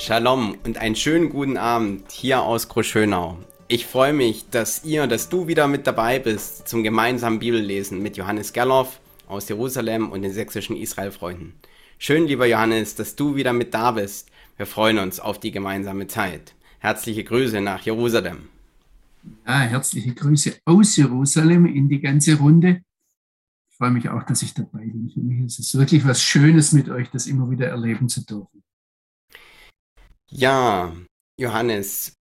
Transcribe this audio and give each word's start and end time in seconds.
Shalom 0.00 0.56
und 0.64 0.78
einen 0.78 0.96
schönen 0.96 1.28
guten 1.28 1.58
Abend 1.58 2.10
hier 2.10 2.40
aus 2.40 2.70
Großschönau. 2.70 3.36
Ich 3.68 3.84
freue 3.84 4.14
mich, 4.14 4.48
dass 4.48 4.82
ihr, 4.82 5.06
dass 5.06 5.28
du 5.28 5.46
wieder 5.46 5.68
mit 5.68 5.86
dabei 5.86 6.18
bist 6.18 6.66
zum 6.66 6.82
gemeinsamen 6.82 7.38
Bibellesen 7.38 8.02
mit 8.02 8.16
Johannes 8.16 8.54
Gerloff 8.54 8.98
aus 9.28 9.50
Jerusalem 9.50 10.10
und 10.10 10.22
den 10.22 10.32
sächsischen 10.32 10.74
Israelfreunden. 10.74 11.52
Schön, 11.98 12.26
lieber 12.26 12.46
Johannes, 12.46 12.94
dass 12.94 13.14
du 13.14 13.36
wieder 13.36 13.52
mit 13.52 13.74
da 13.74 13.90
bist. 13.90 14.30
Wir 14.56 14.64
freuen 14.64 14.98
uns 14.98 15.20
auf 15.20 15.38
die 15.38 15.50
gemeinsame 15.50 16.06
Zeit. 16.06 16.54
Herzliche 16.78 17.22
Grüße 17.22 17.60
nach 17.60 17.82
Jerusalem. 17.82 18.48
Ja, 19.46 19.60
herzliche 19.60 20.14
Grüße 20.14 20.60
aus 20.64 20.96
Jerusalem 20.96 21.66
in 21.66 21.90
die 21.90 22.00
ganze 22.00 22.38
Runde. 22.38 22.80
Ich 23.68 23.76
freue 23.76 23.90
mich 23.90 24.08
auch, 24.08 24.22
dass 24.22 24.40
ich 24.40 24.54
dabei 24.54 24.78
bin. 24.78 25.10
Für 25.12 25.20
mich 25.20 25.44
ist 25.44 25.58
es 25.58 25.74
wirklich 25.74 26.06
was 26.06 26.22
Schönes 26.22 26.72
mit 26.72 26.88
euch, 26.88 27.10
das 27.10 27.26
immer 27.26 27.50
wieder 27.50 27.66
erleben 27.66 28.08
zu 28.08 28.24
dürfen. 28.24 28.62
Ja, 30.30 30.92
Johannes, 31.36 32.16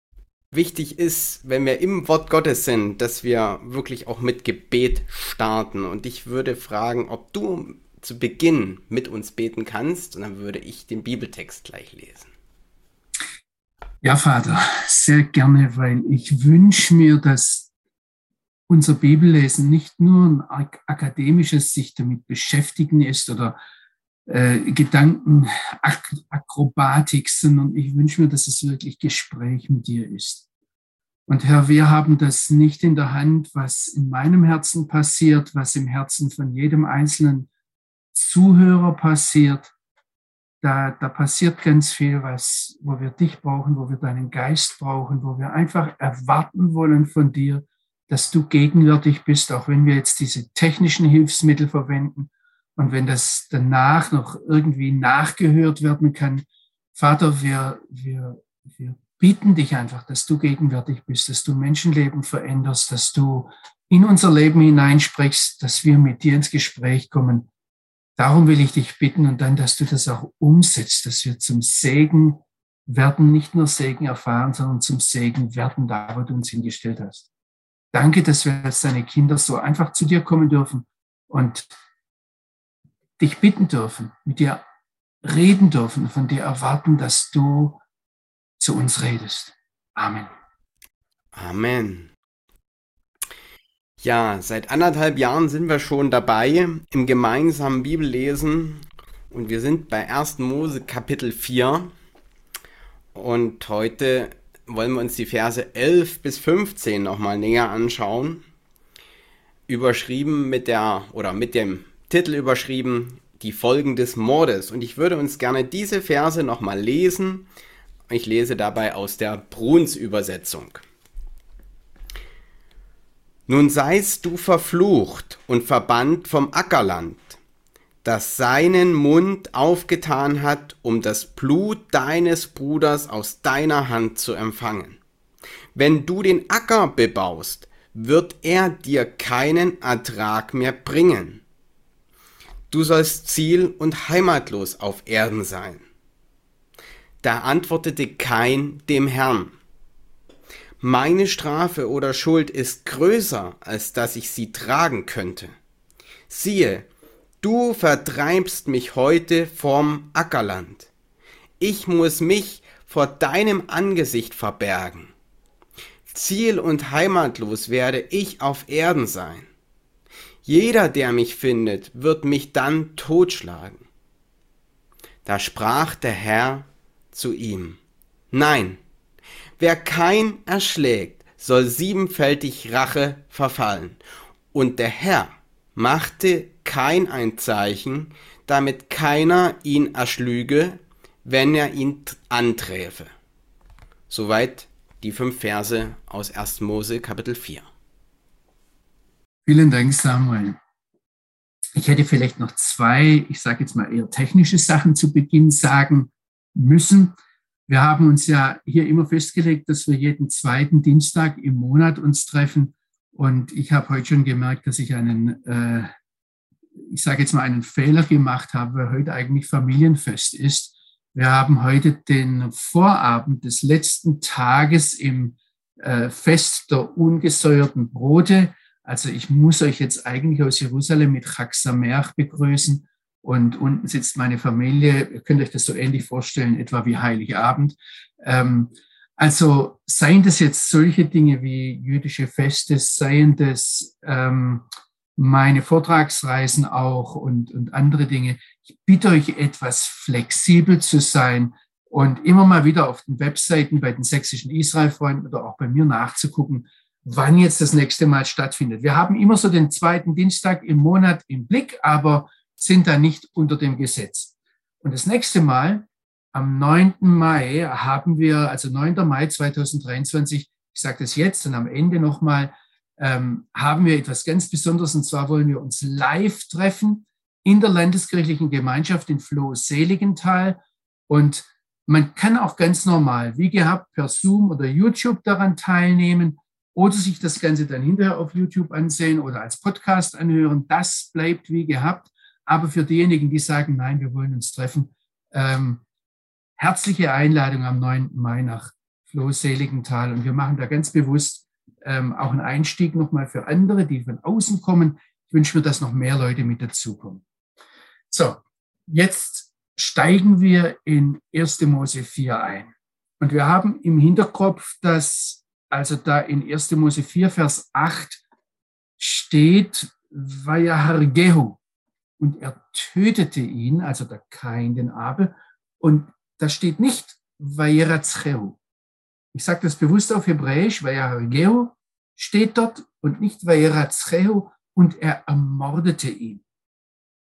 wichtig 0.51 0.97
ist, 0.97 1.47
wenn 1.47 1.65
wir 1.65 1.79
im 1.79 2.07
Wort 2.07 2.29
Gottes 2.29 2.63
sind, 2.63 3.01
dass 3.01 3.23
wir 3.23 3.59
wirklich 3.63 4.07
auch 4.07 4.21
mit 4.21 4.45
Gebet 4.45 5.03
starten. 5.09 5.83
Und 5.85 6.05
ich 6.05 6.25
würde 6.25 6.55
fragen, 6.55 7.09
ob 7.09 7.33
du 7.33 7.75
zu 8.01 8.17
Beginn 8.17 8.79
mit 8.87 9.09
uns 9.09 9.31
beten 9.31 9.65
kannst. 9.65 10.15
Und 10.15 10.21
dann 10.21 10.37
würde 10.37 10.59
ich 10.59 10.87
den 10.87 11.03
Bibeltext 11.03 11.65
gleich 11.65 11.91
lesen. 11.93 12.31
Ja, 14.01 14.15
Vater, 14.15 14.57
sehr 14.87 15.23
gerne, 15.23 15.75
weil 15.75 16.03
ich 16.09 16.45
wünsche 16.45 16.93
mir, 16.93 17.17
dass 17.17 17.73
unser 18.67 18.93
Bibellesen 18.93 19.69
nicht 19.69 19.99
nur 19.99 20.25
ein 20.25 20.69
akademisches 20.87 21.73
sich 21.73 21.93
damit 21.93 22.25
beschäftigen 22.27 23.01
ist 23.01 23.29
oder 23.29 23.57
äh, 24.27 24.59
Gedankenakrobatik, 24.71 27.29
sondern 27.29 27.75
ich 27.75 27.95
wünsche 27.95 28.21
mir, 28.21 28.27
dass 28.27 28.47
es 28.47 28.67
wirklich 28.67 28.99
Gespräch 28.99 29.69
mit 29.69 29.87
dir 29.87 30.09
ist. 30.09 30.49
Und 31.29 31.45
Herr, 31.45 31.67
wir 31.67 31.89
haben 31.89 32.17
das 32.17 32.49
nicht 32.49 32.83
in 32.83 32.95
der 32.95 33.13
Hand, 33.13 33.51
was 33.53 33.87
in 33.87 34.09
meinem 34.09 34.43
Herzen 34.43 34.87
passiert, 34.87 35.53
was 35.55 35.75
im 35.75 35.87
Herzen 35.87 36.31
von 36.31 36.53
jedem 36.53 36.85
einzelnen 36.85 37.49
Zuhörer 38.13 38.95
passiert. 38.95 39.73
Da, 40.61 40.91
da 40.91 41.09
passiert 41.09 41.61
ganz 41.61 41.93
viel, 41.93 42.23
was, 42.23 42.77
wo 42.81 42.99
wir 42.99 43.11
dich 43.11 43.41
brauchen, 43.41 43.75
wo 43.75 43.89
wir 43.89 43.97
deinen 43.97 44.31
Geist 44.31 44.79
brauchen, 44.79 45.21
wo 45.23 45.37
wir 45.37 45.53
einfach 45.53 45.95
erwarten 45.99 46.73
wollen 46.73 47.05
von 47.05 47.31
dir, 47.31 47.63
dass 48.07 48.31
du 48.31 48.47
gegenwärtig 48.47 49.23
bist, 49.23 49.51
auch 49.51 49.67
wenn 49.67 49.85
wir 49.85 49.95
jetzt 49.95 50.19
diese 50.19 50.51
technischen 50.53 51.07
Hilfsmittel 51.07 51.67
verwenden 51.67 52.31
und 52.77 52.91
wenn 52.91 53.07
das 53.07 53.47
danach 53.49 54.11
noch 54.11 54.39
irgendwie 54.47 54.91
nachgehört 54.91 55.81
werden 55.81 56.13
kann, 56.13 56.43
Vater, 56.93 57.41
wir, 57.41 57.81
wir, 57.89 58.41
wir 58.63 58.95
bieten 59.17 59.55
dich 59.55 59.75
einfach, 59.75 60.03
dass 60.03 60.27
du 60.27 60.37
gegenwärtig 60.37 61.03
bist, 61.05 61.27
dass 61.27 61.43
du 61.43 61.55
Menschenleben 61.55 62.21
veränderst, 62.21 62.91
dass 62.91 63.11
du 63.11 63.49
in 63.89 64.05
unser 64.05 64.31
Leben 64.31 64.61
hineinsprichst, 64.61 65.61
dass 65.63 65.83
wir 65.85 65.97
mit 65.97 66.23
dir 66.23 66.35
ins 66.35 66.51
Gespräch 66.51 67.09
kommen. 67.09 67.49
Darum 68.15 68.47
will 68.47 68.59
ich 68.59 68.73
dich 68.73 68.97
bitten 68.99 69.25
und 69.25 69.41
dann, 69.41 69.55
dass 69.55 69.75
du 69.77 69.85
das 69.85 70.07
auch 70.07 70.31
umsetzt, 70.37 71.05
dass 71.07 71.25
wir 71.25 71.39
zum 71.39 71.63
Segen 71.63 72.39
werden, 72.85 73.31
nicht 73.31 73.55
nur 73.55 73.65
Segen 73.67 74.05
erfahren, 74.05 74.53
sondern 74.53 74.81
zum 74.81 74.99
Segen 74.99 75.55
werden, 75.55 75.87
da 75.87 76.15
wo 76.15 76.21
du 76.21 76.35
uns 76.35 76.49
hingestellt 76.49 76.99
hast. 76.99 77.31
Danke, 77.91 78.21
dass 78.21 78.45
wir 78.45 78.63
als 78.63 78.81
deine 78.81 79.03
Kinder 79.03 79.37
so 79.37 79.57
einfach 79.57 79.93
zu 79.93 80.05
dir 80.05 80.21
kommen 80.21 80.49
dürfen 80.49 80.85
und 81.27 81.67
dich 83.21 83.39
bitten 83.39 83.67
dürfen, 83.67 84.11
mit 84.25 84.39
dir 84.39 84.63
reden 85.23 85.69
dürfen, 85.69 86.09
von 86.09 86.27
dir 86.27 86.41
erwarten, 86.41 86.97
dass 86.97 87.31
du 87.31 87.79
zu 88.59 88.75
uns 88.75 89.01
redest. 89.01 89.53
Amen. 89.93 90.27
Amen. 91.31 92.13
Ja, 94.01 94.41
seit 94.41 94.69
anderthalb 94.69 95.17
Jahren 95.17 95.49
sind 95.49 95.67
wir 95.67 95.79
schon 95.79 96.11
dabei 96.11 96.67
im 96.91 97.05
gemeinsamen 97.05 97.83
Bibellesen 97.83 98.79
und 99.31 99.49
wir 99.49 99.59
sind 99.59 99.89
bei 99.89 100.07
1. 100.09 100.39
Mose 100.39 100.81
Kapitel 100.81 101.31
4 101.31 101.91
und 103.13 103.67
heute 103.69 104.29
wollen 104.67 104.93
wir 104.93 105.01
uns 105.01 105.15
die 105.15 105.25
Verse 105.25 105.73
11 105.75 106.21
bis 106.21 106.37
15 106.37 107.01
nochmal 107.01 107.37
näher 107.37 107.69
anschauen. 107.69 108.43
Überschrieben 109.65 110.49
mit 110.49 110.67
der 110.67 111.05
oder 111.11 111.33
mit 111.33 111.55
dem 111.55 111.83
Titel 112.09 112.35
überschrieben, 112.35 113.19
die 113.41 113.51
Folgen 113.51 113.97
des 113.97 114.15
Mordes. 114.15 114.71
Und 114.71 114.81
ich 114.81 114.97
würde 114.97 115.17
uns 115.17 115.39
gerne 115.39 115.65
diese 115.65 116.01
Verse 116.01 116.41
nochmal 116.41 116.79
lesen. 116.79 117.47
Ich 118.09 118.25
lese 118.25 118.55
dabei 118.55 118.95
aus 118.95 119.17
der 119.17 119.37
Bruns 119.49 119.97
Übersetzung. 119.97 120.71
Nun 123.45 123.69
seist 123.69 124.25
du 124.25 124.37
verflucht 124.37 125.37
und 125.47 125.63
verbannt 125.63 126.29
vom 126.29 126.53
Ackerland, 126.53 127.17
das 128.03 128.37
seinen 128.37 128.93
Mund 128.93 129.53
aufgetan 129.53 130.41
hat, 130.41 130.77
um 130.81 131.01
das 131.01 131.25
Blut 131.25 131.79
deines 131.91 132.47
Bruders 132.47 133.09
aus 133.09 133.41
deiner 133.41 133.89
Hand 133.89 134.17
zu 134.17 134.33
empfangen. 134.33 134.97
Wenn 135.75 136.05
du 136.05 136.23
den 136.23 136.49
Acker 136.49 136.87
bebaust, 136.87 137.67
wird 137.93 138.35
er 138.43 138.69
dir 138.69 139.05
keinen 139.05 139.81
Ertrag 139.81 140.53
mehr 140.53 140.71
bringen 140.71 141.41
du 142.77 142.83
sollst 142.83 143.27
ziel- 143.27 143.73
und 143.79 144.07
heimatlos 144.07 144.79
auf 144.79 145.01
Erden 145.05 145.43
sein. 145.43 145.79
Da 147.23 147.39
antwortete 147.39 148.05
Kain 148.05 148.83
dem 148.87 149.07
Herrn, 149.07 149.51
meine 150.79 151.25
Strafe 151.25 151.89
oder 151.89 152.13
Schuld 152.13 152.51
ist 152.51 152.85
größer, 152.85 153.55
als 153.61 153.93
dass 153.93 154.15
ich 154.15 154.29
sie 154.29 154.51
tragen 154.51 155.07
könnte. 155.07 155.49
Siehe, 156.27 156.85
du 157.41 157.73
vertreibst 157.73 158.67
mich 158.67 158.95
heute 158.95 159.47
vom 159.47 160.11
Ackerland. 160.13 160.85
Ich 161.57 161.87
muss 161.87 162.21
mich 162.21 162.61
vor 162.85 163.07
deinem 163.07 163.63
Angesicht 163.65 164.35
verbergen. 164.35 165.07
Ziel 166.13 166.59
und 166.59 166.91
heimatlos 166.91 167.69
werde 167.69 168.01
ich 168.01 168.41
auf 168.41 168.65
Erden 168.67 169.07
sein. 169.07 169.46
Jeder, 170.47 170.87
der 170.87 171.11
mich 171.11 171.35
findet, 171.35 171.91
wird 171.93 172.23
mich 172.23 172.53
dann 172.53 172.95
totschlagen. 172.95 173.79
Da 175.25 175.39
sprach 175.39 175.93
der 175.95 176.13
Herr 176.13 176.63
zu 177.11 177.33
ihm, 177.33 177.77
Nein, 178.31 178.77
wer 179.59 179.75
kein 179.75 180.37
erschlägt, 180.45 181.25
soll 181.35 181.65
siebenfältig 181.65 182.71
Rache 182.71 183.17
verfallen. 183.27 183.97
Und 184.53 184.79
der 184.79 184.87
Herr 184.87 185.27
machte 185.75 186.47
kein 186.63 187.11
ein 187.11 187.37
Zeichen, 187.37 188.13
damit 188.45 188.89
keiner 188.89 189.55
ihn 189.63 189.95
erschlüge, 189.95 190.79
wenn 191.25 191.55
er 191.55 191.73
ihn 191.73 192.05
anträfe. 192.29 193.05
Soweit 194.07 194.69
die 195.03 195.11
fünf 195.11 195.41
Verse 195.41 195.93
aus 196.05 196.31
1. 196.31 196.61
Mose 196.61 197.01
Kapitel 197.01 197.35
4. 197.35 197.61
Vielen 199.49 199.71
Dank, 199.71 199.93
Samuel. 199.93 200.55
Ich 201.73 201.87
hätte 201.87 202.03
vielleicht 202.03 202.37
noch 202.37 202.51
zwei, 202.57 203.25
ich 203.29 203.39
sage 203.39 203.61
jetzt 203.61 203.77
mal 203.77 203.93
eher 203.93 204.09
technische 204.09 204.57
Sachen 204.57 204.93
zu 204.93 205.13
Beginn 205.13 205.51
sagen 205.51 206.11
müssen. 206.53 207.13
Wir 207.65 207.81
haben 207.81 208.09
uns 208.09 208.27
ja 208.27 208.59
hier 208.65 208.85
immer 208.85 209.05
festgelegt, 209.05 209.69
dass 209.69 209.87
wir 209.87 209.95
jeden 209.95 210.29
zweiten 210.29 210.81
Dienstag 210.81 211.37
im 211.37 211.55
Monat 211.55 211.97
uns 211.97 212.25
treffen. 212.25 212.75
Und 213.13 213.53
ich 213.53 213.71
habe 213.71 213.87
heute 213.87 214.07
schon 214.07 214.25
gemerkt, 214.25 214.67
dass 214.67 214.79
ich 214.79 214.93
einen, 214.93 215.41
äh, 215.45 215.87
ich 216.91 217.01
sage 217.01 217.21
jetzt 217.21 217.31
mal 217.31 217.43
einen 217.43 217.63
Fehler 217.63 218.03
gemacht 218.03 218.53
habe, 218.53 218.73
weil 218.73 218.91
heute 218.91 219.13
eigentlich 219.13 219.47
Familienfest 219.47 220.33
ist. 220.33 220.75
Wir 221.13 221.31
haben 221.31 221.63
heute 221.63 221.93
den 221.93 222.51
Vorabend 222.51 223.45
des 223.45 223.61
letzten 223.61 224.19
Tages 224.19 224.93
im 224.93 225.37
äh, 225.77 226.09
Fest 226.09 226.69
der 226.69 226.97
ungesäuerten 226.97 227.89
Brote. 227.93 228.53
Also 228.87 229.09
ich 229.09 229.29
muss 229.29 229.61
euch 229.61 229.81
jetzt 229.81 230.07
eigentlich 230.07 230.41
aus 230.41 230.61
Jerusalem 230.61 231.11
mit 231.11 231.25
Chag 231.25 231.53
Sameach 231.53 232.13
begrüßen 232.15 232.87
und 233.21 233.57
unten 233.57 233.85
sitzt 233.87 234.15
meine 234.15 234.37
Familie. 234.37 235.09
Ihr 235.09 235.19
könnt 235.19 235.41
euch 235.41 235.51
das 235.51 235.65
so 235.65 235.75
ähnlich 235.75 236.05
vorstellen, 236.05 236.57
etwa 236.57 236.85
wie 236.85 236.97
Heiligabend. 236.97 237.75
Ähm, 238.23 238.69
also 239.17 239.81
seien 239.85 240.23
das 240.23 240.39
jetzt 240.39 240.69
solche 240.69 241.03
Dinge 241.03 241.41
wie 241.41 241.73
jüdische 241.73 242.27
Feste, 242.27 242.79
seien 242.79 243.35
das 243.35 243.97
ähm, 244.05 244.61
meine 245.17 245.63
Vortragsreisen 245.63 246.63
auch 246.63 247.15
und, 247.15 247.51
und 247.51 247.73
andere 247.73 248.05
Dinge. 248.05 248.37
Ich 248.63 248.79
bitte 248.85 249.09
euch 249.09 249.37
etwas 249.37 249.83
flexibel 249.83 250.79
zu 250.79 251.01
sein 251.01 251.55
und 251.89 252.25
immer 252.25 252.45
mal 252.45 252.63
wieder 252.63 252.87
auf 252.87 253.03
den 253.03 253.19
Webseiten 253.19 253.81
bei 253.81 253.91
den 253.91 254.05
sächsischen 254.05 254.49
Israelfreunden 254.49 255.27
oder 255.27 255.43
auch 255.43 255.57
bei 255.57 255.67
mir 255.67 255.83
nachzugucken, 255.83 256.67
wann 257.09 257.37
jetzt 257.37 257.61
das 257.61 257.71
nächste 257.71 258.05
Mal 258.05 258.25
stattfindet. 258.25 258.83
Wir 258.83 258.95
haben 258.95 259.15
immer 259.15 259.37
so 259.37 259.47
den 259.47 259.71
zweiten 259.71 260.13
Dienstag 260.13 260.63
im 260.63 260.77
Monat 260.77 261.23
im 261.27 261.47
Blick, 261.47 261.79
aber 261.81 262.29
sind 262.53 262.85
da 262.85 262.97
nicht 262.97 263.29
unter 263.33 263.55
dem 263.55 263.77
Gesetz. 263.77 264.35
Und 264.79 264.93
das 264.93 265.05
nächste 265.05 265.39
Mal 265.39 265.87
am 266.33 266.59
9. 266.59 266.95
Mai 266.99 267.61
haben 267.63 268.19
wir, 268.19 268.49
also 268.49 268.69
9. 268.69 269.07
Mai 269.07 269.27
2023, 269.27 270.49
ich 270.73 270.81
sage 270.81 270.97
das 270.99 271.15
jetzt 271.15 271.45
und 271.47 271.53
am 271.53 271.67
Ende 271.67 271.99
nochmal, 271.99 272.53
ähm, 272.99 273.47
haben 273.55 273.85
wir 273.85 273.97
etwas 273.97 274.25
ganz 274.25 274.49
Besonderes 274.49 274.93
und 274.93 275.03
zwar 275.03 275.29
wollen 275.29 275.47
wir 275.47 275.61
uns 275.61 275.81
live 275.83 276.43
treffen 276.49 277.05
in 277.43 277.61
der 277.61 277.69
landeskirchlichen 277.69 278.49
Gemeinschaft 278.49 279.09
in 279.09 279.19
Floh-Seligenthal 279.19 280.59
und 281.07 281.45
man 281.85 282.15
kann 282.15 282.37
auch 282.37 282.57
ganz 282.57 282.85
normal, 282.85 283.37
wie 283.37 283.49
gehabt, 283.49 283.93
per 283.93 284.09
Zoom 284.09 284.51
oder 284.51 284.65
YouTube 284.65 285.23
daran 285.23 285.55
teilnehmen 285.55 286.37
oder 286.77 286.93
sich 286.93 287.19
das 287.19 287.39
Ganze 287.39 287.65
dann 287.65 287.81
hinterher 287.81 288.19
auf 288.19 288.35
YouTube 288.35 288.71
ansehen 288.71 289.19
oder 289.19 289.41
als 289.41 289.59
Podcast 289.59 290.15
anhören. 290.15 290.67
Das 290.67 291.09
bleibt 291.11 291.49
wie 291.49 291.65
gehabt. 291.65 292.11
Aber 292.45 292.67
für 292.67 292.83
diejenigen, 292.83 293.31
die 293.31 293.39
sagen, 293.39 293.77
nein, 293.77 293.99
wir 293.99 294.13
wollen 294.13 294.35
uns 294.35 294.51
treffen, 294.51 294.93
ähm, 295.33 295.79
herzliche 296.55 297.11
Einladung 297.11 297.63
am 297.63 297.79
9. 297.79 298.11
Mai 298.13 298.43
nach 298.43 298.73
Floh-Seligenthal. 299.05 300.13
Und 300.13 300.23
wir 300.23 300.33
machen 300.33 300.57
da 300.57 300.67
ganz 300.67 300.91
bewusst 300.91 301.47
ähm, 301.83 302.13
auch 302.13 302.29
einen 302.29 302.41
Einstieg 302.41 302.93
nochmal 302.93 303.25
für 303.25 303.47
andere, 303.47 303.87
die 303.87 304.03
von 304.03 304.19
außen 304.19 304.61
kommen. 304.61 304.99
Ich 305.25 305.33
wünsche 305.33 305.57
mir, 305.57 305.63
dass 305.63 305.81
noch 305.81 305.93
mehr 305.93 306.15
Leute 306.15 306.43
mit 306.43 306.61
dazukommen. 306.61 307.25
So, 308.11 308.35
jetzt 308.85 309.51
steigen 309.79 310.41
wir 310.41 310.77
in 310.85 311.19
1. 311.35 311.59
Mose 311.61 312.03
4 312.03 312.39
ein. 312.39 312.75
Und 313.19 313.31
wir 313.33 313.47
haben 313.47 313.79
im 313.81 313.97
Hinterkopf, 313.97 314.77
dass 314.83 315.46
also 315.69 315.95
da 315.95 316.19
in 316.19 316.51
1. 316.51 316.71
Mose 316.71 317.03
4, 317.03 317.29
Vers 317.29 317.69
8 317.73 318.23
steht, 318.97 319.91
Vayahargehu. 320.09 321.57
Und 322.19 322.41
er 322.41 322.65
tötete 322.73 323.41
ihn, 323.41 323.81
also 323.81 324.05
der 324.05 324.23
Kain, 324.29 324.75
den 324.75 324.89
Abel. 324.89 325.35
Und 325.77 326.11
da 326.39 326.49
steht 326.49 326.79
nicht 326.79 327.17
Vayeratzchehu. 327.37 328.57
Ich 329.33 329.43
sage 329.43 329.61
das 329.63 329.75
bewusst 329.75 330.11
auf 330.11 330.25
Hebräisch, 330.25 330.83
Vayaragehu 330.83 331.69
steht 332.15 332.57
dort 332.57 332.83
und 333.01 333.21
nicht 333.21 333.45
Vayeratzchehu 333.45 334.49
und 334.73 334.99
er 335.01 335.23
ermordete 335.27 336.09
ihn. 336.09 336.43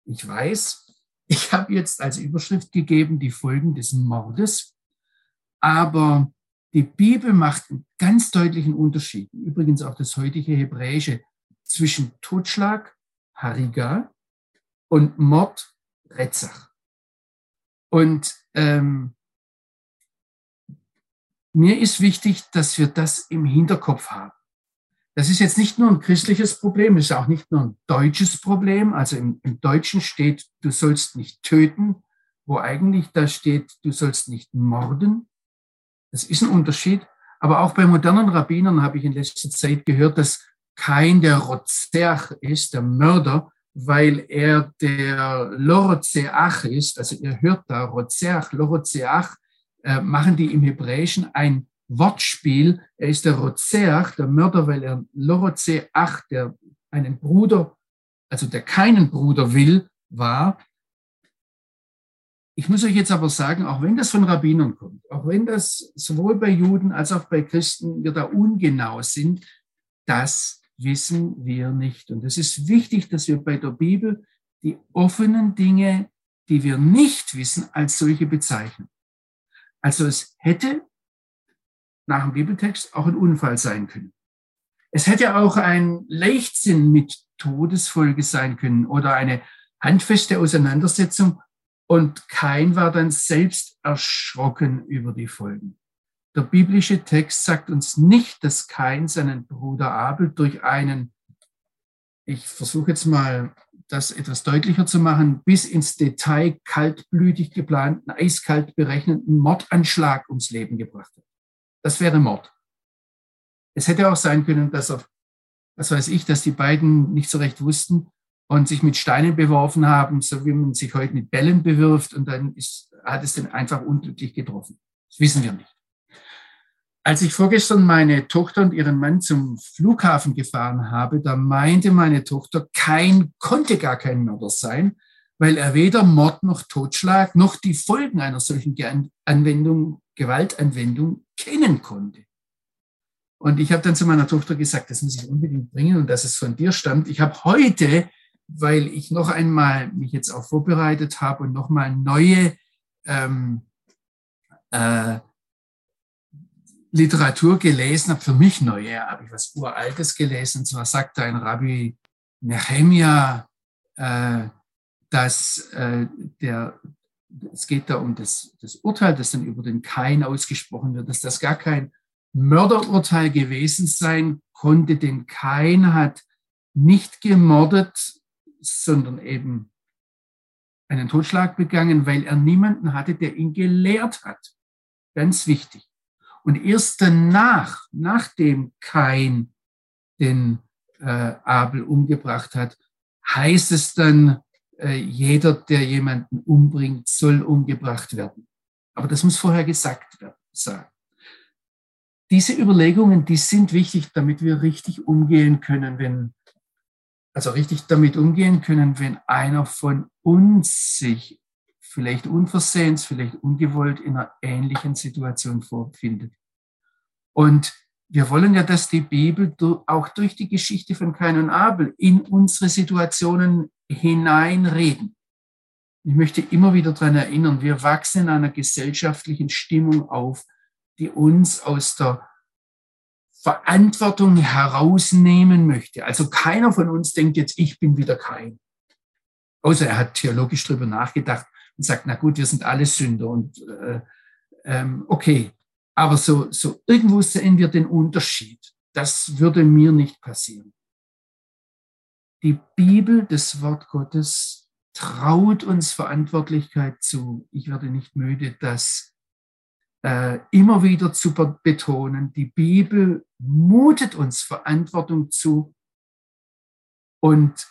Ich 0.06 0.26
weiß, 0.26 0.94
ich 1.28 1.52
habe 1.52 1.74
jetzt 1.74 2.02
als 2.02 2.18
Überschrift 2.18 2.72
gegeben 2.72 3.20
die 3.20 3.32
Folgen 3.32 3.76
des 3.76 3.92
Mordes, 3.92 4.74
aber 5.60 6.32
die 6.74 6.84
Bibel 6.84 7.34
macht 7.34 7.70
einen 7.70 7.86
ganz 7.98 8.32
deutlichen 8.32 8.74
Unterschied, 8.74 9.32
übrigens 9.34 9.82
auch 9.82 9.96
das 9.96 10.16
heutige 10.18 10.54
Hebräische, 10.54 11.22
zwischen 11.64 12.14
Totschlag, 12.22 12.96
Hariga, 13.36 14.12
und 14.90 15.20
Mord, 15.20 15.74
Retzach. 16.10 16.70
Und 17.90 18.36
ähm, 18.54 19.16
mir 21.54 21.80
ist 21.80 22.02
wichtig, 22.02 22.44
dass 22.52 22.78
wir 22.78 22.88
das 22.88 23.20
im 23.30 23.46
Hinterkopf 23.46 24.08
haben. 24.08 24.32
Das 25.16 25.30
ist 25.30 25.40
jetzt 25.40 25.58
nicht 25.58 25.80
nur 25.80 25.90
ein 25.90 26.00
christliches 26.00 26.60
Problem, 26.60 26.96
ist 26.98 27.12
auch 27.12 27.28
nicht 27.28 27.52
nur 27.52 27.62
ein 27.62 27.78
deutsches 27.88 28.40
Problem. 28.40 28.94
Also 28.94 29.18
im, 29.18 29.40
im 29.44 29.60
Deutschen 29.60 30.00
steht, 30.00 30.46
du 30.62 30.70
sollst 30.70 31.16
nicht 31.16 31.42
töten, 31.42 32.04
wo 32.46 32.60
eigentlich 32.60 33.08
da 33.08 33.28
steht, 33.28 33.74
du 33.84 33.92
sollst 33.92 34.30
nicht 34.30 34.54
morden. 34.54 35.28
Das 36.12 36.24
ist 36.24 36.42
ein 36.42 36.50
Unterschied. 36.50 37.06
Aber 37.40 37.62
auch 37.62 37.74
bei 37.74 37.86
modernen 37.86 38.30
Rabbinern 38.30 38.82
habe 38.82 38.98
ich 38.98 39.06
in 39.06 39.14
letzter 39.14 39.50
Zeit 39.50 39.86
gehört, 39.86 40.18
dass 40.18 40.44
kein 40.76 41.22
der 41.22 41.38
Rotzerch 41.38 42.32
ist, 42.42 42.74
der 42.74 42.82
Mörder, 42.82 43.52
weil 43.74 44.26
er 44.28 44.74
der 44.82 45.52
Lorozeach 45.56 46.66
ist, 46.66 46.98
also 46.98 47.16
ihr 47.16 47.40
hört 47.42 47.64
da 47.68 47.86
Rozeach, 47.86 48.52
Lorozeach, 48.52 49.36
äh, 49.84 50.02
machen 50.02 50.36
die 50.36 50.52
im 50.54 50.64
Hebräischen 50.64 51.30
ein 51.34 51.68
Wortspiel. 51.88 52.82
Er 52.98 53.10
ist 53.10 53.26
der 53.26 53.36
Rozeach, 53.36 54.16
der 54.16 54.28
Mörder, 54.28 54.66
weil 54.68 54.84
er 54.84 55.04
Lorozeach, 55.14 56.22
der 56.30 56.56
einen 56.92 57.20
Bruder, 57.20 57.78
also 58.30 58.48
der 58.48 58.62
keinen 58.62 59.10
Bruder 59.10 59.54
will, 59.54 59.88
war. 60.10 60.58
Ich 62.60 62.70
muss 62.70 62.84
euch 62.84 62.96
jetzt 62.96 63.12
aber 63.12 63.30
sagen, 63.30 63.68
auch 63.68 63.84
wenn 63.84 63.96
das 63.96 64.10
von 64.10 64.24
Rabbinern 64.24 64.76
kommt, 64.76 65.04
auch 65.12 65.28
wenn 65.28 65.46
das 65.46 65.92
sowohl 65.94 66.40
bei 66.40 66.50
Juden 66.50 66.92
als 66.92 67.12
auch 67.12 67.26
bei 67.26 67.44
Christen 67.44 68.04
wir 68.04 68.12
da 68.12 68.24
ungenau 68.24 69.04
sind, 69.04 69.46
das 70.08 70.60
wissen 70.76 71.46
wir 71.46 71.70
nicht. 71.70 72.10
Und 72.10 72.26
es 72.26 72.40
ist 72.40 72.68
wichtig, 72.68 73.10
dass 73.10 73.28
wir 73.28 73.38
bei 73.38 73.58
der 73.58 73.70
Bibel 73.70 74.26
die 74.64 74.80
offenen 74.92 75.54
Dinge, 75.54 76.10
die 76.50 76.64
wir 76.64 76.80
nicht 76.80 77.38
wissen, 77.38 77.70
als 77.74 78.00
solche 78.00 78.26
bezeichnen. 78.26 78.90
Also 79.80 80.08
es 80.08 80.36
hätte 80.40 80.82
nach 82.08 82.24
dem 82.24 82.34
Bibeltext 82.34 82.96
auch 82.96 83.06
ein 83.06 83.16
Unfall 83.16 83.60
sein 83.60 83.86
können. 83.86 84.14
Es 84.90 85.06
hätte 85.06 85.36
auch 85.36 85.58
ein 85.58 86.06
Leichtsinn 86.08 86.92
mit 86.92 87.20
Todesfolge 87.38 88.24
sein 88.24 88.58
können 88.58 88.88
oder 88.88 89.14
eine 89.14 89.44
handfeste 89.80 90.40
Auseinandersetzung 90.40 91.40
und 91.88 92.28
kein 92.28 92.76
war 92.76 92.92
dann 92.92 93.12
selbst 93.12 93.80
erschrocken 93.82 94.86
über 94.86 95.14
die 95.14 95.28
Folgen. 95.28 95.80
Der 96.36 96.42
biblische 96.44 97.04
Text 97.04 97.46
sagt 97.46 97.70
uns 97.70 97.98
nicht, 97.98 98.44
dass 98.44 98.68
Kain 98.68 99.08
seinen 99.08 99.48
Bruder 99.48 99.92
Abel 99.92 100.30
durch 100.30 100.64
einen, 100.64 101.14
ich 102.26 102.46
versuche 102.46 102.92
jetzt 102.92 103.06
mal 103.06 103.56
das 103.88 104.12
etwas 104.12 104.44
deutlicher 104.44 104.86
zu 104.86 105.00
machen, 105.00 105.42
bis 105.44 105.66
ins 105.66 105.96
Detail 105.96 106.60
kaltblütig 106.66 107.52
geplanten, 107.52 108.12
eiskalt 108.12 108.76
berechneten 108.76 109.38
Mordanschlag 109.38 110.28
ums 110.30 110.50
Leben 110.52 110.78
gebracht 110.78 111.16
hat. 111.16 111.24
Das 111.84 112.02
wäre 112.02 112.20
Mord. 112.20 112.54
Es 113.76 113.88
hätte 113.88 114.12
auch 114.12 114.16
sein 114.18 114.46
können, 114.46 114.70
dass 114.72 114.92
er, 114.92 115.06
was 115.78 115.90
weiß 115.90 116.10
ich, 116.10 116.26
dass 116.26 116.42
die 116.42 116.52
beiden 116.52 117.14
nicht 117.14 117.30
so 117.30 117.38
recht 117.38 117.62
wussten 117.62 118.10
und 118.48 118.68
sich 118.68 118.84
mit 118.84 118.96
Steinen 118.98 119.36
beworfen 119.36 119.88
haben, 119.88 120.22
so 120.22 120.46
wie 120.46 120.54
man 120.54 120.74
sich 120.74 120.94
heute 120.94 121.14
mit 121.14 121.30
Bällen 121.30 121.64
bewirft 121.64 122.14
und 122.14 122.28
dann 122.28 122.54
ist, 122.56 122.94
hat 123.04 123.24
es 123.24 123.34
den 123.34 123.48
einfach 123.48 123.82
unglücklich 123.82 124.34
getroffen. 124.34 124.80
Das 125.10 125.20
wissen 125.20 125.44
wir 125.44 125.54
nicht. 125.54 125.74
Als 127.04 127.22
ich 127.22 127.34
vorgestern 127.34 127.86
meine 127.86 128.28
Tochter 128.28 128.64
und 128.64 128.74
ihren 128.74 128.98
Mann 128.98 129.22
zum 129.22 129.58
Flughafen 129.58 130.34
gefahren 130.34 130.92
habe, 130.92 131.22
da 131.22 131.38
meinte 131.38 131.92
meine 131.92 132.24
Tochter, 132.24 132.68
kein 132.74 133.34
konnte 133.40 133.78
gar 133.78 133.98
kein 133.98 134.26
Mörder 134.26 134.50
sein, 134.50 134.98
weil 135.40 135.58
er 135.58 135.74
weder 135.74 136.04
Mord 136.04 136.44
noch 136.44 136.64
Totschlag 136.64 137.36
noch 137.36 137.56
die 137.56 137.76
Folgen 137.76 138.20
einer 138.20 138.40
solchen 138.40 138.76
Anwendung, 139.24 140.02
Gewaltanwendung 140.16 141.26
kennen 141.38 141.82
konnte. 141.82 142.26
Und 143.40 143.60
ich 143.60 143.72
habe 143.72 143.84
dann 143.84 143.96
zu 143.96 144.06
meiner 144.06 144.28
Tochter 144.28 144.56
gesagt, 144.56 144.90
das 144.90 145.02
muss 145.02 145.16
ich 145.16 145.30
unbedingt 145.30 145.72
bringen 145.72 145.98
und 145.98 146.10
dass 146.10 146.24
es 146.24 146.36
von 146.36 146.56
dir 146.56 146.72
stammt. 146.72 147.08
Ich 147.08 147.22
habe 147.22 147.44
heute, 147.44 148.10
weil 148.48 148.88
ich 148.88 149.12
noch 149.12 149.30
einmal 149.30 149.92
mich 149.94 150.12
jetzt 150.12 150.32
auch 150.32 150.44
vorbereitet 150.48 151.22
habe 151.22 151.44
und 151.44 151.54
noch 151.54 151.70
mal 151.70 151.96
neue 151.96 152.56
ähm, 153.06 153.62
äh, 154.72 155.20
Literatur 156.92 157.60
gelesen 157.60 158.12
habe, 158.12 158.22
für 158.22 158.34
mich 158.34 158.62
neue, 158.62 159.00
habe 159.00 159.26
ich 159.26 159.32
was 159.32 159.54
Uraltes 159.56 160.16
gelesen. 160.16 160.60
Und 160.60 160.66
zwar 160.66 160.86
sagt 160.86 161.20
ein 161.20 161.36
Rabbi 161.36 161.98
Nehemia, 162.42 163.48
äh, 163.96 164.48
dass 165.10 165.70
äh, 165.74 166.08
der, 166.42 166.80
es 167.52 167.68
geht 167.68 167.90
da 167.90 167.96
um 167.96 168.16
das, 168.16 168.56
das 168.62 168.76
Urteil, 168.76 169.16
das 169.16 169.32
dann 169.32 169.46
über 169.46 169.64
den 169.64 169.82
Kain 169.82 170.24
ausgesprochen 170.24 170.96
wird, 170.96 171.10
dass 171.10 171.22
das 171.22 171.40
gar 171.40 171.56
kein 171.56 171.92
Mörderurteil 172.34 173.32
gewesen 173.32 173.88
sein 173.88 174.42
konnte, 174.54 174.98
denn 174.98 175.26
Kain 175.28 175.94
hat 175.94 176.24
nicht 176.74 177.22
gemordet, 177.22 178.14
sondern 178.62 179.20
eben 179.20 179.72
einen 180.90 181.10
Totschlag 181.10 181.58
begangen, 181.58 182.06
weil 182.06 182.24
er 182.24 182.36
niemanden 182.36 182.94
hatte, 182.94 183.16
der 183.16 183.36
ihn 183.36 183.54
gelehrt 183.54 184.24
hat. 184.24 184.54
Ganz 185.16 185.48
wichtig. 185.48 185.88
Und 186.44 186.64
erst 186.64 187.02
danach, 187.02 187.88
nachdem 187.92 188.74
Kain 188.80 189.54
den 190.20 190.60
äh, 191.00 191.36
Abel 191.44 191.84
umgebracht 191.84 192.56
hat, 192.56 192.78
heißt 193.28 193.72
es 193.72 193.94
dann, 193.94 194.42
äh, 194.80 194.96
jeder, 194.96 195.54
der 195.54 195.84
jemanden 195.84 196.40
umbringt, 196.40 197.08
soll 197.08 197.42
umgebracht 197.42 198.16
werden. 198.16 198.48
Aber 198.96 199.08
das 199.08 199.24
muss 199.24 199.38
vorher 199.38 199.64
gesagt 199.64 200.22
werden. 200.22 200.36
Sagen. 200.54 200.90
Diese 202.32 202.54
Überlegungen, 202.54 203.26
die 203.26 203.38
sind 203.38 203.74
wichtig, 203.74 204.12
damit 204.14 204.42
wir 204.42 204.62
richtig 204.62 205.08
umgehen 205.08 205.60
können, 205.60 206.00
wenn, 206.00 206.34
also 207.38 207.52
richtig 207.52 207.86
damit 207.86 208.18
umgehen 208.18 208.62
können, 208.62 208.98
wenn 208.98 209.20
einer 209.28 209.68
von 209.68 210.10
uns 210.24 210.98
sich 210.98 211.40
vielleicht 211.80 212.26
unversehens, 212.26 213.06
vielleicht 213.06 213.36
ungewollt 213.36 214.00
in 214.00 214.18
einer 214.18 214.32
ähnlichen 214.42 214.96
Situation 214.96 215.62
vorfindet. 215.62 216.34
Und 217.34 217.76
wir 218.10 218.32
wollen 218.32 218.56
ja, 218.56 218.64
dass 218.64 218.90
die 218.90 219.02
Bibel 219.02 219.56
auch 219.86 220.10
durch 220.10 220.36
die 220.36 220.50
Geschichte 220.50 220.96
von 220.96 221.14
Kain 221.14 221.38
und 221.38 221.52
Abel 221.52 221.94
in 222.00 222.22
unsere 222.22 222.70
Situationen 222.70 223.70
hineinreden. 223.88 225.16
Ich 226.06 226.16
möchte 226.16 226.42
immer 226.42 226.74
wieder 226.74 226.92
daran 226.94 227.18
erinnern, 227.18 227.62
wir 227.62 227.84
wachsen 227.84 228.24
in 228.24 228.30
einer 228.30 228.50
gesellschaftlichen 228.50 229.50
Stimmung 229.50 230.10
auf, 230.10 230.44
die 230.98 231.10
uns 231.10 231.62
aus 231.62 231.98
der 231.98 232.28
Verantwortung 233.48 234.36
herausnehmen 234.36 235.68
möchte. 235.68 236.06
Also 236.06 236.30
keiner 236.30 236.74
von 236.74 236.90
uns 236.90 237.14
denkt 237.14 237.38
jetzt, 237.38 237.58
ich 237.58 237.80
bin 237.80 237.96
wieder 237.96 238.18
kein. 238.18 238.60
Außer 239.62 239.88
er 239.88 239.98
hat 239.98 240.16
theologisch 240.16 240.66
darüber 240.66 240.86
nachgedacht 240.86 241.46
und 241.78 241.86
sagt, 241.86 242.06
na 242.08 242.16
gut, 242.16 242.38
wir 242.38 242.46
sind 242.46 242.66
alle 242.66 242.86
Sünder 242.86 243.30
und 243.30 243.58
äh, 243.62 244.02
ähm, 244.66 245.06
okay. 245.08 245.52
Aber 245.96 246.18
so, 246.18 246.52
so 246.52 246.84
irgendwo 246.88 247.22
sehen 247.22 247.58
wir 247.58 247.70
den 247.70 247.86
Unterschied. 247.86 248.60
Das 248.94 249.40
würde 249.40 249.64
mir 249.64 249.94
nicht 249.94 250.20
passieren. 250.20 250.74
Die 252.44 252.60
Bibel, 252.76 253.26
das 253.30 253.62
Wort 253.62 253.88
Gottes, 253.88 254.68
traut 254.94 255.64
uns 255.64 255.94
Verantwortlichkeit 255.94 257.02
zu. 257.02 257.48
Ich 257.52 257.70
werde 257.70 257.86
nicht 257.86 258.14
müde, 258.14 258.58
das 258.60 259.14
äh, 260.04 260.40
immer 260.52 260.84
wieder 260.84 261.14
zu 261.14 261.34
betonen. 261.64 262.32
Die 262.34 262.46
Bibel 262.46 263.26
mutet 263.40 264.16
uns 264.16 264.42
Verantwortung 264.42 265.32
zu 265.32 265.74
und 267.22 267.68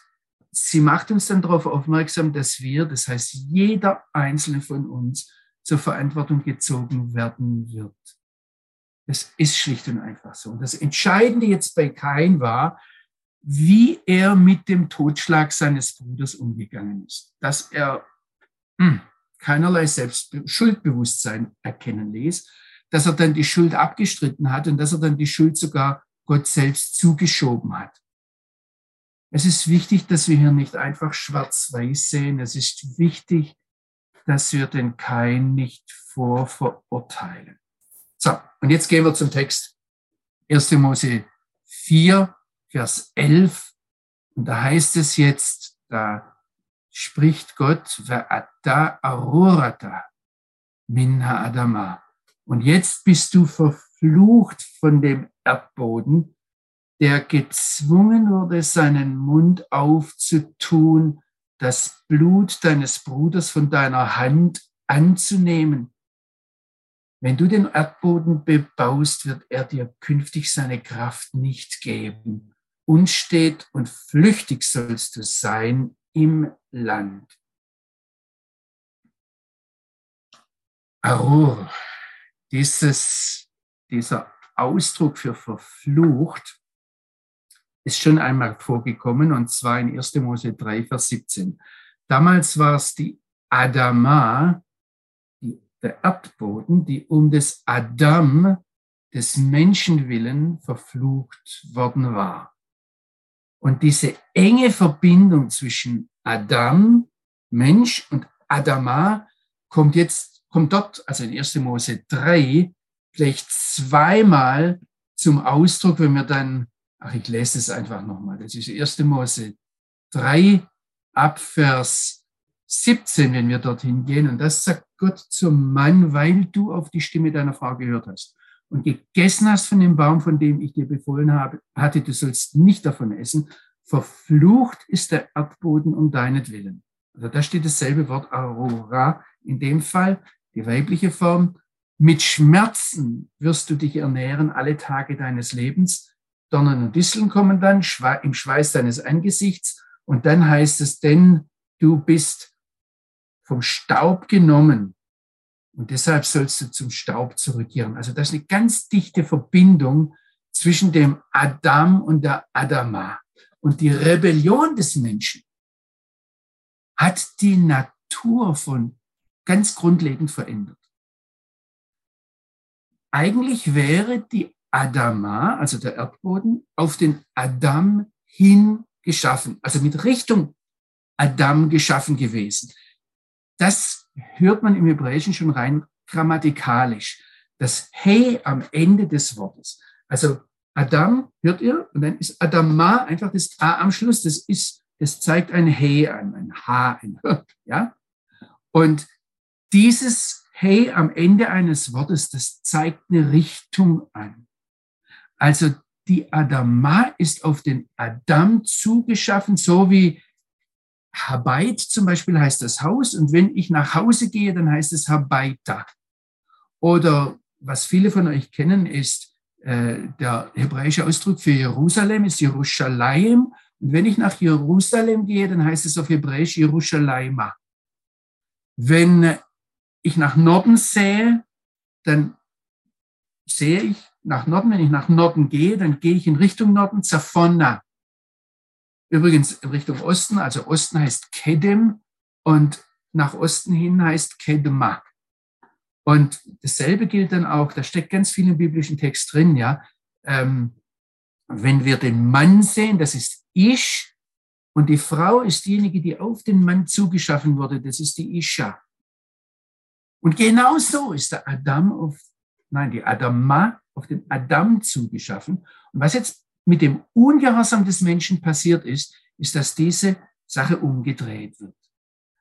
sie 0.51 0.81
macht 0.81 1.11
uns 1.11 1.27
dann 1.27 1.43
darauf 1.43 1.67
aufmerksam, 1.67 2.33
dass 2.33 2.61
wir, 2.61 2.87
das 2.87 3.09
heißt 3.09 3.35
jeder 3.35 4.05
einzelne 4.13 4.61
von 4.61 4.87
uns, 4.89 5.33
zur 5.63 5.79
Verantwortung 5.79 6.45
gezogen 6.45 7.15
werden 7.15 7.71
wird. 7.73 7.97
Das 9.09 9.33
ist 9.37 9.57
schlicht 9.57 9.89
und 9.89 10.01
einfach 10.01 10.35
so. 10.35 10.51
Und 10.51 10.63
das 10.63 10.75
Entscheidende 10.75 11.47
jetzt 11.47 11.75
bei 11.75 11.89
Kain 11.89 12.41
war, 12.41 12.81
wie 13.43 14.01
er 14.07 14.35
mit 14.35 14.69
dem 14.69 14.89
Totschlag 14.89 15.53
seines 15.53 15.97
Bruders 15.97 16.35
umgegangen 16.35 17.07
ist. 17.07 17.35
Dass 17.41 17.71
er 17.71 18.05
mh, 18.79 18.91
hm, 18.91 19.01
keinerlei 19.47 19.87
Selbst 19.87 20.37
Schuldbewusstsein 20.45 21.55
erkennen 21.63 22.13
ließ, 22.13 22.51
dass 22.91 23.07
er 23.07 23.13
dann 23.13 23.33
die 23.33 23.45
Schuld 23.45 23.77
abgestritten 23.77 24.51
hat 24.51 24.67
und 24.67 24.77
dass 24.77 24.93
er 24.93 24.99
dann 24.99 25.17
die 25.17 25.29
Schuld 25.29 25.57
sogar 25.57 26.03
Gott 26.27 26.49
selbst 26.49 26.97
zugeschoben 26.97 27.79
hat. 27.79 27.97
Es 29.31 29.45
ist 29.45 29.69
wichtig, 29.69 30.09
dass 30.09 30.29
wir 30.29 30.37
hier 30.37 30.51
nicht 30.51 30.75
einfach 30.75 31.15
schwarz-weiß 31.15 32.11
sehen. 32.11 32.41
Es 32.41 32.57
ist 32.57 32.99
wichtig, 32.99 33.55
dass 34.25 34.53
wir 34.53 34.67
den 34.67 34.97
Kain 34.97 35.55
nicht 35.55 35.89
vorverurteilen. 35.93 37.61
So, 38.19 38.37
und 38.61 38.71
jetzt 38.71 38.89
gehen 38.89 39.05
wir 39.05 39.15
zum 39.15 39.31
Text. 39.31 39.77
1. 40.51 40.73
Mose 40.73 41.25
4, 41.67 42.35
Vers 42.69 43.13
11. 43.15 43.73
Und 44.35 44.47
da 44.47 44.63
heißt 44.63 44.97
es 44.97 45.17
jetzt, 45.17 45.79
da 45.89 46.36
spricht 46.99 47.57
Gott, 47.57 47.89
Ve'ata 48.07 48.99
arurata 49.03 50.07
minha 50.89 51.45
adama. 51.45 52.03
Und 52.47 52.63
jetzt 52.63 53.05
bist 53.05 53.35
du 53.35 53.45
verflucht 53.45 54.63
von 54.81 55.03
dem 55.03 55.29
Erdboden, 55.45 56.37
der 56.99 57.21
gezwungen 57.21 58.31
wurde, 58.31 58.63
seinen 58.63 59.15
Mund 59.19 59.71
aufzutun, 59.71 61.21
das 61.59 62.03
Blut 62.09 62.65
deines 62.65 63.01
Bruders 63.01 63.51
von 63.51 63.69
deiner 63.69 64.17
Hand 64.17 64.63
anzunehmen. 64.87 65.93
Wenn 67.21 67.37
du 67.37 67.47
den 67.47 67.67
Erdboden 67.67 68.43
bebaust, 68.43 69.27
wird 69.27 69.45
er 69.51 69.65
dir 69.65 69.95
künftig 70.01 70.51
seine 70.51 70.81
Kraft 70.81 71.35
nicht 71.35 71.83
geben. 71.83 72.55
Unstet 72.89 73.69
und 73.73 73.91
flüchtig 73.91 74.63
sollst 74.65 75.17
du 75.17 75.23
sein 75.23 75.95
im 76.15 76.51
Land. 76.77 77.39
Arur, 81.03 81.71
dieses, 82.51 83.49
dieser 83.91 84.33
Ausdruck 84.55 85.19
für 85.19 85.35
verflucht 85.35 86.61
ist 87.85 88.01
schon 88.01 88.19
einmal 88.19 88.57
vorgekommen, 88.59 89.33
und 89.33 89.49
zwar 89.49 89.79
in 89.79 89.97
1. 89.97 90.17
Mose 90.17 90.53
3, 90.53 90.87
Vers 90.87 91.09
17. 91.09 91.61
Damals 92.09 92.59
war 92.59 92.75
es 92.75 92.95
die 92.95 93.21
Adama, 93.49 94.63
die, 95.41 95.63
der 95.81 96.03
Erdboden, 96.03 96.85
die 96.85 97.07
um 97.07 97.31
des 97.31 97.63
Adam, 97.65 98.59
des 99.15 99.37
Menschen 99.37 100.09
willen, 100.09 100.59
verflucht 100.61 101.69
worden 101.73 102.15
war. 102.15 102.56
Und 103.61 103.83
diese 103.83 104.15
enge 104.35 104.71
Verbindung 104.71 105.51
zwischen 105.51 106.09
Adam, 106.25 107.09
Mensch 107.51 108.07
und 108.11 108.27
Adama 108.49 109.27
kommt 109.69 109.97
jetzt, 109.97 110.45
kommt 110.49 110.73
dort, 110.73 111.03
also 111.07 111.25
in 111.25 111.37
1. 111.37 111.57
Mose 111.57 112.05
3, 112.09 112.73
vielleicht 113.13 113.47
zweimal 113.51 114.81
zum 115.17 115.45
Ausdruck, 115.45 116.01
wenn 116.01 116.13
wir 116.13 116.25
dann 116.25 116.69
Ach, 116.99 117.15
ich 117.15 117.29
lese 117.29 117.59
es 117.59 117.71
einfach 117.71 118.03
nochmal. 118.03 118.39
Das 118.39 118.55
ist 118.55 118.69
1. 118.69 118.99
Mose 119.01 119.55
3 120.13 120.67
ab 121.13 121.39
Vers 121.39 122.25
17, 122.67 123.33
wenn 123.33 123.49
wir 123.49 123.59
dorthin 123.59 124.05
gehen. 124.05 124.29
Und 124.29 124.39
das 124.39 124.65
sagt 124.65 124.87
Gott 124.97 125.19
zum 125.19 125.73
Mann, 125.73 126.13
weil 126.13 126.47
du 126.47 126.73
auf 126.73 126.91
die 126.91 127.01
Stimme 127.01 127.31
deiner 127.31 127.53
Frau 127.53 127.77
gehört 127.77 128.07
hast 128.07 128.36
und 128.69 128.85
gegessen 128.85 129.51
hast 129.51 129.67
von 129.67 129.81
dem 129.81 129.97
Baum, 129.97 130.21
von 130.21 130.39
dem 130.39 130.61
ich 130.61 130.73
dir 130.73 130.87
befohlen 130.87 131.33
habe, 131.33 131.61
hatte, 131.75 132.01
du 132.01 132.13
sollst 132.13 132.57
nicht 132.57 132.85
davon 132.85 133.13
essen. 133.13 133.49
Verflucht 133.85 134.79
ist 134.89 135.13
der 135.13 135.29
Erdboden 135.35 135.95
um 135.95 136.11
deinetwillen. 136.11 136.83
Also 137.15 137.29
da 137.29 137.43
steht 137.43 137.65
dasselbe 137.65 138.09
Wort 138.09 138.33
Aurora 138.33 139.25
in 139.45 139.61
dem 139.61 139.81
Fall, 139.81 140.23
die 140.55 140.67
weibliche 140.67 141.11
Form. 141.11 141.59
Mit 141.99 142.21
Schmerzen 142.23 143.31
wirst 143.39 143.71
du 143.71 143.77
dich 143.77 143.97
ernähren 143.97 144.51
alle 144.51 144.77
Tage 144.77 145.17
deines 145.17 145.53
Lebens. 145.53 146.13
Dornen 146.51 146.85
und 146.85 146.97
Disteln 146.97 147.29
kommen 147.29 147.61
dann 147.61 147.83
im 148.23 148.35
Schweiß 148.35 148.73
deines 148.73 149.01
Angesichts 149.01 149.83
und 150.05 150.27
dann 150.27 150.49
heißt 150.49 150.81
es, 150.81 151.01
denn 151.01 151.49
du 151.79 151.99
bist 151.99 152.55
vom 153.45 153.63
Staub 153.63 154.29
genommen 154.29 154.96
und 155.77 155.91
deshalb 155.91 156.25
sollst 156.25 156.61
du 156.61 156.71
zum 156.71 156.91
Staub 156.91 157.39
zurückkehren. 157.39 157.97
Also 157.97 158.13
das 158.13 158.29
ist 158.29 158.35
eine 158.35 158.45
ganz 158.45 158.89
dichte 158.89 159.25
Verbindung 159.25 160.17
zwischen 160.53 160.91
dem 160.91 161.23
Adam 161.33 162.03
und 162.03 162.23
der 162.23 162.47
Adama. 162.55 163.21
Und 163.61 163.81
die 163.81 163.91
Rebellion 163.91 164.75
des 164.75 164.97
Menschen 164.97 165.43
hat 166.97 167.41
die 167.41 167.57
Natur 167.57 168.57
von 168.57 168.99
ganz 169.45 169.75
grundlegend 169.75 170.31
verändert. 170.31 170.79
Eigentlich 173.11 173.75
wäre 173.75 174.21
die 174.21 174.55
Adama, 174.71 175.57
also 175.57 175.79
der 175.79 175.97
Erdboden, 175.97 176.67
auf 176.75 176.97
den 176.97 177.23
Adam 177.35 178.13
hin 178.25 178.85
geschaffen, 179.03 179.59
also 179.63 179.81
mit 179.81 180.05
Richtung 180.05 180.55
Adam 181.19 181.69
geschaffen 181.69 182.17
gewesen. 182.17 182.73
Das 183.59 184.06
hört 184.17 184.63
man 184.63 184.77
im 184.77 184.87
Hebräischen 184.87 185.35
schon 185.35 185.51
rein 185.51 185.85
grammatikalisch. 186.07 187.23
Das 187.59 187.91
He 187.93 188.41
am 188.45 188.65
Ende 188.73 189.07
des 189.07 189.37
Wortes. 189.37 189.81
Also 190.09 190.41
Adam, 190.75 191.33
hört 191.43 191.61
ihr? 191.61 191.89
Und 191.95 192.03
dann 192.03 192.19
ist 192.19 192.41
Adama 192.41 193.05
einfach 193.05 193.33
das 193.33 193.57
A 193.59 193.81
am 193.81 193.91
Schluss. 193.91 194.23
Das 194.23 194.39
ist, 194.39 194.85
das 194.99 195.21
zeigt 195.21 195.51
ein 195.51 195.67
He 195.67 196.09
an, 196.09 196.35
ein 196.35 196.53
H, 196.55 197.01
ein 197.03 197.19
H, 197.25 197.45
ja? 197.65 197.95
Und 198.73 199.07
dieses 199.73 200.47
He 200.53 200.91
am 200.91 201.11
Ende 201.11 201.49
eines 201.49 201.93
Wortes, 201.93 202.31
das 202.31 202.63
zeigt 202.63 203.03
eine 203.11 203.33
Richtung 203.33 204.09
an. 204.13 204.47
Also 205.39 205.75
die 206.09 206.33
Adama 206.33 207.15
ist 207.19 207.45
auf 207.45 207.63
den 207.63 207.89
Adam 207.97 208.65
zugeschaffen, 208.65 209.57
so 209.57 209.91
wie 209.91 210.23
Habait 211.17 211.81
zum 211.81 212.07
Beispiel 212.07 212.39
heißt 212.39 212.63
das 212.63 212.83
Haus. 212.83 213.15
Und 213.15 213.33
wenn 213.33 213.57
ich 213.57 213.71
nach 213.71 213.95
Hause 213.95 214.31
gehe, 214.31 214.53
dann 214.53 214.71
heißt 214.71 214.93
es 214.93 215.09
Habaita. 215.09 215.87
Oder 216.81 217.39
was 217.59 217.87
viele 217.87 218.11
von 218.11 218.27
euch 218.29 218.53
kennen, 218.53 218.87
ist 218.87 219.35
äh, 219.63 220.09
der 220.21 220.53
hebräische 220.55 221.05
Ausdruck 221.07 221.41
für 221.41 221.53
Jerusalem 221.53 222.25
ist 222.25 222.41
Jerusalem. 222.41 223.53
Und 223.81 223.93
wenn 223.93 224.07
ich 224.07 224.19
nach 224.19 224.41
Jerusalem 224.41 225.27
gehe, 225.27 225.49
dann 225.49 225.65
heißt 225.65 225.87
es 225.87 225.99
auf 225.99 226.09
Hebräisch 226.09 226.57
Jerusalema. 226.57 227.55
Wenn 228.77 229.39
ich 230.03 230.17
nach 230.17 230.37
Norden 230.37 230.77
sehe, 230.77 231.45
dann 232.05 232.37
sehe 233.47 233.81
ich 233.83 233.97
nach 234.23 234.47
Norden. 234.47 234.71
Wenn 234.71 234.85
ich 234.85 234.91
nach 234.91 235.09
Norden 235.09 235.49
gehe, 235.49 235.79
dann 235.79 235.99
gehe 235.99 236.15
ich 236.15 236.27
in 236.27 236.37
Richtung 236.37 236.73
Norden, 236.73 237.03
Zafonna. 237.03 237.83
Übrigens 239.09 239.53
in 239.53 239.71
Richtung 239.71 240.01
Osten, 240.01 240.39
also 240.39 240.67
Osten 240.67 240.99
heißt 240.99 241.33
Kedem 241.33 242.03
und 242.45 242.85
nach 243.13 243.35
Osten 243.35 243.73
hin 243.73 244.03
heißt 244.03 244.39
Kedma. 244.39 245.03
Und 246.05 246.41
dasselbe 246.63 247.07
gilt 247.07 247.33
dann 247.33 247.47
auch, 247.47 247.73
da 247.73 247.83
steckt 247.83 248.11
ganz 248.11 248.31
viel 248.31 248.49
im 248.49 248.59
biblischen 248.59 248.97
Text 248.97 249.33
drin, 249.33 249.57
ja. 249.57 249.83
Ähm, 250.25 250.77
wenn 251.49 251.85
wir 251.85 251.97
den 251.97 252.29
Mann 252.31 252.63
sehen, 252.63 252.99
das 252.99 253.15
ist 253.15 253.45
Ich, 253.53 254.17
Und 254.77 254.91
die 254.91 254.99
Frau 254.99 255.41
ist 255.41 255.65
diejenige, 255.65 256.03
die 256.03 256.21
auf 256.21 256.43
den 256.43 256.63
Mann 256.63 256.87
zugeschaffen 256.87 257.57
wurde. 257.57 257.81
Das 257.81 257.99
ist 257.99 258.19
die 258.19 258.37
Isha. 258.37 258.79
Und 260.23 260.37
genau 260.37 260.77
so 260.77 261.15
ist 261.15 261.33
der 261.33 261.49
Adam 261.49 261.93
auf, 261.93 262.21
nein, 262.69 262.91
die 262.91 263.03
Adama 263.03 263.81
auf 263.95 264.07
den 264.07 264.27
Adam 264.29 264.83
zugeschaffen. 264.83 265.67
Und 265.93 266.01
was 266.01 266.13
jetzt 266.13 266.46
mit 266.67 266.83
dem 266.83 267.05
Ungehorsam 267.15 267.85
des 267.85 268.01
Menschen 268.01 268.41
passiert 268.41 268.85
ist, 268.85 269.15
ist, 269.39 269.55
dass 269.55 269.75
diese 269.75 270.17
Sache 270.47 270.79
umgedreht 270.79 271.59
wird. 271.61 271.77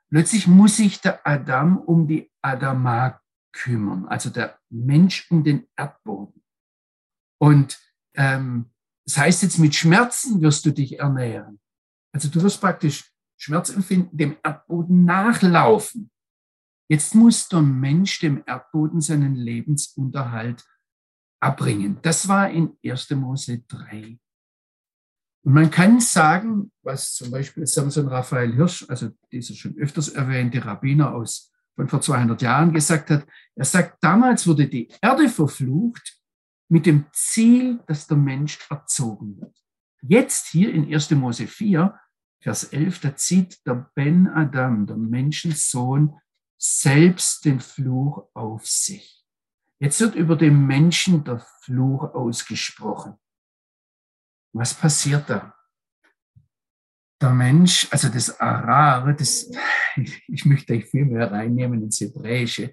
Plötzlich 0.09 0.47
muss 0.47 0.77
sich 0.77 1.01
der 1.01 1.25
Adam 1.25 1.77
um 1.77 2.07
die 2.07 2.31
Adama 2.41 3.21
kümmern, 3.53 4.05
also 4.07 4.29
der 4.29 4.59
Mensch 4.69 5.29
um 5.31 5.43
den 5.43 5.67
Erdboden. 5.75 6.43
Und 7.39 7.79
ähm, 8.15 8.71
das 9.05 9.17
heißt 9.17 9.43
jetzt, 9.43 9.59
mit 9.59 9.75
Schmerzen 9.75 10.41
wirst 10.41 10.65
du 10.65 10.71
dich 10.71 10.99
ernähren. 10.99 11.59
Also 12.11 12.29
du 12.29 12.41
wirst 12.41 12.59
praktisch 12.59 13.11
Schmerzempfinden 13.37 14.17
dem 14.17 14.37
Erdboden 14.43 15.05
nachlaufen. 15.05 16.09
Jetzt 16.89 17.13
muss 17.15 17.47
der 17.49 17.61
Mensch 17.61 18.19
dem 18.19 18.43
Erdboden 18.45 19.01
seinen 19.01 19.35
Lebensunterhalt 19.35 20.65
abbringen. 21.39 21.99
Das 22.01 22.27
war 22.27 22.49
in 22.49 22.77
1. 22.83 23.11
Mose 23.11 23.63
3. 23.67 24.17
Und 25.43 25.53
man 25.53 25.69
kann 25.69 25.99
sagen, 25.99 26.71
was 26.81 27.13
zum 27.13 27.29
Beispiel 27.29 27.67
Samson 27.67 28.07
Raphael 28.07 28.53
Hirsch, 28.55 28.85
also 28.89 29.09
dieser 29.31 29.53
schon 29.53 29.77
öfters 29.77 30.09
erwähnte 30.09 30.63
Rabbiner 30.65 31.13
aus 31.13 31.51
von 31.75 31.87
vor 31.87 32.01
200 32.01 32.41
Jahren 32.41 32.73
gesagt 32.73 33.09
hat, 33.09 33.27
er 33.55 33.65
sagt, 33.65 34.03
damals 34.03 34.47
wurde 34.47 34.67
die 34.67 34.89
Erde 35.01 35.29
verflucht 35.29 36.19
mit 36.69 36.85
dem 36.85 37.05
Ziel, 37.11 37.79
dass 37.85 38.07
der 38.07 38.17
Mensch 38.17 38.59
erzogen 38.69 39.39
wird. 39.39 39.55
Jetzt 40.01 40.47
hier 40.47 40.73
in 40.73 40.91
1. 40.91 41.11
Mose 41.11 41.47
4, 41.47 41.93
Vers 42.41 42.65
11, 42.65 42.99
da 42.99 43.15
zieht 43.15 43.65
der 43.65 43.91
Ben 43.95 44.27
Adam, 44.27 44.85
der 44.85 44.97
Menschensohn, 44.97 46.15
selbst 46.57 47.45
den 47.45 47.59
Fluch 47.59 48.29
auf 48.33 48.65
sich. 48.65 49.24
Jetzt 49.79 49.99
wird 49.99 50.15
über 50.15 50.35
den 50.35 50.65
Menschen 50.65 51.23
der 51.23 51.45
Fluch 51.61 52.13
ausgesprochen. 52.13 53.15
Was 54.53 54.73
passiert 54.73 55.29
da? 55.29 55.53
Der 57.21 57.31
Mensch, 57.31 57.87
also 57.91 58.09
das 58.09 58.39
Arar, 58.39 59.13
das, 59.13 59.51
ich 60.27 60.45
möchte 60.45 60.73
euch 60.73 60.85
viel 60.85 61.05
mehr 61.05 61.31
reinnehmen 61.31 61.83
ins 61.83 61.99
Hebräische. 61.99 62.71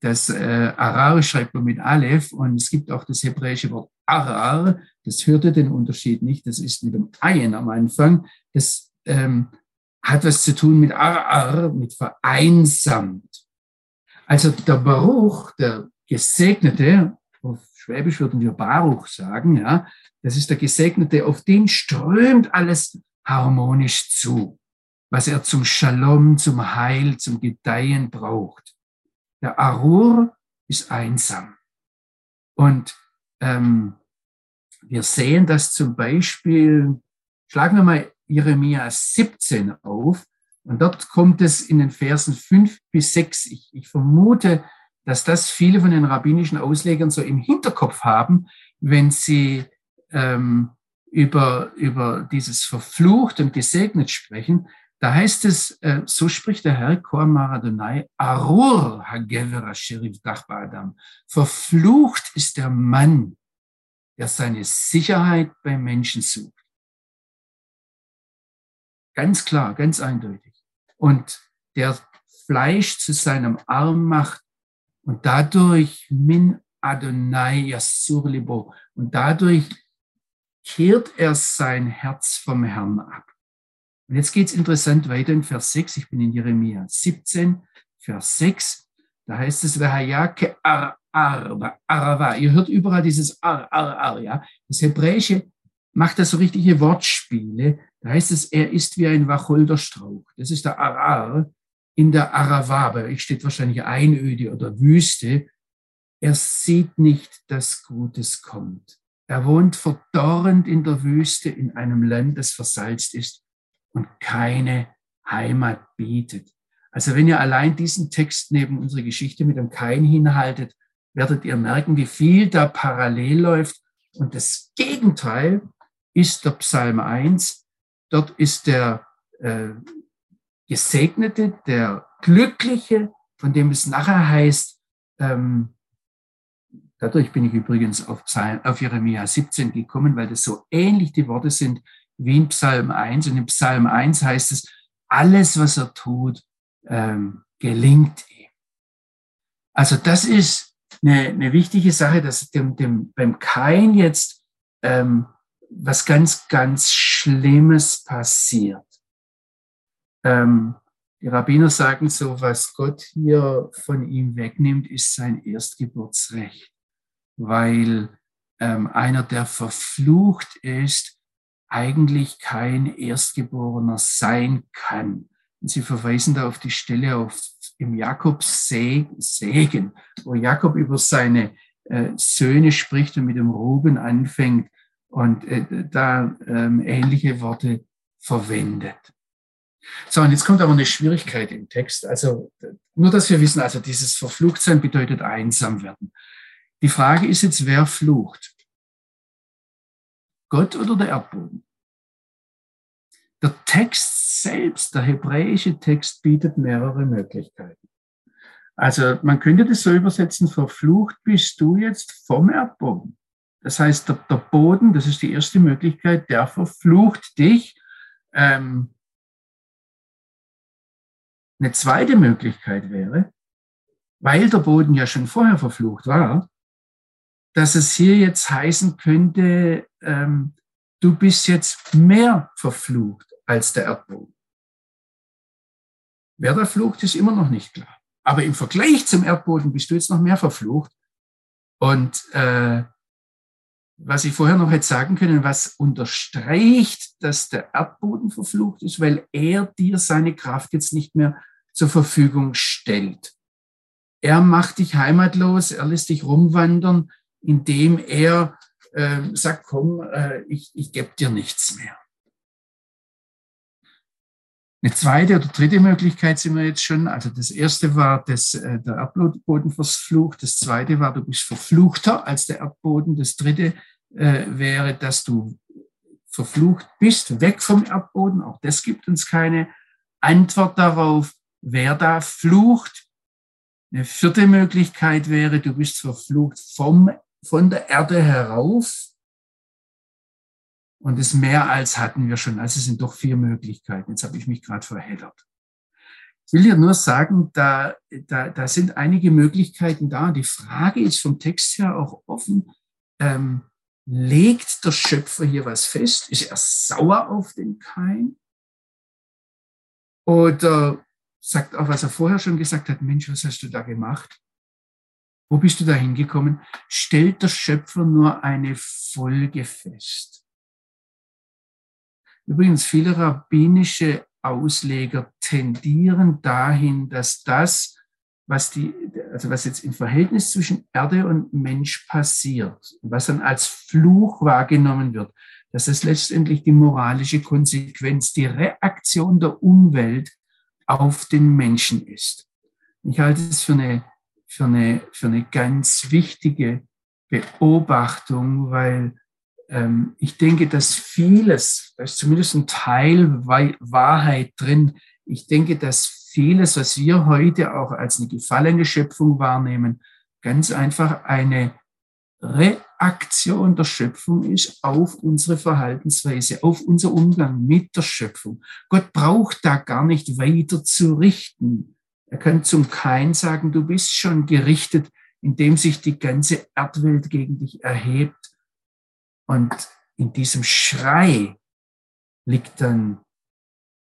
Das 0.00 0.28
äh, 0.30 0.72
Arar 0.76 1.22
schreibt 1.22 1.54
man 1.54 1.64
mit 1.64 1.78
Aleph 1.78 2.32
und 2.32 2.56
es 2.56 2.68
gibt 2.68 2.90
auch 2.90 3.04
das 3.04 3.22
hebräische 3.22 3.70
Wort 3.70 3.90
Arar. 4.04 4.80
Das 5.04 5.26
hörte 5.26 5.52
den 5.52 5.70
Unterschied 5.70 6.22
nicht. 6.22 6.46
Das 6.46 6.58
ist 6.58 6.82
mit 6.82 6.94
dem 6.94 7.10
Ayen 7.20 7.54
am 7.54 7.68
Anfang. 7.68 8.26
Das 8.52 8.92
ähm, 9.06 9.48
hat 10.04 10.24
was 10.24 10.42
zu 10.42 10.54
tun 10.54 10.80
mit 10.80 10.92
Arar, 10.92 11.72
mit 11.72 11.94
vereinsamt. 11.94 13.46
Also 14.26 14.50
der 14.50 14.78
Baruch, 14.78 15.52
der 15.52 15.88
Gesegnete, 16.12 17.16
auf 17.40 17.58
Schwäbisch 17.74 18.20
würden 18.20 18.38
wir 18.38 18.52
Baruch 18.52 19.06
sagen, 19.06 19.56
ja, 19.56 19.86
das 20.22 20.36
ist 20.36 20.50
der 20.50 20.58
Gesegnete, 20.58 21.24
auf 21.24 21.42
den 21.42 21.68
strömt 21.68 22.52
alles 22.52 23.00
harmonisch 23.24 24.10
zu, 24.10 24.58
was 25.10 25.26
er 25.26 25.42
zum 25.42 25.64
Shalom, 25.64 26.36
zum 26.36 26.74
Heil, 26.76 27.16
zum 27.16 27.40
Gedeihen 27.40 28.10
braucht. 28.10 28.74
Der 29.40 29.58
Arur 29.58 30.36
ist 30.68 30.90
einsam. 30.90 31.56
Und 32.56 32.94
ähm, 33.40 33.94
wir 34.82 35.02
sehen 35.02 35.46
das 35.46 35.72
zum 35.72 35.96
Beispiel, 35.96 37.00
schlagen 37.48 37.76
wir 37.76 37.84
mal 37.84 38.12
Jeremia 38.26 38.90
17 38.90 39.72
auf. 39.82 40.26
Und 40.64 40.82
dort 40.82 41.08
kommt 41.08 41.40
es 41.40 41.62
in 41.62 41.78
den 41.78 41.90
Versen 41.90 42.34
5 42.34 42.78
bis 42.92 43.14
6. 43.14 43.46
Ich, 43.46 43.70
ich 43.72 43.88
vermute, 43.88 44.62
dass 45.04 45.24
das 45.24 45.50
viele 45.50 45.80
von 45.80 45.90
den 45.90 46.04
rabbinischen 46.04 46.58
Auslegern 46.58 47.10
so 47.10 47.22
im 47.22 47.38
Hinterkopf 47.38 48.00
haben, 48.00 48.46
wenn 48.80 49.10
sie 49.10 49.64
ähm, 50.10 50.70
über, 51.10 51.72
über 51.74 52.28
dieses 52.30 52.64
verflucht 52.64 53.40
und 53.40 53.52
gesegnet 53.52 54.10
sprechen. 54.10 54.68
Da 54.98 55.14
heißt 55.14 55.44
es, 55.44 55.72
äh, 55.82 56.02
so 56.06 56.28
spricht 56.28 56.64
der 56.64 56.76
Herr, 56.76 56.96
Kor 56.96 57.26
Maradonai, 57.26 58.08
Arur 58.16 59.04
Hagever 59.04 59.74
Sheriff 59.74 60.18
Adam. 60.24 60.96
Verflucht 61.26 62.30
ist 62.34 62.56
der 62.56 62.70
Mann, 62.70 63.36
der 64.16 64.28
seine 64.28 64.64
Sicherheit 64.64 65.50
beim 65.64 65.82
Menschen 65.82 66.22
sucht. 66.22 66.54
Ganz 69.14 69.44
klar, 69.44 69.74
ganz 69.74 70.00
eindeutig. 70.00 70.54
Und 70.96 71.42
der 71.76 71.98
Fleisch 72.46 72.98
zu 72.98 73.12
seinem 73.12 73.58
Arm 73.66 74.04
macht 74.04 74.41
und 75.04 75.24
dadurch 75.24 76.06
min 76.10 76.58
Adonai 76.80 77.60
Yasur 77.60 78.28
Libo 78.28 78.74
und 78.94 79.14
dadurch 79.14 79.64
kehrt 80.64 81.12
er 81.16 81.34
sein 81.34 81.86
Herz 81.86 82.36
vom 82.36 82.64
Herrn 82.64 83.00
ab. 83.00 83.24
Und 84.08 84.16
jetzt 84.16 84.32
geht's 84.32 84.52
interessant 84.52 85.08
weiter 85.08 85.32
in 85.32 85.42
Vers 85.42 85.72
6. 85.72 85.96
Ich 85.96 86.10
bin 86.10 86.20
in 86.20 86.32
Jeremia 86.32 86.84
17, 86.88 87.62
Vers 87.98 88.38
6. 88.38 88.88
Da 89.26 89.38
heißt 89.38 89.64
es, 89.64 89.78
Vahayake 89.78 90.56
ar 90.62 90.98
ar 91.12 91.78
arava. 91.86 92.36
Ihr 92.36 92.52
hört 92.52 92.68
überall 92.68 93.02
dieses 93.02 93.42
ar 93.42 93.72
ar 93.72 93.98
ar, 93.98 94.20
ja. 94.20 94.44
Das 94.68 94.82
Hebräische 94.82 95.50
macht 95.92 96.18
da 96.18 96.24
so 96.24 96.36
richtige 96.36 96.80
Wortspiele. 96.80 97.78
Da 98.00 98.10
heißt 98.10 98.32
es, 98.32 98.46
er 98.46 98.70
ist 98.70 98.98
wie 98.98 99.06
ein 99.06 99.28
Wacholderstrauch. 99.28 100.24
Das 100.36 100.50
ist 100.50 100.64
der 100.64 100.78
Arar 100.78 101.50
in 101.94 102.12
der 102.12 102.34
Arava. 102.34 102.90
Bei 102.90 103.04
euch 103.04 103.22
steht 103.22 103.44
wahrscheinlich 103.44 103.82
Einöde 103.82 104.52
oder 104.52 104.78
Wüste. 104.78 105.46
Er 106.20 106.34
sieht 106.34 106.98
nicht, 106.98 107.42
dass 107.48 107.82
Gutes 107.82 108.42
kommt. 108.42 108.98
Er 109.26 109.44
wohnt 109.44 109.76
verdorrend 109.76 110.68
in 110.68 110.84
der 110.84 111.02
Wüste 111.02 111.48
in 111.48 111.76
einem 111.76 112.02
Land, 112.02 112.38
das 112.38 112.50
versalzt 112.50 113.14
ist 113.14 113.42
und 113.92 114.06
keine 114.20 114.88
Heimat 115.28 115.96
bietet. 115.96 116.50
Also 116.90 117.14
wenn 117.14 117.28
ihr 117.28 117.40
allein 117.40 117.74
diesen 117.74 118.10
Text 118.10 118.52
neben 118.52 118.78
unsere 118.78 119.02
Geschichte 119.02 119.44
mit 119.44 119.56
dem 119.56 119.70
Kain 119.70 120.04
hinhaltet, 120.04 120.74
werdet 121.14 121.44
ihr 121.44 121.56
merken, 121.56 121.96
wie 121.96 122.06
viel 122.06 122.48
da 122.48 122.68
parallel 122.68 123.40
läuft. 123.40 123.80
Und 124.14 124.34
das 124.34 124.72
Gegenteil 124.76 125.62
ist 126.14 126.44
der 126.44 126.50
Psalm 126.52 127.00
1. 127.00 127.66
Dort 128.10 128.30
ist 128.32 128.66
der 128.66 129.06
äh, 129.40 129.70
Gesegnete, 130.72 131.58
der 131.66 132.06
Glückliche, 132.22 133.12
von 133.36 133.52
dem 133.52 133.70
es 133.70 133.86
nachher 133.86 134.30
heißt, 134.30 134.80
ähm, 135.18 135.74
dadurch 136.98 137.30
bin 137.30 137.44
ich 137.44 137.52
übrigens 137.52 138.08
auf, 138.08 138.24
Psalm, 138.24 138.58
auf 138.64 138.80
Jeremia 138.80 139.26
17 139.26 139.72
gekommen, 139.72 140.16
weil 140.16 140.28
das 140.28 140.44
so 140.44 140.64
ähnlich 140.70 141.12
die 141.12 141.28
Worte 141.28 141.50
sind 141.50 141.82
wie 142.16 142.38
in 142.38 142.48
Psalm 142.48 142.90
1. 142.90 143.26
Und 143.26 143.36
in 143.36 143.44
Psalm 143.44 143.86
1 143.86 144.22
heißt 144.22 144.52
es, 144.52 144.66
alles, 145.08 145.58
was 145.58 145.76
er 145.76 145.92
tut, 145.92 146.42
ähm, 146.86 147.42
gelingt 147.58 148.24
ihm. 148.30 148.48
Also 149.74 149.96
das 149.96 150.24
ist 150.24 150.74
eine, 151.02 151.28
eine 151.28 151.52
wichtige 151.52 151.92
Sache, 151.92 152.22
dass 152.22 152.50
dem, 152.50 152.76
dem, 152.76 153.12
beim 153.12 153.38
Kain 153.38 153.92
jetzt 153.92 154.42
ähm, 154.80 155.26
was 155.68 156.06
ganz, 156.06 156.48
ganz 156.48 156.90
Schlimmes 156.92 158.04
passiert. 158.04 158.86
Ähm, 160.24 160.74
die 161.20 161.28
Rabbiner 161.28 161.70
sagen 161.70 162.08
so, 162.08 162.40
was 162.40 162.74
Gott 162.74 163.02
hier 163.02 163.70
von 163.72 164.08
ihm 164.08 164.34
wegnimmt, 164.34 164.90
ist 164.90 165.14
sein 165.14 165.42
Erstgeburtsrecht, 165.44 166.72
weil 167.36 168.18
ähm, 168.58 168.88
einer, 168.88 169.22
der 169.22 169.46
verflucht 169.46 170.56
ist, 170.62 171.16
eigentlich 171.68 172.38
kein 172.38 172.86
Erstgeborener 172.96 173.98
sein 173.98 174.64
kann. 174.72 175.28
Und 175.60 175.68
sie 175.68 175.82
verweisen 175.82 176.34
da 176.34 176.48
auf 176.48 176.58
die 176.58 176.70
Stelle 176.70 177.16
auf, 177.16 177.40
im 177.78 177.94
Jakobs 177.94 178.68
Segen, 178.68 179.92
wo 180.24 180.34
Jakob 180.34 180.76
über 180.76 180.98
seine 180.98 181.56
äh, 181.84 182.10
Söhne 182.16 182.72
spricht 182.72 183.16
und 183.16 183.24
mit 183.24 183.36
dem 183.36 183.50
Ruben 183.50 183.96
anfängt 183.96 184.70
und 185.08 185.44
äh, 185.44 185.86
da 185.88 186.36
ähm, 186.46 186.80
ähnliche 186.80 187.40
Worte 187.40 187.84
verwendet. 188.18 189.12
So, 190.08 190.22
und 190.22 190.30
jetzt 190.30 190.44
kommt 190.44 190.60
aber 190.60 190.72
eine 190.72 190.86
Schwierigkeit 190.86 191.50
im 191.50 191.68
Text. 191.68 192.06
Also 192.06 192.52
nur, 192.94 193.10
dass 193.10 193.28
wir 193.30 193.40
wissen, 193.40 193.60
also 193.60 193.80
dieses 193.80 194.14
Verfluchtsein 194.14 194.80
bedeutet 194.80 195.22
einsam 195.22 195.82
werden. 195.82 196.12
Die 196.82 196.88
Frage 196.88 197.26
ist 197.26 197.42
jetzt, 197.42 197.66
wer 197.66 197.86
flucht? 197.86 198.54
Gott 200.48 200.76
oder 200.76 200.96
der 200.96 201.08
Erdboden? 201.08 201.64
Der 203.42 203.54
Text 203.64 204.42
selbst, 204.42 204.94
der 204.94 205.02
hebräische 205.02 205.78
Text 205.78 206.22
bietet 206.22 206.58
mehrere 206.58 207.04
Möglichkeiten. 207.04 207.88
Also 208.76 209.18
man 209.22 209.40
könnte 209.40 209.64
das 209.64 209.82
so 209.82 209.92
übersetzen, 209.92 210.48
verflucht 210.48 211.16
bist 211.24 211.60
du 211.60 211.76
jetzt 211.76 212.26
vom 212.26 212.50
Erdboden. 212.50 213.16
Das 213.60 213.78
heißt, 213.78 214.08
der, 214.08 214.16
der 214.28 214.36
Boden, 214.36 214.92
das 214.92 215.06
ist 215.06 215.22
die 215.22 215.32
erste 215.32 215.60
Möglichkeit, 215.60 216.28
der 216.28 216.46
verflucht 216.46 217.38
dich. 217.38 217.80
Ähm, 218.32 218.94
Eine 221.62 221.70
zweite 221.70 222.16
Möglichkeit 222.16 222.90
wäre, 222.90 223.32
weil 224.18 224.50
der 224.50 224.58
Boden 224.58 224.94
ja 224.94 225.06
schon 225.06 225.28
vorher 225.28 225.58
verflucht 225.58 226.08
war, 226.08 226.50
dass 227.54 227.76
es 227.76 227.92
hier 227.92 228.16
jetzt 228.16 228.50
heißen 228.50 228.96
könnte, 228.96 229.86
ähm, 230.00 230.56
du 230.98 231.14
bist 231.14 231.46
jetzt 231.46 231.94
mehr 231.94 232.50
verflucht 232.56 233.32
als 233.46 233.72
der 233.72 233.84
Erdboden. 233.84 234.34
Wer 236.36 236.54
da 236.54 236.64
flucht, 236.64 237.00
ist 237.04 237.14
immer 237.14 237.30
noch 237.30 237.48
nicht 237.48 237.74
klar. 237.74 237.96
Aber 238.24 238.42
im 238.42 238.54
Vergleich 238.54 239.06
zum 239.06 239.22
Erdboden 239.22 239.72
bist 239.72 239.88
du 239.88 239.94
jetzt 239.94 240.10
noch 240.10 240.20
mehr 240.20 240.36
verflucht. 240.36 240.90
Und 241.78 242.28
äh, 242.32 242.82
was 243.98 244.24
ich 244.24 244.32
vorher 244.32 244.56
noch 244.56 244.72
hätte 244.72 244.84
sagen 244.84 245.14
können, 245.14 245.44
was 245.44 245.76
unterstreicht, 245.76 247.22
dass 247.22 247.50
der 247.50 247.72
Erdboden 247.72 248.32
verflucht 248.32 248.82
ist, 248.82 248.98
weil 248.98 249.28
er 249.30 249.66
dir 249.66 249.98
seine 249.98 250.34
Kraft 250.34 250.72
jetzt 250.72 250.92
nicht 250.92 251.14
mehr 251.14 251.40
zur 251.72 251.88
Verfügung 251.88 252.54
stellt. 252.54 253.34
Er 254.20 254.40
macht 254.40 254.78
dich 254.78 254.94
heimatlos, 254.94 255.72
er 255.72 255.86
lässt 255.86 256.08
dich 256.08 256.24
rumwandern, 256.24 257.10
indem 257.40 257.98
er 257.98 258.58
äh, 258.92 259.20
sagt, 259.34 259.66
komm, 259.66 260.02
äh, 260.12 260.42
ich, 260.42 260.70
ich 260.74 260.92
gebe 260.92 261.10
dir 261.18 261.30
nichts 261.30 261.76
mehr. 261.76 261.96
Eine 264.84 264.94
zweite 264.94 265.36
oder 265.36 265.46
dritte 265.46 265.78
Möglichkeit 265.78 266.40
sind 266.40 266.56
wir 266.56 266.64
jetzt 266.64 266.82
schon. 266.82 267.06
Also 267.06 267.30
das 267.30 267.52
erste 267.52 267.94
war 267.94 268.24
das, 268.24 268.54
äh, 268.54 268.80
der 268.80 268.96
Erdboden 268.96 269.70
verflucht. 269.70 270.42
Das 270.42 270.56
zweite 270.56 270.98
war, 270.98 271.12
du 271.12 271.24
bist 271.24 271.42
verfluchter 271.42 272.26
als 272.26 272.46
der 272.46 272.58
Erdboden. 272.58 273.16
Das 273.16 273.36
dritte 273.36 273.74
äh, 274.14 274.44
wäre, 274.48 274.94
dass 274.94 275.22
du 275.22 275.56
verflucht 276.28 276.88
bist, 276.98 277.40
weg 277.40 277.62
vom 277.62 277.84
Erdboden. 277.84 278.42
Auch 278.42 278.58
das 278.60 278.82
gibt 278.82 279.06
uns 279.06 279.26
keine 279.26 279.68
Antwort 280.20 280.78
darauf, 280.78 281.32
wer 281.62 281.94
da 281.94 282.20
flucht. 282.20 283.08
Eine 283.92 284.04
vierte 284.04 284.46
Möglichkeit 284.46 285.28
wäre, 285.28 285.60
du 285.60 285.74
bist 285.74 285.98
verflucht 285.98 286.58
vom, 286.74 287.10
von 287.44 287.70
der 287.70 287.88
Erde 287.88 288.22
herauf. 288.22 289.08
Und 291.02 291.18
das 291.18 291.34
mehr 291.34 291.68
als 291.68 291.98
hatten 291.98 292.28
wir 292.28 292.36
schon. 292.36 292.60
Also 292.60 292.78
es 292.78 292.84
sind 292.84 293.00
doch 293.00 293.14
vier 293.14 293.36
Möglichkeiten. 293.36 294.12
Jetzt 294.12 294.22
habe 294.22 294.36
ich 294.38 294.46
mich 294.46 294.62
gerade 294.62 294.86
verheddert. 294.86 295.46
Ich 296.46 296.52
will 296.52 296.62
dir 296.62 296.76
nur 296.76 296.94
sagen, 296.94 297.50
da, 297.52 297.96
da, 298.10 298.50
da 298.50 298.68
sind 298.68 298.96
einige 298.96 299.30
Möglichkeiten 299.30 300.08
da. 300.08 300.30
Die 300.30 300.44
Frage 300.44 301.00
ist 301.00 301.20
vom 301.20 301.38
Text 301.38 301.78
her 301.78 301.96
auch 301.96 302.22
offen. 302.26 302.70
Ähm, 303.20 303.62
legt 304.06 304.84
der 304.84 304.92
Schöpfer 304.92 305.44
hier 305.44 305.64
was 305.64 305.84
fest? 305.84 306.30
Ist 306.30 306.50
er 306.50 306.56
sauer 306.56 307.30
auf 307.30 307.54
den 307.54 307.78
Kain? 307.78 308.36
Oder 310.24 311.04
sagt 311.42 311.74
auch, 311.74 311.88
was 311.88 312.04
er 312.04 312.08
vorher 312.08 312.38
schon 312.38 312.56
gesagt 312.56 312.88
hat, 312.88 313.02
Mensch, 313.02 313.28
was 313.30 313.44
hast 313.44 313.62
du 313.62 313.68
da 313.68 313.82
gemacht? 313.82 314.40
Wo 315.50 315.58
bist 315.58 315.80
du 315.80 315.84
da 315.84 315.92
hingekommen? 315.92 316.60
Stellt 316.88 317.42
der 317.42 317.48
Schöpfer 317.48 318.04
nur 318.04 318.42
eine 318.42 318.74
Folge 318.76 319.64
fest. 319.64 320.44
Übrigens, 322.46 322.84
viele 322.84 323.16
rabbinische 323.16 324.24
Ausleger 324.42 325.32
tendieren 325.40 326.40
dahin, 326.42 327.08
dass 327.08 327.42
das, 327.42 327.96
was 328.48 328.70
die, 328.70 328.94
also 329.32 329.50
was 329.50 329.64
jetzt 329.64 329.84
im 329.84 329.92
Verhältnis 329.92 330.52
zwischen 330.52 330.88
Erde 330.92 331.26
und 331.26 331.52
Mensch 331.52 332.06
passiert, 332.08 332.80
was 333.02 333.26
dann 333.26 333.42
als 333.42 333.66
Fluch 333.66 334.42
wahrgenommen 334.42 335.12
wird, 335.14 335.32
dass 335.70 335.88
es 335.88 336.02
letztendlich 336.02 336.64
die 336.64 336.72
moralische 336.72 337.40
Konsequenz, 337.40 338.32
die 338.32 338.46
Reaktion 338.46 339.38
der 339.38 339.62
Umwelt 339.62 340.32
auf 340.86 341.26
den 341.26 341.56
Menschen 341.56 342.06
ist. 342.06 342.46
Ich 343.02 343.18
halte 343.20 343.40
es 343.40 343.62
für 343.62 343.72
eine, 343.72 344.04
für 344.46 344.64
eine, 344.64 345.00
für 345.12 345.26
eine 345.26 345.44
ganz 345.50 346.10
wichtige 346.10 346.82
Beobachtung, 347.28 348.70
weil 348.70 349.14
ähm, 349.68 350.14
ich 350.18 350.36
denke, 350.36 350.66
dass 350.66 350.94
vieles, 350.94 351.94
da 351.96 352.04
ist 352.04 352.18
zumindest 352.18 352.54
ein 352.54 352.66
Teil 352.66 353.44
Wahrheit 353.46 354.52
drin. 354.56 354.98
Ich 355.24 355.46
denke, 355.46 355.76
dass 355.76 356.06
vieles, 356.06 356.76
was 356.76 356.98
wir 356.98 357.26
heute 357.26 357.74
auch 357.74 357.92
als 357.92 358.18
eine 358.18 358.28
gefallene 358.28 358.84
Schöpfung 358.84 359.38
wahrnehmen, 359.38 360.02
ganz 360.42 360.72
einfach 360.72 361.24
eine 361.24 361.74
Reaktion 363.02 363.74
der 363.74 363.84
Schöpfung 363.84 364.44
ist 364.44 364.78
auf 364.82 365.16
unsere 365.16 365.56
Verhaltensweise, 365.56 366.62
auf 366.62 366.80
unser 366.82 367.12
Umgang 367.12 367.66
mit 367.66 367.96
der 367.96 368.02
Schöpfung. 368.02 368.62
Gott 368.88 369.12
braucht 369.12 369.64
da 369.64 369.76
gar 369.76 370.04
nicht 370.04 370.38
weiter 370.38 370.84
zu 370.84 371.14
richten. 371.14 371.96
Er 372.26 372.38
kann 372.38 372.62
zum 372.62 372.88
Kein 372.88 373.34
sagen, 373.34 373.72
du 373.72 373.84
bist 373.84 374.12
schon 374.12 374.46
gerichtet, 374.46 375.10
indem 375.40 375.76
sich 375.76 376.00
die 376.00 376.18
ganze 376.18 376.68
Erdwelt 376.76 377.28
gegen 377.28 377.58
dich 377.58 377.82
erhebt 377.82 378.54
und 379.46 379.90
in 380.16 380.32
diesem 380.32 380.62
Schrei 380.62 381.58
liegt 382.46 382.80
dann 382.80 383.20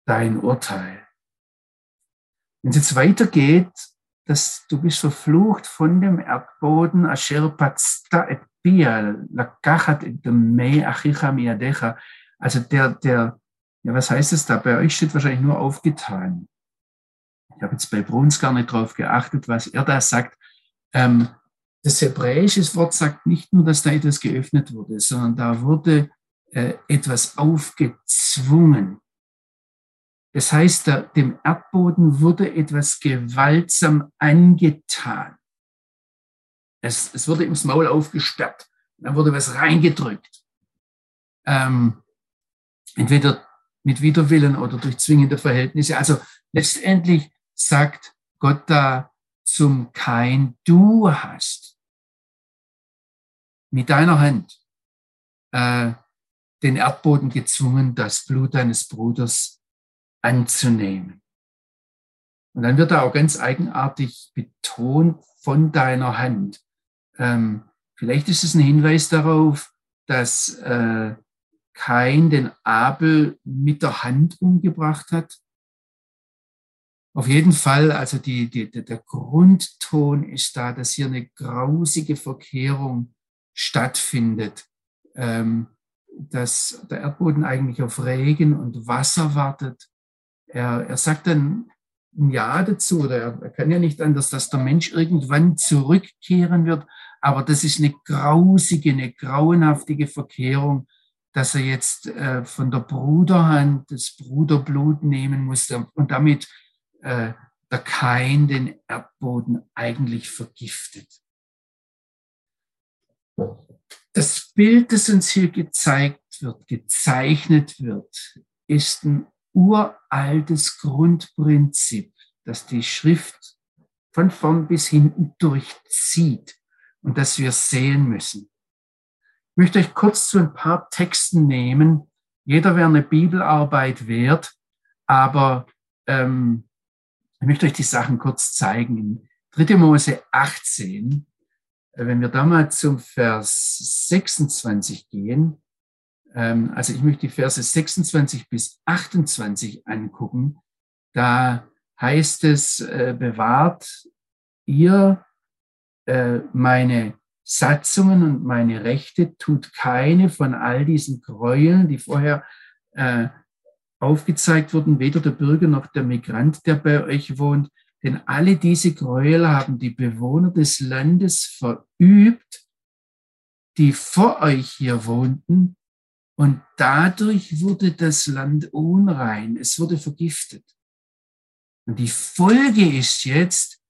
dein 0.06 0.38
Urteil. 0.40 1.08
Wenn 2.62 2.72
es 2.72 2.76
jetzt 2.76 2.96
weitergeht, 2.96 3.72
dass 4.26 4.66
du 4.68 4.82
bist 4.82 5.00
verflucht 5.00 5.68
von 5.68 6.02
dem 6.02 6.20
Erdboden, 6.20 7.06
asher 7.06 7.50
pia, 8.64 9.16
lakachat 9.34 10.04
me 10.26 10.88
achicha 10.88 11.32
miadecha. 11.32 11.98
Also 12.40 12.60
der, 12.60 12.96
der, 12.96 13.40
ja, 13.84 13.94
was 13.94 14.10
heißt 14.10 14.34
es 14.34 14.46
da? 14.46 14.58
Bei 14.58 14.78
euch 14.78 14.96
steht 14.96 15.14
wahrscheinlich 15.14 15.42
nur 15.42 15.60
aufgetan. 15.60 16.48
Ich 17.56 17.62
habe 17.62 17.74
jetzt 17.74 17.92
bei 17.92 18.02
Bruns 18.02 18.40
gar 18.40 18.54
nicht 18.54 18.72
drauf 18.72 18.96
geachtet, 18.96 19.48
was 19.48 19.68
er 19.68 19.84
da 19.84 20.02
sagt. 20.02 20.38
Ähm, 20.94 21.28
das 21.84 22.02
hebräische 22.02 22.62
Wort 22.76 22.94
sagt 22.94 23.26
nicht 23.26 23.52
nur, 23.52 23.66
dass 23.66 23.84
da 23.84 23.92
etwas 23.92 24.20
geöffnet 24.20 24.74
wurde, 24.74 25.00
sondern 25.00 25.36
da 25.36 25.62
wurde 25.62 26.10
äh, 26.52 26.76
etwas 26.88 27.38
aufgezwungen. 27.38 29.00
Das 30.34 30.52
heißt, 30.52 30.88
da, 30.88 31.02
dem 31.02 31.40
Erdboden 31.44 32.20
wurde 32.22 32.56
etwas 32.56 33.00
gewaltsam 33.00 34.12
angetan. 34.18 35.36
Es, 36.84 37.14
es 37.14 37.28
wurde 37.28 37.46
ins 37.46 37.64
Maul 37.64 37.88
aufgesperrt. 37.88 38.68
Dann 38.98 39.16
wurde 39.16 39.32
was 39.32 39.56
reingedrückt. 39.56 40.44
Ähm, 41.46 42.04
entweder 42.96 43.48
mit 43.84 44.02
Widerwillen 44.02 44.58
oder 44.58 44.78
durch 44.78 44.98
zwingende 44.98 45.38
Verhältnisse. 45.38 45.98
Also 45.98 46.20
letztendlich 46.52 47.32
sagt 47.54 48.14
Gott 48.40 48.70
da 48.70 49.12
zum 49.44 49.94
Kein, 49.94 50.58
du 50.66 51.10
hast 51.10 51.80
mit 53.72 53.90
deiner 53.90 54.20
Hand 54.20 54.60
äh, 55.52 55.94
den 56.64 56.76
Erdboden 56.76 57.30
gezwungen, 57.30 57.96
das 57.96 58.26
Blut 58.26 58.56
deines 58.56 58.88
Bruders 58.88 59.62
anzunehmen. 60.22 61.22
Und 62.54 62.64
dann 62.64 62.78
wird 62.78 62.92
da 62.92 63.02
auch 63.02 63.14
ganz 63.14 63.40
eigenartig 63.40 64.32
betont 64.34 65.24
von 65.38 65.72
deiner 65.72 66.18
Hand. 66.18 66.62
Ähm, 67.18 67.64
vielleicht 67.96 68.30
ist 68.30 68.44
es 68.44 68.56
ein 68.56 68.62
Hinweis 68.62 69.10
darauf, 69.10 69.74
dass 70.08 70.56
äh, 70.60 71.16
Kain 71.74 72.30
den 72.30 72.52
Abel 72.64 73.40
mit 73.44 73.82
der 73.82 74.04
Hand 74.04 74.42
umgebracht 74.42 75.12
hat. 75.12 75.40
Auf 77.16 77.28
jeden 77.28 77.52
Fall, 77.52 77.92
also 77.92 78.18
die, 78.18 78.50
die, 78.50 78.70
der 78.70 78.98
Grundton 78.98 80.24
ist 80.24 80.58
da, 80.58 80.72
dass 80.74 80.92
hier 80.92 81.06
eine 81.06 81.28
grausige 81.28 82.16
Verkehrung 82.16 83.14
stattfindet, 83.54 84.66
ähm, 85.16 85.68
dass 86.18 86.86
der 86.90 87.02
Erdboden 87.02 87.44
eigentlich 87.44 87.82
auf 87.84 88.04
Regen 88.04 88.60
und 88.60 88.88
Wasser 88.88 89.36
wartet. 89.36 89.90
Er, 90.48 90.88
er 90.88 90.98
sagt 90.98 91.28
dann 91.28 91.72
ein 92.18 92.32
Ja 92.32 92.64
dazu, 92.64 93.02
oder 93.02 93.18
er, 93.18 93.50
kann 93.50 93.72
ja 93.72 93.80
nicht 93.80 94.02
anders, 94.02 94.30
dass 94.30 94.50
der 94.50 94.60
Mensch 94.60 94.92
irgendwann 94.92 95.58
zurückkehren 95.58 96.66
wird, 96.66 96.86
aber 97.22 97.44
das 97.44 97.64
ist 97.64 97.80
eine 97.80 97.94
grausige, 98.06 98.92
eine 98.92 99.14
grauenhaftige 99.14 100.08
Verkehrung, 100.08 100.88
dass 101.32 101.56
er 101.56 101.62
jetzt 101.62 102.08
äh, 102.08 102.44
von 102.46 102.70
der 102.70 102.82
Bruderhand 102.82 103.90
das 103.92 104.16
Bruderblut 104.18 105.04
nehmen 105.04 105.44
musste 105.46 105.88
und 105.94 106.12
damit 106.12 106.48
äh, 107.02 107.34
der 107.72 107.80
Kain 107.80 108.48
den 108.48 108.76
Erdboden 108.88 109.64
eigentlich 109.74 110.30
vergiftet. 110.30 111.08
Das 114.14 114.52
Bild, 114.54 114.92
das 114.92 115.10
uns 115.10 115.30
hier 115.30 115.50
gezeigt 115.50 116.42
wird, 116.42 116.68
gezeichnet 116.68 117.80
wird, 117.80 118.36
ist 118.68 119.04
ein 119.06 119.26
uraltes 119.54 120.80
Grundprinzip, 120.80 122.14
das 122.46 122.66
die 122.66 122.84
Schrift 122.84 123.58
von 124.12 124.30
vorn 124.30 124.68
bis 124.68 124.88
hinten 124.88 125.34
durchzieht 125.40 126.56
und 127.02 127.18
das 127.18 127.40
wir 127.40 127.52
sehen 127.52 128.08
müssen. 128.08 128.50
Ich 129.52 129.58
möchte 129.58 129.80
euch 129.80 129.94
kurz 129.94 130.30
zu 130.30 130.40
ein 130.40 130.54
paar 130.54 130.90
Texten 130.90 131.48
nehmen. 131.48 132.12
Jeder 132.46 132.76
wäre 132.76 132.88
eine 132.88 133.04
Bibelarbeit 133.04 134.08
wert, 134.08 134.54
aber 135.06 135.68
ähm, 136.08 136.68
Ich 137.40 137.48
möchte 137.48 137.66
euch 137.66 137.74
die 137.74 137.84
Sachen 137.84 138.20
kurz 138.20 138.54
zeigen. 138.54 138.98
In 138.98 139.30
3. 139.52 139.76
Mose 139.78 140.24
18, 140.32 141.26
äh, 141.94 142.06
wenn 142.06 142.22
wir 142.22 142.30
da 142.30 142.46
mal 142.46 142.72
zum 142.72 143.00
Vers 143.00 144.08
26 144.08 145.10
gehen, 145.10 145.63
also 146.36 146.94
ich 146.94 147.02
möchte 147.02 147.28
die 147.28 147.30
Verse 147.30 147.62
26 147.62 148.50
bis 148.50 148.82
28 148.86 149.88
angucken, 149.88 150.58
da 151.14 151.68
heißt 152.02 152.44
es, 152.46 152.80
äh, 152.82 153.16
bewahrt 153.18 154.08
ihr 154.66 155.24
äh, 156.06 156.40
meine 156.54 157.14
Satzungen 157.44 158.24
und 158.24 158.44
meine 158.44 158.84
Rechte, 158.84 159.36
tut 159.38 159.74
keine 159.74 160.30
von 160.30 160.54
all 160.54 160.86
diesen 160.86 161.22
Gräueln, 161.22 161.88
die 161.88 161.98
vorher 161.98 162.44
äh, 162.92 163.28
aufgezeigt 164.00 164.74
wurden, 164.74 165.00
weder 165.00 165.20
der 165.20 165.32
Bürger 165.32 165.68
noch 165.68 165.88
der 165.88 166.04
Migrant, 166.04 166.66
der 166.66 166.76
bei 166.76 167.04
euch 167.04 167.38
wohnt. 167.38 167.70
Denn 168.02 168.22
alle 168.26 168.58
diese 168.58 168.94
Gräuel 168.94 169.48
haben 169.48 169.80
die 169.80 169.92
Bewohner 169.92 170.52
des 170.52 170.82
Landes 170.82 171.46
verübt, 171.46 172.66
die 173.78 173.94
vor 173.94 174.42
euch 174.42 174.72
hier 174.72 175.06
wohnten. 175.06 175.78
Und 176.44 176.62
dadurch 176.76 177.62
wurde 177.62 177.94
das 177.94 178.28
Land 178.28 178.74
unrein. 178.74 179.56
Es 179.56 179.80
wurde 179.80 179.98
vergiftet. 179.98 180.66
Und 181.88 181.98
die 182.00 182.10
Folge 182.10 182.98
ist 182.98 183.24
jetzt, 183.24 183.82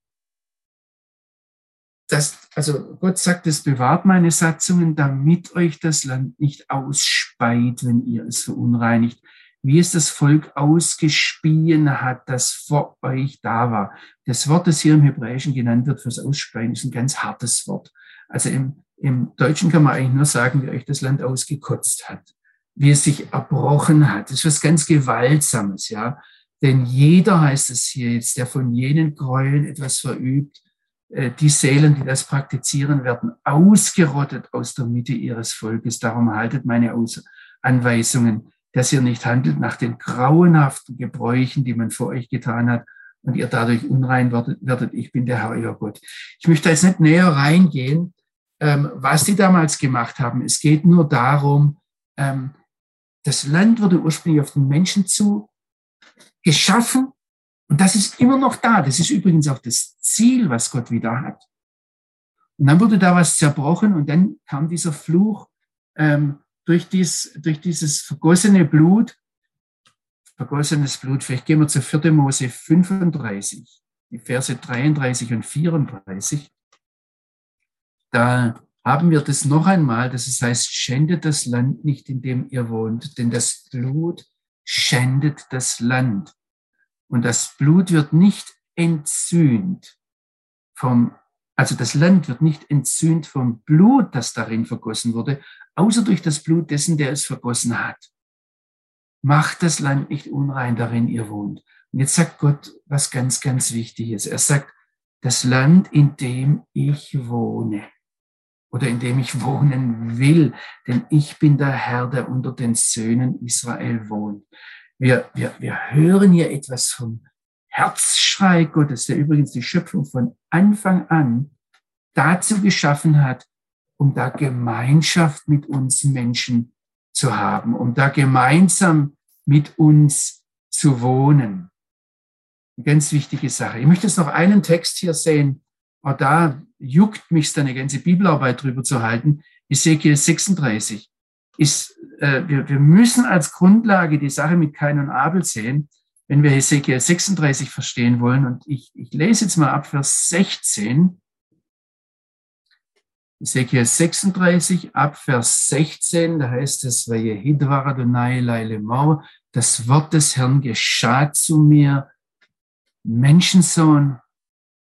dass, 2.08 2.48
also 2.54 2.94
Gott 2.94 3.18
sagt, 3.18 3.48
es 3.48 3.64
bewahrt 3.64 4.04
meine 4.04 4.30
Satzungen, 4.30 4.94
damit 4.94 5.56
euch 5.56 5.80
das 5.80 6.04
Land 6.04 6.38
nicht 6.38 6.70
ausspeit, 6.70 7.84
wenn 7.84 8.06
ihr 8.06 8.24
es 8.24 8.44
verunreinigt, 8.44 9.20
wie 9.64 9.80
es 9.80 9.90
das 9.90 10.08
Volk 10.08 10.52
ausgespien 10.54 12.00
hat, 12.02 12.28
das 12.28 12.52
vor 12.52 12.96
euch 13.02 13.40
da 13.40 13.72
war. 13.72 13.98
Das 14.26 14.46
Wort, 14.48 14.68
das 14.68 14.80
hier 14.80 14.94
im 14.94 15.02
Hebräischen 15.02 15.54
genannt 15.54 15.88
wird 15.88 16.02
fürs 16.02 16.20
Ausspeien, 16.20 16.70
ist 16.70 16.84
ein 16.84 16.92
ganz 16.92 17.16
hartes 17.16 17.66
Wort. 17.66 17.92
Also 18.28 18.48
im, 18.50 18.84
im 18.98 19.32
Deutschen 19.34 19.72
kann 19.72 19.82
man 19.82 19.94
eigentlich 19.94 20.14
nur 20.14 20.24
sagen, 20.24 20.62
wie 20.62 20.70
euch 20.70 20.84
das 20.84 21.00
Land 21.00 21.20
ausgekotzt 21.20 22.08
hat, 22.08 22.32
wie 22.74 22.90
es 22.90 23.04
sich 23.04 23.32
erbrochen 23.32 24.12
hat. 24.12 24.30
Das 24.30 24.38
ist 24.38 24.46
was 24.46 24.60
ganz 24.60 24.86
Gewaltsames, 24.86 25.88
ja. 25.88 26.18
Denn 26.62 26.84
jeder 26.86 27.40
heißt 27.40 27.70
es 27.70 27.84
hier 27.84 28.12
jetzt, 28.12 28.36
der 28.36 28.46
von 28.46 28.72
jenen 28.72 29.14
Gräueln 29.14 29.66
etwas 29.66 29.98
verübt, 29.98 30.62
äh, 31.10 31.30
die 31.38 31.48
Seelen, 31.48 31.94
die 31.94 32.04
das 32.04 32.24
praktizieren, 32.24 33.04
werden 33.04 33.32
ausgerottet 33.44 34.48
aus 34.52 34.74
der 34.74 34.86
Mitte 34.86 35.12
ihres 35.12 35.52
Volkes. 35.52 35.98
Darum 35.98 36.34
haltet 36.34 36.64
meine 36.64 36.94
Anweisungen, 37.62 38.52
dass 38.72 38.92
ihr 38.92 39.00
nicht 39.00 39.24
handelt 39.24 39.60
nach 39.60 39.76
den 39.76 39.98
grauenhaften 39.98 40.96
Gebräuchen, 40.96 41.64
die 41.64 41.74
man 41.74 41.90
vor 41.90 42.08
euch 42.08 42.28
getan 42.28 42.70
hat 42.70 42.84
und 43.22 43.36
ihr 43.36 43.46
dadurch 43.46 43.88
unrein 43.88 44.32
werdet. 44.32 44.94
Ich 44.94 45.12
bin 45.12 45.26
der 45.26 45.38
Herr, 45.38 45.50
euer 45.50 45.78
Gott. 45.78 46.00
Ich 46.40 46.48
möchte 46.48 46.70
jetzt 46.70 46.84
nicht 46.84 47.00
näher 47.00 47.28
reingehen, 47.28 48.14
ähm, 48.60 48.90
was 48.94 49.24
die 49.24 49.36
damals 49.36 49.78
gemacht 49.78 50.18
haben. 50.18 50.42
Es 50.42 50.60
geht 50.60 50.84
nur 50.84 51.08
darum, 51.08 51.78
ähm, 52.16 52.50
das 53.24 53.46
Land 53.46 53.80
wurde 53.80 54.00
ursprünglich 54.00 54.42
auf 54.42 54.52
den 54.52 54.68
Menschen 54.68 55.06
zu 55.06 55.50
geschaffen 56.42 57.12
und 57.68 57.80
das 57.80 57.94
ist 57.94 58.20
immer 58.20 58.38
noch 58.38 58.56
da. 58.56 58.82
Das 58.82 59.00
ist 59.00 59.10
übrigens 59.10 59.48
auch 59.48 59.58
das 59.58 59.98
Ziel, 59.98 60.50
was 60.50 60.70
Gott 60.70 60.90
wieder 60.90 61.20
hat. 61.20 61.42
Und 62.56 62.66
dann 62.66 62.78
wurde 62.78 62.98
da 62.98 63.16
was 63.16 63.36
zerbrochen 63.36 63.94
und 63.94 64.08
dann 64.08 64.36
kam 64.46 64.68
dieser 64.68 64.92
Fluch 64.92 65.48
ähm, 65.96 66.38
durch, 66.66 66.88
dies, 66.88 67.32
durch 67.36 67.60
dieses 67.60 68.02
vergossene 68.02 68.64
Blut. 68.64 69.16
Vergossenes 70.36 70.98
Blut, 70.98 71.22
vielleicht 71.22 71.46
gehen 71.46 71.60
wir 71.60 71.68
zu 71.68 71.80
4. 71.80 72.12
Mose 72.12 72.48
35, 72.48 73.82
die 74.10 74.18
Verse 74.18 74.54
33 74.54 75.32
und 75.32 75.46
34. 75.46 76.50
Da 78.10 78.60
haben 78.84 79.10
wir 79.10 79.22
das 79.22 79.46
noch 79.46 79.66
einmal, 79.66 80.10
dass 80.10 80.26
es 80.26 80.42
heißt, 80.42 80.72
schändet 80.72 81.24
das 81.24 81.46
Land 81.46 81.84
nicht, 81.84 82.10
in 82.10 82.20
dem 82.20 82.48
ihr 82.50 82.68
wohnt, 82.68 83.16
denn 83.16 83.30
das 83.30 83.66
Blut 83.70 84.26
schändet 84.62 85.46
das 85.50 85.80
Land. 85.80 86.34
Und 87.08 87.24
das 87.24 87.56
Blut 87.56 87.92
wird 87.92 88.12
nicht 88.12 88.46
entzünd 88.76 89.98
vom, 90.76 91.14
also 91.56 91.74
das 91.76 91.94
Land 91.94 92.28
wird 92.28 92.42
nicht 92.42 92.70
entzünd 92.70 93.26
vom 93.26 93.62
Blut, 93.62 94.14
das 94.14 94.34
darin 94.34 94.66
vergossen 94.66 95.14
wurde, 95.14 95.42
außer 95.76 96.02
durch 96.02 96.20
das 96.20 96.42
Blut 96.42 96.70
dessen, 96.70 96.98
der 96.98 97.10
es 97.10 97.24
vergossen 97.24 97.78
hat. 97.78 98.10
Macht 99.22 99.62
das 99.62 99.78
Land 99.78 100.10
nicht 100.10 100.26
unrein, 100.26 100.76
darin 100.76 101.08
ihr 101.08 101.30
wohnt. 101.30 101.62
Und 101.92 102.00
jetzt 102.00 102.16
sagt 102.16 102.38
Gott 102.38 102.72
was 102.84 103.10
ganz, 103.10 103.40
ganz 103.40 103.72
Wichtiges. 103.72 104.26
Er 104.26 104.38
sagt, 104.38 104.70
das 105.22 105.44
Land, 105.44 105.90
in 105.90 106.16
dem 106.16 106.64
ich 106.74 107.16
wohne 107.28 107.88
oder 108.74 108.88
in 108.88 108.98
dem 108.98 109.20
ich 109.20 109.40
wohnen 109.40 110.18
will, 110.18 110.52
denn 110.88 111.06
ich 111.08 111.38
bin 111.38 111.56
der 111.56 111.70
Herr, 111.70 112.08
der 112.08 112.28
unter 112.28 112.50
den 112.50 112.74
Söhnen 112.74 113.40
Israel 113.40 114.08
wohnt. 114.08 114.44
Wir, 114.98 115.30
wir, 115.32 115.54
wir 115.60 115.78
hören 115.92 116.32
hier 116.32 116.50
etwas 116.50 116.90
vom 116.90 117.24
Herzschrei 117.68 118.64
Gottes, 118.64 119.06
der 119.06 119.16
übrigens 119.16 119.52
die 119.52 119.62
Schöpfung 119.62 120.04
von 120.04 120.36
Anfang 120.50 121.06
an 121.08 121.52
dazu 122.14 122.60
geschaffen 122.60 123.22
hat, 123.22 123.46
um 123.96 124.12
da 124.12 124.28
Gemeinschaft 124.28 125.46
mit 125.46 125.66
uns 125.66 126.02
Menschen 126.02 126.74
zu 127.12 127.36
haben, 127.36 127.76
um 127.76 127.94
da 127.94 128.08
gemeinsam 128.08 129.16
mit 129.46 129.78
uns 129.78 130.44
zu 130.68 131.00
wohnen. 131.00 131.70
Eine 132.76 132.84
ganz 132.84 133.12
wichtige 133.12 133.50
Sache. 133.50 133.78
Ich 133.78 133.86
möchte 133.86 134.08
jetzt 134.08 134.18
noch 134.18 134.26
einen 134.26 134.64
Text 134.64 134.98
hier 134.98 135.14
sehen. 135.14 135.63
Auch 136.04 136.16
da 136.16 136.62
juckt 136.78 137.30
mich 137.30 137.52
da 137.52 137.62
eine 137.62 137.74
ganze 137.74 137.98
Bibelarbeit 137.98 138.62
drüber 138.62 138.82
zu 138.82 139.02
halten. 139.02 139.42
Ezekiel 139.68 140.16
36 140.16 141.10
ist, 141.56 141.96
äh, 142.20 142.42
wir, 142.46 142.68
wir 142.68 142.78
müssen 142.78 143.24
als 143.24 143.52
Grundlage 143.52 144.18
die 144.18 144.30
Sache 144.30 144.56
mit 144.56 144.74
Kain 144.74 144.98
und 144.98 145.08
Abel 145.08 145.44
sehen, 145.44 145.88
wenn 146.28 146.42
wir 146.42 146.50
Hesekiel 146.50 147.00
36 147.00 147.70
verstehen 147.70 148.20
wollen. 148.20 148.44
Und 148.46 148.64
ich, 148.66 148.90
ich 148.94 149.12
lese 149.12 149.46
jetzt 149.46 149.56
mal 149.56 149.70
ab 149.70 149.86
Vers 149.86 150.28
16. 150.28 151.20
Hesekiel 153.40 153.84
36 153.84 154.94
ab 154.94 155.16
Vers 155.16 155.66
16, 155.68 156.38
da 156.38 156.50
heißt 156.50 156.84
es, 156.84 157.06
das 159.52 159.88
Wort 159.88 160.12
des 160.12 160.36
Herrn 160.36 160.60
geschah 160.60 161.32
zu 161.32 161.58
mir, 161.58 162.10
Menschensohn, 163.04 164.18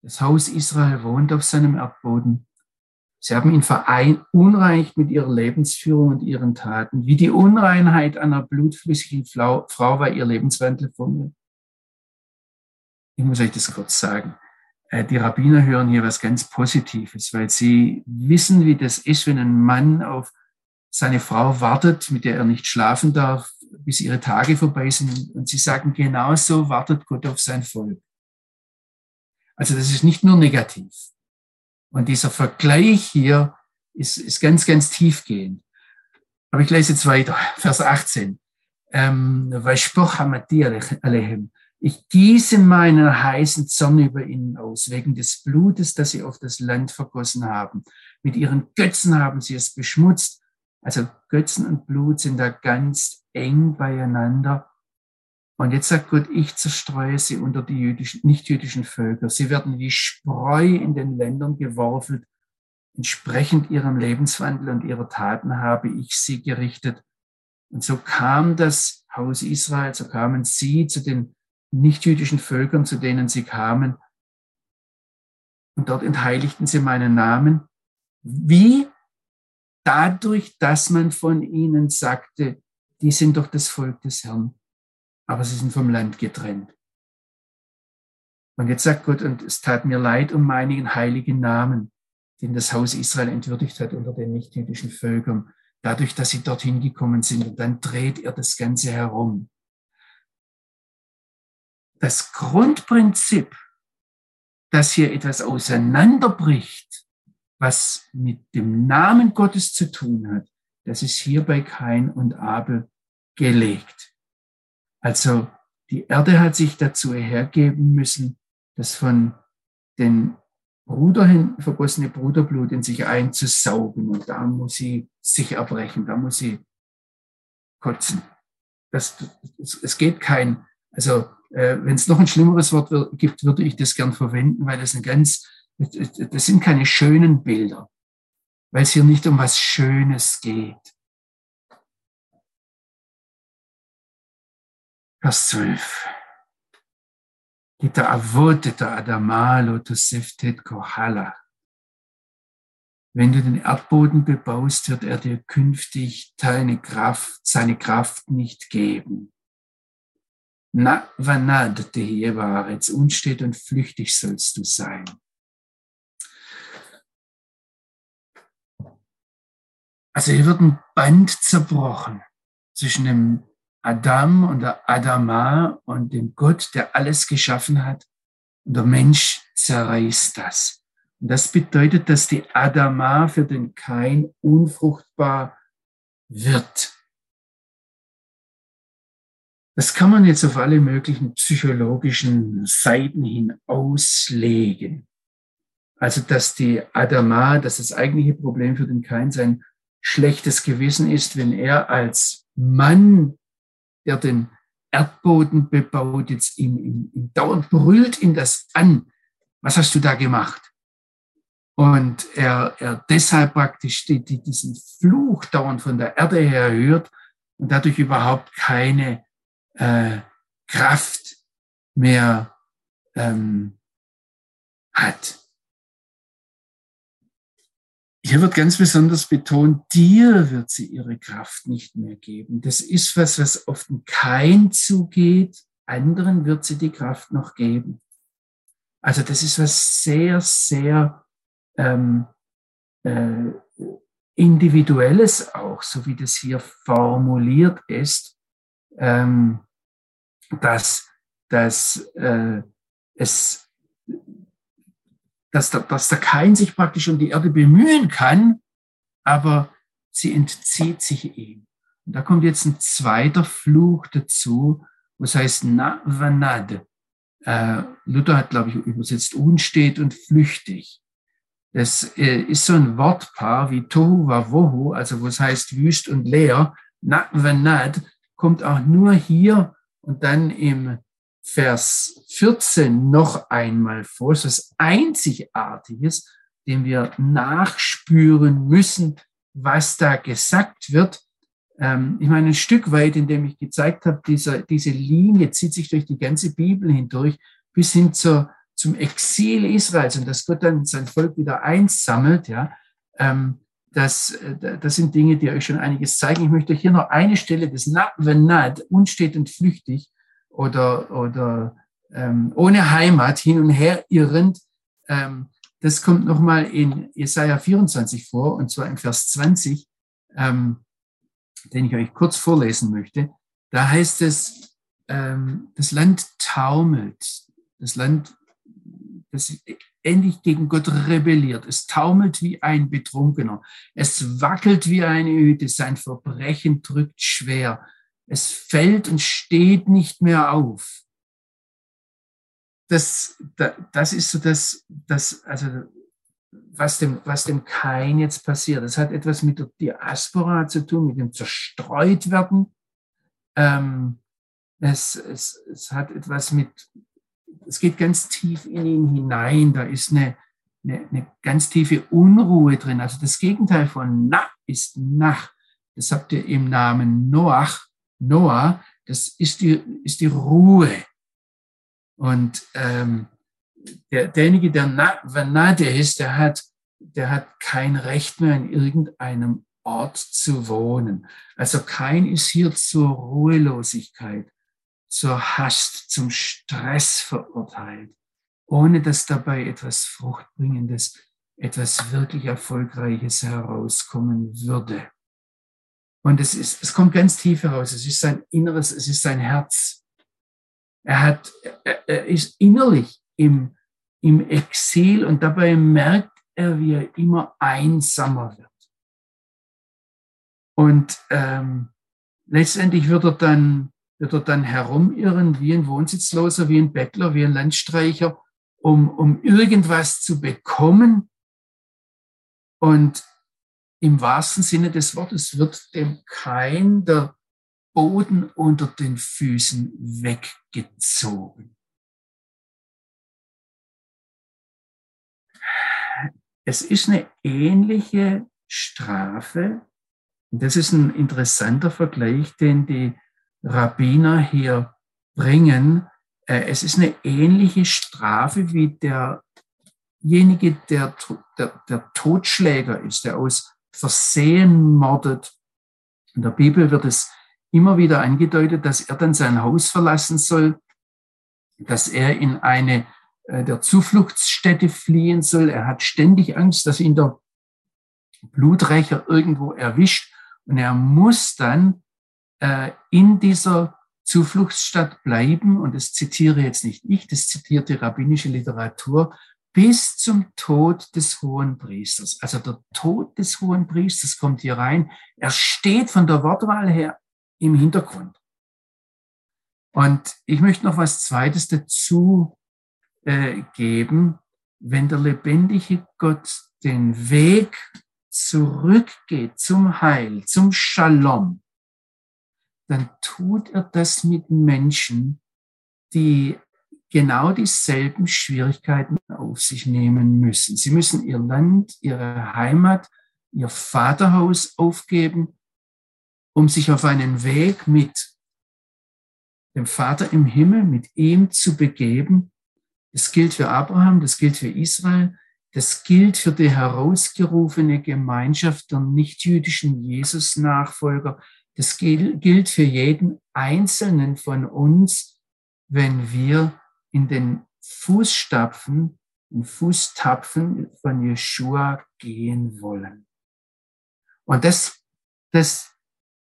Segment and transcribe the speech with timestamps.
[0.04, 2.46] das Haus Israel wohnt auf seinem Erdboden.
[3.20, 7.06] Sie haben ihn verunreinigt mit ihrer Lebensführung und ihren Taten.
[7.06, 11.32] Wie die Unreinheit einer blutflüssigen Frau war ihr Lebenswandel von mir.
[13.16, 14.34] Ich muss euch das kurz sagen.
[14.90, 19.38] Äh, die Rabbiner hören hier was ganz Positives, weil sie wissen, wie das ist, wenn
[19.38, 20.30] ein Mann auf
[20.90, 25.34] seine Frau wartet, mit der er nicht schlafen darf, bis ihre Tage vorbei sind.
[25.34, 28.02] Und sie sagen, genauso wartet Gott auf sein Volk.
[29.56, 30.92] Also das ist nicht nur negativ.
[31.90, 33.54] Und dieser Vergleich hier
[33.94, 35.62] ist, ist ganz, ganz tiefgehend.
[36.50, 38.38] Aber ich lese jetzt weiter, Vers 18.
[38.92, 39.50] Ähm,
[41.80, 46.60] ich gieße meinen heißen Zorn über ihnen aus, wegen des Blutes, das sie auf das
[46.60, 47.84] Land vergossen haben.
[48.22, 50.42] Mit ihren Götzen haben sie es beschmutzt.
[50.80, 54.70] Also Götzen und Blut sind da ganz eng beieinander.
[55.56, 59.28] Und jetzt sagt Gott, ich zerstreue sie unter die jüdischen, nicht-jüdischen Völker.
[59.28, 62.26] Sie werden wie Spreu in den Ländern geworfen.
[62.96, 67.04] Entsprechend ihrem Lebenswandel und ihrer Taten habe ich sie gerichtet.
[67.70, 71.34] Und so kam das Haus Israel, so kamen sie zu den
[71.72, 73.96] nicht-jüdischen Völkern, zu denen sie kamen.
[75.76, 77.62] Und dort entheiligten sie meinen Namen.
[78.22, 78.88] Wie?
[79.84, 82.62] Dadurch, dass man von ihnen sagte,
[83.00, 84.54] die sind doch das Volk des Herrn
[85.26, 86.74] aber sie sind vom Land getrennt.
[88.56, 91.92] Und jetzt sagt Gott, und es tat mir leid um meinigen heiligen Namen,
[92.40, 97.22] den das Haus Israel entwürdigt hat unter den nichtjüdischen Völkern, dadurch, dass sie dorthin gekommen
[97.22, 97.46] sind.
[97.46, 99.50] Und dann dreht er das Ganze herum.
[101.98, 103.56] Das Grundprinzip,
[104.70, 107.06] dass hier etwas auseinanderbricht,
[107.58, 110.48] was mit dem Namen Gottes zu tun hat,
[110.84, 112.90] das ist hier bei Kain und Abel
[113.36, 114.13] gelegt.
[115.04, 115.46] Also
[115.90, 118.38] die Erde hat sich dazu hergeben müssen,
[118.74, 119.34] das von
[119.98, 120.34] den
[120.86, 124.08] Brudern vergossene Bruderblut in sich einzusaugen.
[124.08, 126.58] Und da muss sie sich erbrechen, da muss sie
[127.80, 128.22] kotzen.
[128.92, 129.16] Das,
[129.58, 133.76] es, es geht kein, also äh, wenn es noch ein schlimmeres Wort gibt, würde ich
[133.76, 137.90] das gern verwenden, weil das ein ganz, das sind keine schönen Bilder,
[138.70, 140.93] weil es hier nicht um was Schönes geht.
[145.24, 146.06] Vers 12.
[147.80, 151.32] Kita avot et adama lo toseftet kohala.
[153.14, 159.32] Wenn du den Erdboden bebaust, wird er dir künftig deine Kraft, seine Kraft nicht geben.
[160.74, 165.06] Na, vanad jetzt unstet und flüchtig sollst du sein.
[170.12, 172.22] Also hier wird ein Band zerbrochen
[172.74, 173.53] zwischen dem
[173.84, 178.06] Adam und der Adama und dem Gott, der alles geschaffen hat.
[178.64, 180.82] Und der Mensch zerreißt das.
[181.20, 185.58] Und das bedeutet, dass die Adama für den Kain unfruchtbar
[186.28, 186.94] wird.
[189.76, 195.06] Das kann man jetzt auf alle möglichen psychologischen Seiten hin auslegen.
[195.98, 199.62] Also, dass die Adama, dass das eigentliche Problem für den Kain sein
[200.00, 203.38] schlechtes Gewissen ist, wenn er als Mann
[204.06, 204.48] der den
[204.90, 209.10] Erdboden bebaut, jetzt ihm, ihm, ihm dauernd brüllt ihn das an.
[209.60, 210.72] Was hast du da gemacht?
[211.76, 217.10] Und er, er deshalb praktisch die, die, diesen Fluch dauernd von der Erde her hört
[217.56, 219.24] und dadurch überhaupt keine
[219.74, 220.18] äh,
[220.68, 221.36] Kraft
[221.96, 222.54] mehr
[223.16, 223.78] ähm,
[224.92, 225.43] hat.
[228.26, 232.62] Hier wird ganz besonders betont, dir wird sie ihre Kraft nicht mehr geben.
[232.62, 235.58] Das ist was, was den Kein zugeht.
[235.84, 238.00] Anderen wird sie die Kraft noch geben.
[239.02, 241.26] Also das ist was sehr, sehr
[241.76, 242.26] ähm,
[243.02, 243.52] äh,
[244.36, 248.38] Individuelles auch, so wie das hier formuliert ist,
[248.96, 249.60] ähm,
[250.62, 251.10] dass,
[251.50, 252.62] dass äh,
[253.16, 253.63] es
[255.54, 258.60] dass der, dass der Kain sich praktisch um die Erde bemühen kann,
[259.22, 259.72] aber
[260.10, 261.68] sie entzieht sich ihm.
[262.04, 264.84] Und da kommt jetzt ein zweiter Fluch dazu,
[265.16, 266.84] was heißt na vanad.
[267.44, 271.00] Äh, Luther hat, glaube ich, übersetzt unstet und flüchtig.
[271.72, 276.74] Das äh, ist so ein Wortpaar wie tohu wavohu, also was heißt wüst und leer.
[277.00, 278.02] Na vanad
[278.34, 280.98] kommt auch nur hier und dann im
[281.44, 284.32] Vers 14 noch einmal vor.
[284.32, 286.26] Es ist Einzigartiges,
[286.66, 289.16] dem wir nachspüren müssen,
[289.52, 291.20] was da gesagt wird.
[291.78, 295.74] Ähm, ich meine, ein Stück weit, in dem ich gezeigt habe, dieser, diese Linie zieht
[295.74, 297.38] sich durch die ganze Bibel hindurch
[297.72, 302.48] bis hin zur, zum Exil Israels und dass Gott dann sein Volk wieder einsammelt.
[302.48, 302.72] Ja,
[303.18, 303.60] ähm,
[303.92, 306.44] das, äh, das sind Dinge, die euch schon einiges zeigen.
[306.44, 310.10] Ich möchte hier noch eine Stelle des Nad, unstet und flüchtig,
[310.54, 311.76] oder, oder
[312.12, 314.60] ähm, ohne Heimat hin und her irrend.
[315.08, 315.48] Ähm,
[315.80, 319.86] das kommt nochmal in Jesaja 24 vor, und zwar im Vers 20,
[320.36, 320.84] ähm,
[321.72, 323.30] den ich euch kurz vorlesen möchte.
[323.70, 327.42] Da heißt es, ähm, das Land taumelt,
[327.78, 328.34] das Land,
[329.30, 329.52] das
[330.02, 331.66] endlich gegen Gott rebelliert.
[331.66, 333.62] Es taumelt wie ein Betrunkener.
[333.94, 335.68] Es wackelt wie eine Hütte.
[335.68, 337.84] Sein Verbrechen drückt schwer.
[338.26, 341.02] Es fällt und steht nicht mehr auf.
[342.88, 343.42] Das,
[343.92, 345.84] das ist so das, das, also,
[346.76, 348.82] was dem, was dem Kain jetzt passiert.
[348.82, 352.74] Das hat etwas mit der Diaspora zu tun, mit dem Zerstreutwerden.
[353.56, 354.20] Ähm,
[354.80, 356.70] es, es, es hat etwas mit,
[357.66, 359.72] es geht ganz tief in ihn hinein.
[359.72, 360.36] Da ist eine,
[360.82, 363.00] eine, eine ganz tiefe Unruhe drin.
[363.00, 365.52] Also das Gegenteil von Na ist Nach.
[365.96, 367.86] Das habt ihr im Namen Noach.
[368.28, 370.90] Noah, das ist die, ist die Ruhe.
[372.16, 373.26] Und ähm,
[374.10, 376.62] der, derjenige, der Vanade ist, der hat,
[376.98, 381.26] der hat kein Recht mehr in irgendeinem Ort zu wohnen.
[381.56, 384.50] Also kein ist hier zur Ruhelosigkeit,
[385.08, 388.14] zur Hast, zum Stress verurteilt.
[388.66, 391.18] ohne dass dabei etwas Fruchtbringendes,
[391.56, 395.10] etwas wirklich Erfolgreiches herauskommen würde.
[396.26, 397.92] Und es ist, es kommt ganz tief heraus.
[397.92, 400.04] Es ist sein Inneres, es ist sein Herz.
[401.06, 401.52] Er hat,
[401.84, 403.76] er ist innerlich im,
[404.22, 408.70] im Exil und dabei merkt er, wie er immer einsamer wird.
[410.76, 411.90] Und ähm,
[412.46, 417.44] letztendlich wird er dann, wird er dann herumirren wie ein Wohnsitzloser, wie ein Bettler, wie
[417.44, 418.40] ein Landstreicher,
[418.80, 421.28] um, um irgendwas zu bekommen.
[422.80, 423.24] Und
[424.04, 427.34] im wahrsten Sinne des Wortes wird dem kein der
[427.94, 431.74] Boden unter den Füßen weggezogen.
[436.66, 439.80] Es ist eine ähnliche Strafe.
[440.50, 443.18] Das ist ein interessanter Vergleich, den die
[443.62, 444.94] Rabbiner hier
[445.34, 446.06] bringen.
[446.46, 451.16] Äh, es ist eine ähnliche Strafe wie derjenige, der,
[451.56, 455.54] der, der Totschläger ist, der aus Versehen mordet.
[456.34, 457.30] In der Bibel wird es
[457.70, 460.80] immer wieder angedeutet, dass er dann sein Haus verlassen soll,
[461.78, 463.06] dass er in eine
[463.44, 465.68] äh, der Zufluchtsstätte fliehen soll.
[465.68, 467.38] Er hat ständig Angst, dass ihn der
[468.42, 470.34] Bluträcher irgendwo erwischt
[470.66, 472.02] und er muss dann
[472.58, 475.80] äh, in dieser Zufluchtsstadt bleiben.
[475.80, 479.36] Und das zitiere jetzt nicht ich, das zitiert die rabbinische Literatur
[479.74, 482.38] bis zum Tod des hohen Priesters.
[482.40, 485.10] Also der Tod des hohen Priesters kommt hier rein.
[485.36, 487.18] Er steht von der Wortwahl her
[487.58, 488.40] im Hintergrund.
[489.92, 492.56] Und ich möchte noch was Zweites dazu
[493.22, 494.38] äh, geben.
[494.78, 497.76] Wenn der lebendige Gott den Weg
[498.30, 501.62] zurückgeht zum Heil, zum Shalom,
[502.88, 505.40] dann tut er das mit Menschen,
[506.12, 506.58] die
[507.14, 510.76] genau dieselben Schwierigkeiten auf sich nehmen müssen.
[510.76, 513.08] Sie müssen ihr Land, ihre Heimat,
[513.52, 515.56] ihr Vaterhaus aufgeben,
[516.56, 518.34] um sich auf einen Weg mit
[519.76, 522.50] dem Vater im Himmel, mit ihm zu begeben.
[523.12, 525.38] Das gilt für Abraham, das gilt für Israel,
[525.72, 531.40] das gilt für die herausgerufene Gemeinschaft der nichtjüdischen Jesus-Nachfolger.
[531.76, 535.40] Das gilt für jeden Einzelnen von uns,
[535.88, 536.80] wenn wir
[537.14, 539.18] in den Fußstapfen,
[539.50, 543.26] in Fußtapfen von Jeshua gehen wollen.
[544.44, 545.00] Und das,
[545.52, 545.94] das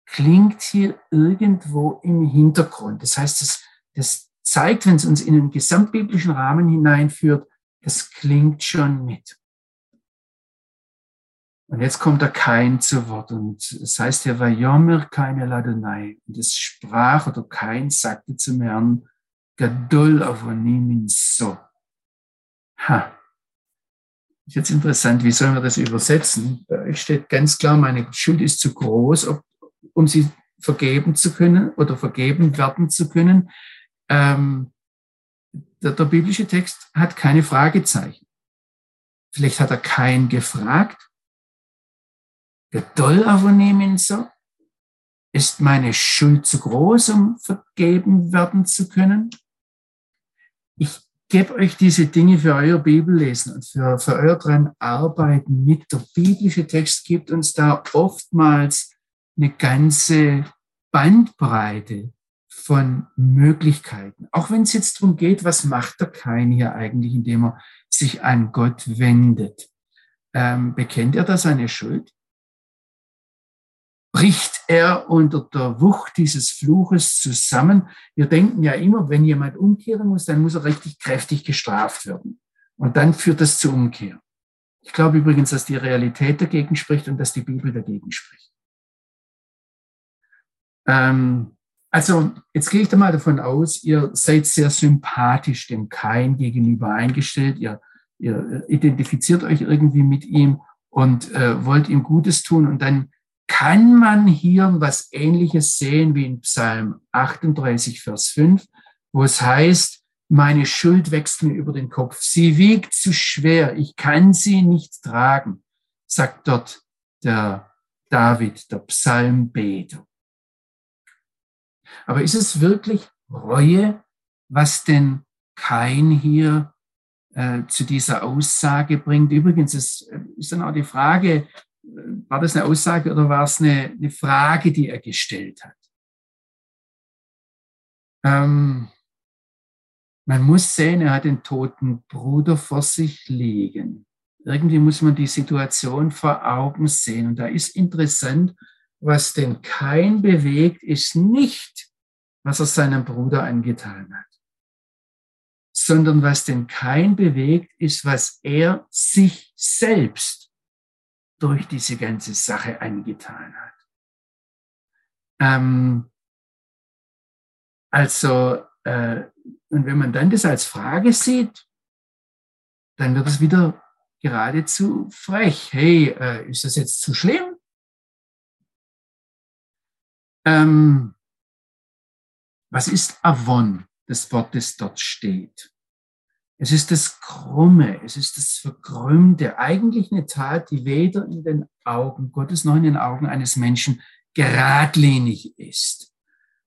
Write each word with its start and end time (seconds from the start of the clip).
klingt 0.05 0.61
hier 0.61 0.97
irgendwo 1.11 1.99
im 2.03 2.25
Hintergrund. 2.25 3.03
Das 3.03 3.17
heißt, 3.17 3.41
das, 3.41 3.63
das 3.95 4.31
zeigt, 4.43 4.85
wenn 4.85 4.95
es 4.95 5.05
uns 5.05 5.21
in 5.21 5.33
den 5.33 5.51
gesamtbiblischen 5.51 6.31
Rahmen 6.31 6.69
hineinführt, 6.69 7.49
das 7.81 8.09
klingt 8.09 8.63
schon 8.63 9.05
mit. 9.05 9.37
Und 11.67 11.81
jetzt 11.81 11.99
kommt 11.99 12.21
der 12.21 12.31
Kain 12.31 12.79
zu 12.79 13.09
Wort 13.09 13.31
und 13.31 13.61
es 13.71 13.99
heißt 13.99 14.25
ja, 14.25 14.39
Vayomer 14.39 15.07
keine 15.07 15.47
Ladonai. 15.47 16.17
Und 16.27 16.37
es 16.37 16.55
sprach 16.55 17.27
oder 17.27 17.43
Kain 17.43 17.89
sagte 17.89 18.37
zum 18.37 18.61
Herrn, 18.61 19.09
Gadol 19.57 20.21
avonim 20.21 21.07
so. 21.07 21.57
Ha. 22.79 23.17
Ist 24.47 24.55
jetzt 24.55 24.69
interessant, 24.69 25.23
wie 25.23 25.31
sollen 25.31 25.55
wir 25.55 25.61
das 25.61 25.77
übersetzen? 25.77 26.65
Bei 26.67 26.93
steht 26.93 27.29
ganz 27.29 27.57
klar, 27.57 27.77
meine 27.77 28.07
Schuld 28.11 28.41
ist 28.41 28.59
zu 28.59 28.73
groß, 28.73 29.29
um 29.93 30.07
sie 30.07 30.29
vergeben 30.59 31.15
zu 31.15 31.33
können 31.33 31.69
oder 31.71 31.97
vergeben 31.97 32.57
werden 32.57 32.89
zu 32.89 33.09
können. 33.09 33.49
Ähm, 34.09 34.71
der, 35.81 35.93
der 35.93 36.05
biblische 36.05 36.45
Text 36.47 36.89
hat 36.93 37.15
keine 37.15 37.43
Fragezeichen. 37.43 38.25
Vielleicht 39.33 39.59
hat 39.59 39.71
er 39.71 39.77
keinen 39.77 40.29
gefragt. 40.29 41.09
Gadol 42.71 43.23
avonim 43.23 43.97
so. 43.97 44.27
Ist 45.33 45.59
meine 45.59 45.93
Schuld 45.93 46.45
zu 46.45 46.59
groß, 46.59 47.09
um 47.09 47.37
vergeben 47.39 48.31
werden 48.31 48.65
zu 48.65 48.87
können? 48.87 49.29
Ich 50.77 50.99
gebe 51.29 51.55
euch 51.55 51.75
diese 51.77 52.07
Dinge 52.07 52.37
für 52.37 52.55
euer 52.55 52.79
Bibellesen 52.79 53.55
und 53.55 53.65
für, 53.65 53.97
für 53.99 54.15
euer 54.15 54.37
dran 54.37 54.71
arbeiten 54.79 55.65
mit. 55.65 55.91
Der 55.91 56.01
biblische 56.13 56.67
Text 56.67 57.05
gibt 57.05 57.31
uns 57.31 57.53
da 57.53 57.83
oftmals 57.93 58.91
eine 59.37 59.49
ganze 59.49 60.45
Bandbreite 60.91 62.13
von 62.47 63.07
Möglichkeiten. 63.15 64.27
Auch 64.31 64.49
wenn 64.49 64.61
es 64.61 64.73
jetzt 64.73 65.01
darum 65.01 65.17
geht, 65.17 65.43
was 65.43 65.65
macht 65.65 65.99
der 65.99 66.07
Kain 66.07 66.51
hier 66.51 66.73
eigentlich, 66.73 67.13
indem 67.13 67.45
er 67.45 67.61
sich 67.89 68.23
an 68.23 68.51
Gott 68.51 68.83
wendet. 68.97 69.69
Ähm, 70.33 70.73
bekennt 70.73 71.15
er 71.15 71.23
da 71.23 71.37
seine 71.37 71.67
Schuld? 71.67 72.14
Bricht 74.15 74.63
er 74.69 75.09
unter 75.09 75.41
der 75.53 75.81
Wucht 75.81 76.15
dieses 76.15 76.49
Fluches 76.49 77.19
zusammen. 77.19 77.89
Wir 78.15 78.27
denken 78.27 78.63
ja 78.63 78.71
immer, 78.71 79.09
wenn 79.09 79.25
jemand 79.25 79.57
umkehren 79.57 80.07
muss, 80.07 80.23
dann 80.23 80.41
muss 80.41 80.55
er 80.55 80.63
richtig 80.63 80.99
kräftig 80.99 81.43
gestraft 81.43 82.05
werden. 82.05 82.39
Und 82.77 82.95
dann 82.95 83.13
führt 83.13 83.41
das 83.41 83.59
zur 83.59 83.73
Umkehr. 83.73 84.21
Ich 84.79 84.93
glaube 84.93 85.17
übrigens, 85.17 85.49
dass 85.49 85.65
die 85.65 85.75
Realität 85.75 86.39
dagegen 86.39 86.77
spricht 86.77 87.09
und 87.09 87.17
dass 87.17 87.33
die 87.33 87.41
Bibel 87.41 87.73
dagegen 87.73 88.09
spricht. 88.09 88.53
Ähm, 90.87 91.57
also 91.91 92.31
jetzt 92.53 92.69
gehe 92.69 92.83
ich 92.83 92.87
da 92.87 92.95
mal 92.95 93.11
davon 93.11 93.41
aus, 93.41 93.83
ihr 93.83 94.11
seid 94.13 94.45
sehr 94.45 94.69
sympathisch 94.69 95.67
dem 95.67 95.89
Kain 95.89 96.37
gegenüber 96.37 96.93
eingestellt. 96.93 97.57
Ihr, 97.57 97.81
ihr 98.19 98.63
identifiziert 98.69 99.43
euch 99.43 99.59
irgendwie 99.59 100.03
mit 100.03 100.23
ihm 100.23 100.61
und 100.89 101.33
äh, 101.33 101.65
wollt 101.65 101.89
ihm 101.89 102.03
Gutes 102.03 102.43
tun 102.43 102.65
und 102.65 102.81
dann 102.81 103.09
kann 103.47 103.95
man 103.95 104.27
hier 104.27 104.75
was 104.79 105.09
Ähnliches 105.11 105.77
sehen 105.77 106.15
wie 106.15 106.25
in 106.25 106.41
Psalm 106.41 107.01
38, 107.11 108.01
Vers 108.01 108.29
5, 108.29 108.65
wo 109.13 109.23
es 109.23 109.41
heißt, 109.41 110.03
meine 110.29 110.65
Schuld 110.65 111.11
wächst 111.11 111.43
mir 111.43 111.53
über 111.53 111.71
den 111.71 111.89
Kopf. 111.89 112.19
Sie 112.19 112.57
wiegt 112.57 112.93
zu 112.93 113.13
schwer. 113.13 113.77
Ich 113.77 113.95
kann 113.95 114.33
sie 114.33 114.61
nicht 114.61 115.03
tragen, 115.03 115.63
sagt 116.07 116.47
dort 116.47 116.81
der 117.23 117.71
David, 118.09 118.71
der 118.71 118.79
Psalmbeter. 118.79 120.05
Aber 122.05 122.23
ist 122.23 122.35
es 122.35 122.59
wirklich 122.59 123.07
Reue, 123.29 124.03
was 124.49 124.83
denn 124.83 125.21
kein 125.55 126.11
hier 126.11 126.73
äh, 127.33 127.63
zu 127.67 127.83
dieser 127.83 128.23
Aussage 128.23 128.97
bringt? 128.97 129.31
Übrigens 129.31 129.73
ist, 129.73 130.11
ist 130.37 130.51
dann 130.51 130.61
auch 130.61 130.73
die 130.73 130.83
Frage, 130.83 131.47
war 132.27 132.39
das 132.39 132.55
eine 132.55 132.65
Aussage 132.65 133.11
oder 133.11 133.29
war 133.29 133.43
es 133.43 133.59
eine, 133.59 133.91
eine 133.91 134.09
Frage, 134.09 134.71
die 134.71 134.89
er 134.89 134.99
gestellt 134.99 135.63
hat? 135.63 135.77
Ähm, 138.25 138.89
Man 140.27 140.41
muss 140.41 140.75
sehen, 140.75 141.01
er 141.01 141.13
hat 141.13 141.25
den 141.25 141.43
toten 141.43 142.03
Bruder 142.07 142.57
vor 142.57 142.81
sich 142.81 143.29
liegen. 143.29 144.07
Irgendwie 144.43 144.79
muss 144.79 145.03
man 145.03 145.15
die 145.15 145.27
Situation 145.27 146.09
vor 146.09 146.43
Augen 146.43 146.87
sehen. 146.87 147.27
Und 147.27 147.35
da 147.37 147.45
ist 147.45 147.75
interessant, 147.75 148.55
was 148.99 149.33
den 149.33 149.61
Kain 149.61 150.23
bewegt, 150.23 150.81
ist 150.81 151.15
nicht, 151.15 151.91
was 152.43 152.59
er 152.59 152.65
seinem 152.65 153.05
Bruder 153.05 153.43
angetan 153.43 154.11
hat, 154.17 154.41
sondern 155.71 156.23
was 156.23 156.45
den 156.45 156.65
Kain 156.65 157.15
bewegt, 157.15 157.71
ist, 157.77 158.03
was 158.05 158.39
er 158.41 158.87
sich 158.89 159.53
selbst 159.55 160.44
durch 161.39 161.67
diese 161.67 161.97
ganze 161.97 162.33
Sache 162.33 162.81
angetan 162.81 163.55
hat. 163.55 163.73
Ähm, 165.39 166.11
also, 167.91 168.65
äh, 168.83 169.25
und 169.69 169.85
wenn 169.85 169.97
man 169.97 170.13
dann 170.13 170.29
das 170.29 170.45
als 170.45 170.65
Frage 170.65 171.13
sieht, 171.13 171.67
dann 172.97 173.15
wird 173.15 173.27
es 173.27 173.41
wieder 173.41 173.81
geradezu 174.21 175.09
frech. 175.11 175.73
Hey, 175.73 176.09
äh, 176.09 176.49
ist 176.49 176.63
das 176.63 176.75
jetzt 176.75 177.01
zu 177.01 177.13
schlimm? 177.13 177.55
Ähm, 180.45 181.15
was 182.71 182.87
ist 182.87 183.23
Avon, 183.23 183.87
das 184.07 184.31
Wort, 184.31 184.55
das 184.55 184.77
dort 184.77 184.99
steht? 184.99 185.74
Es 186.57 186.71
ist 186.71 186.91
das 186.91 187.19
Krumme, 187.19 188.01
es 188.03 188.15
ist 188.15 188.37
das 188.37 188.59
Verkrümmte, 188.61 189.59
eigentlich 189.59 190.11
eine 190.11 190.25
Tat, 190.25 190.71
die 190.71 190.85
weder 190.85 191.25
in 191.25 191.43
den 191.43 191.65
Augen 191.83 192.31
Gottes 192.31 192.63
noch 192.63 192.75
in 192.75 192.83
den 192.83 192.97
Augen 192.97 193.25
eines 193.25 193.57
Menschen 193.57 194.01
geradlinig 194.33 195.57
ist. 195.59 196.13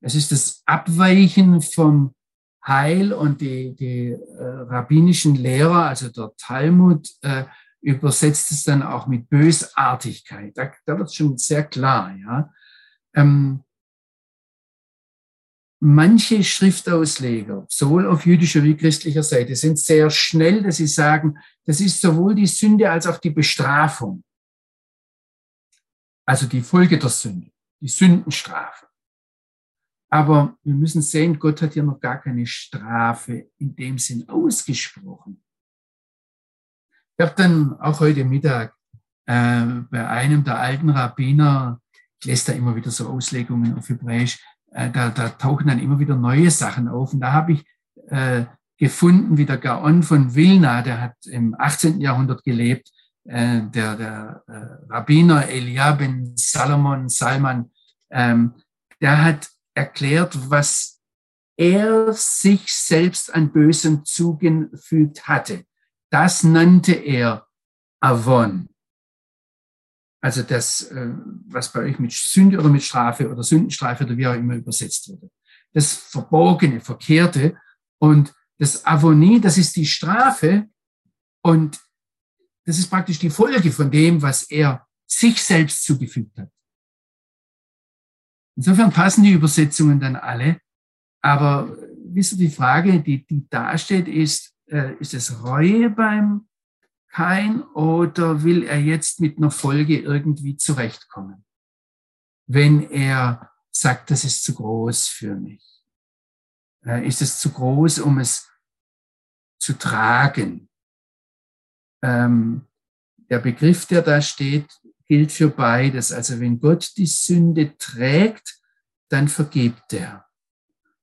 Es 0.00 0.14
ist 0.14 0.30
das 0.30 0.62
Abweichen 0.66 1.62
vom 1.62 2.14
Heil 2.66 3.12
und 3.12 3.40
die, 3.40 3.74
die 3.74 4.10
äh, 4.10 4.44
rabbinischen 4.44 5.34
Lehrer, 5.34 5.86
also 5.86 6.10
der 6.10 6.32
Talmud, 6.36 7.08
äh, 7.22 7.44
übersetzt 7.80 8.50
es 8.50 8.64
dann 8.64 8.82
auch 8.82 9.06
mit 9.06 9.28
Bösartigkeit. 9.30 10.56
Da, 10.56 10.70
da 10.84 10.98
wird 10.98 11.08
es 11.08 11.14
schon 11.14 11.38
sehr 11.38 11.64
klar. 11.64 12.14
Ja. 12.16 12.50
Ähm, 13.14 13.64
manche 15.80 16.42
Schriftausleger, 16.42 17.66
sowohl 17.68 18.06
auf 18.06 18.26
jüdischer 18.26 18.62
wie 18.62 18.76
christlicher 18.76 19.22
Seite, 19.22 19.54
sind 19.54 19.78
sehr 19.78 20.10
schnell, 20.10 20.62
dass 20.62 20.76
sie 20.76 20.86
sagen, 20.86 21.38
das 21.64 21.80
ist 21.80 22.00
sowohl 22.00 22.34
die 22.34 22.46
Sünde 22.46 22.90
als 22.90 23.06
auch 23.06 23.18
die 23.18 23.30
Bestrafung. 23.30 24.24
Also 26.26 26.46
die 26.46 26.60
Folge 26.60 26.98
der 26.98 27.08
Sünde, 27.08 27.50
die 27.80 27.88
Sündenstrafe. 27.88 28.86
Aber 30.10 30.56
wir 30.62 30.74
müssen 30.74 31.02
sehen, 31.02 31.38
Gott 31.38 31.62
hat 31.62 31.74
ja 31.74 31.82
noch 31.82 32.00
gar 32.00 32.20
keine 32.20 32.46
Strafe 32.46 33.50
in 33.58 33.76
dem 33.76 33.98
Sinn 33.98 34.28
ausgesprochen. 34.28 35.42
Ich 37.16 37.26
habe 37.26 37.34
dann 37.36 37.78
auch 37.80 38.00
heute 38.00 38.24
Mittag 38.24 38.74
äh, 39.26 39.64
bei 39.90 40.08
einem 40.08 40.44
der 40.44 40.58
alten 40.58 40.88
Rabbiner, 40.88 41.80
ich 42.20 42.26
lese 42.26 42.52
da 42.52 42.58
immer 42.58 42.74
wieder 42.74 42.90
so 42.90 43.08
Auslegungen 43.08 43.76
auf 43.76 43.88
Hebräisch, 43.88 44.38
äh, 44.72 44.90
da, 44.90 45.10
da 45.10 45.28
tauchen 45.30 45.68
dann 45.68 45.78
immer 45.78 45.98
wieder 45.98 46.16
neue 46.16 46.50
Sachen 46.50 46.88
auf. 46.88 47.12
Und 47.12 47.20
da 47.20 47.32
habe 47.32 47.52
ich 47.52 47.64
äh, 48.08 48.44
gefunden, 48.78 49.36
wie 49.36 49.46
der 49.46 49.58
Gaon 49.58 50.02
von 50.02 50.34
Vilna, 50.34 50.82
der 50.82 51.00
hat 51.00 51.14
im 51.26 51.54
18. 51.58 52.00
Jahrhundert 52.00 52.44
gelebt, 52.44 52.90
äh, 53.24 53.62
der, 53.62 53.96
der 53.96 54.42
äh, 54.46 54.92
Rabbiner 54.92 55.48
Elia 55.48 55.92
ben 55.92 56.32
Salomon 56.36 57.08
Salman, 57.08 57.70
ähm, 58.10 58.54
der 59.00 59.22
hat 59.22 59.48
erklärt, 59.74 60.50
was 60.50 61.00
er 61.56 62.12
sich 62.12 62.72
selbst 62.72 63.34
an 63.34 63.52
Bösem 63.52 64.04
zugefügt 64.04 65.28
hatte. 65.28 65.64
Das 66.10 66.44
nannte 66.44 66.92
er 66.92 67.46
Avon. 68.00 68.68
Also 70.20 70.42
das, 70.42 70.82
äh, 70.90 71.10
was 71.46 71.72
bei 71.72 71.80
euch 71.80 71.98
mit 71.98 72.12
Sünde 72.12 72.58
oder 72.58 72.68
mit 72.68 72.82
Strafe 72.82 73.30
oder 73.30 73.42
Sündenstrafe 73.42 74.04
oder 74.04 74.16
wie 74.16 74.26
auch 74.26 74.34
immer 74.34 74.56
übersetzt 74.56 75.08
wurde. 75.08 75.30
Das 75.72 75.92
Verborgene, 75.92 76.80
Verkehrte 76.80 77.56
und 77.98 78.34
das 78.58 78.84
Avonie, 78.84 79.40
das 79.40 79.58
ist 79.58 79.76
die 79.76 79.86
Strafe 79.86 80.68
und 81.42 81.78
das 82.64 82.78
ist 82.78 82.90
praktisch 82.90 83.18
die 83.18 83.30
Folge 83.30 83.70
von 83.70 83.90
dem, 83.90 84.20
was 84.20 84.50
er 84.50 84.86
sich 85.06 85.42
selbst 85.42 85.84
zugefügt 85.84 86.36
hat. 86.36 86.50
Insofern 88.56 88.90
passen 88.90 89.22
die 89.22 89.32
Übersetzungen 89.32 90.00
dann 90.00 90.16
alle. 90.16 90.60
Aber 91.22 91.76
wisst 92.12 92.32
ihr, 92.32 92.38
die 92.38 92.50
Frage, 92.50 93.00
die, 93.00 93.24
die 93.24 93.48
da 93.48 93.78
steht, 93.78 94.08
ist, 94.08 94.52
äh, 94.66 94.94
ist 94.98 95.14
es 95.14 95.44
Reue 95.44 95.90
beim 95.90 96.47
Kain 97.10 97.62
oder 97.62 98.44
will 98.44 98.64
er 98.64 98.80
jetzt 98.80 99.20
mit 99.20 99.38
einer 99.38 99.50
Folge 99.50 99.98
irgendwie 99.98 100.56
zurechtkommen? 100.56 101.44
Wenn 102.46 102.90
er 102.90 103.50
sagt, 103.70 104.10
das 104.10 104.24
ist 104.24 104.44
zu 104.44 104.54
groß 104.54 105.08
für 105.08 105.34
mich. 105.34 105.64
Äh, 106.84 107.06
ist 107.06 107.22
es 107.22 107.40
zu 107.40 107.50
groß, 107.50 108.00
um 108.00 108.18
es 108.18 108.48
zu 109.58 109.74
tragen? 109.74 110.68
Ähm, 112.02 112.66
der 113.30 113.38
Begriff, 113.40 113.86
der 113.86 114.02
da 114.02 114.22
steht, 114.22 114.68
gilt 115.06 115.32
für 115.32 115.48
beides. 115.48 116.12
Also 116.12 116.38
wenn 116.40 116.60
Gott 116.60 116.92
die 116.96 117.06
Sünde 117.06 117.76
trägt, 117.76 118.60
dann 119.08 119.28
vergibt 119.28 119.92
er. 119.92 120.26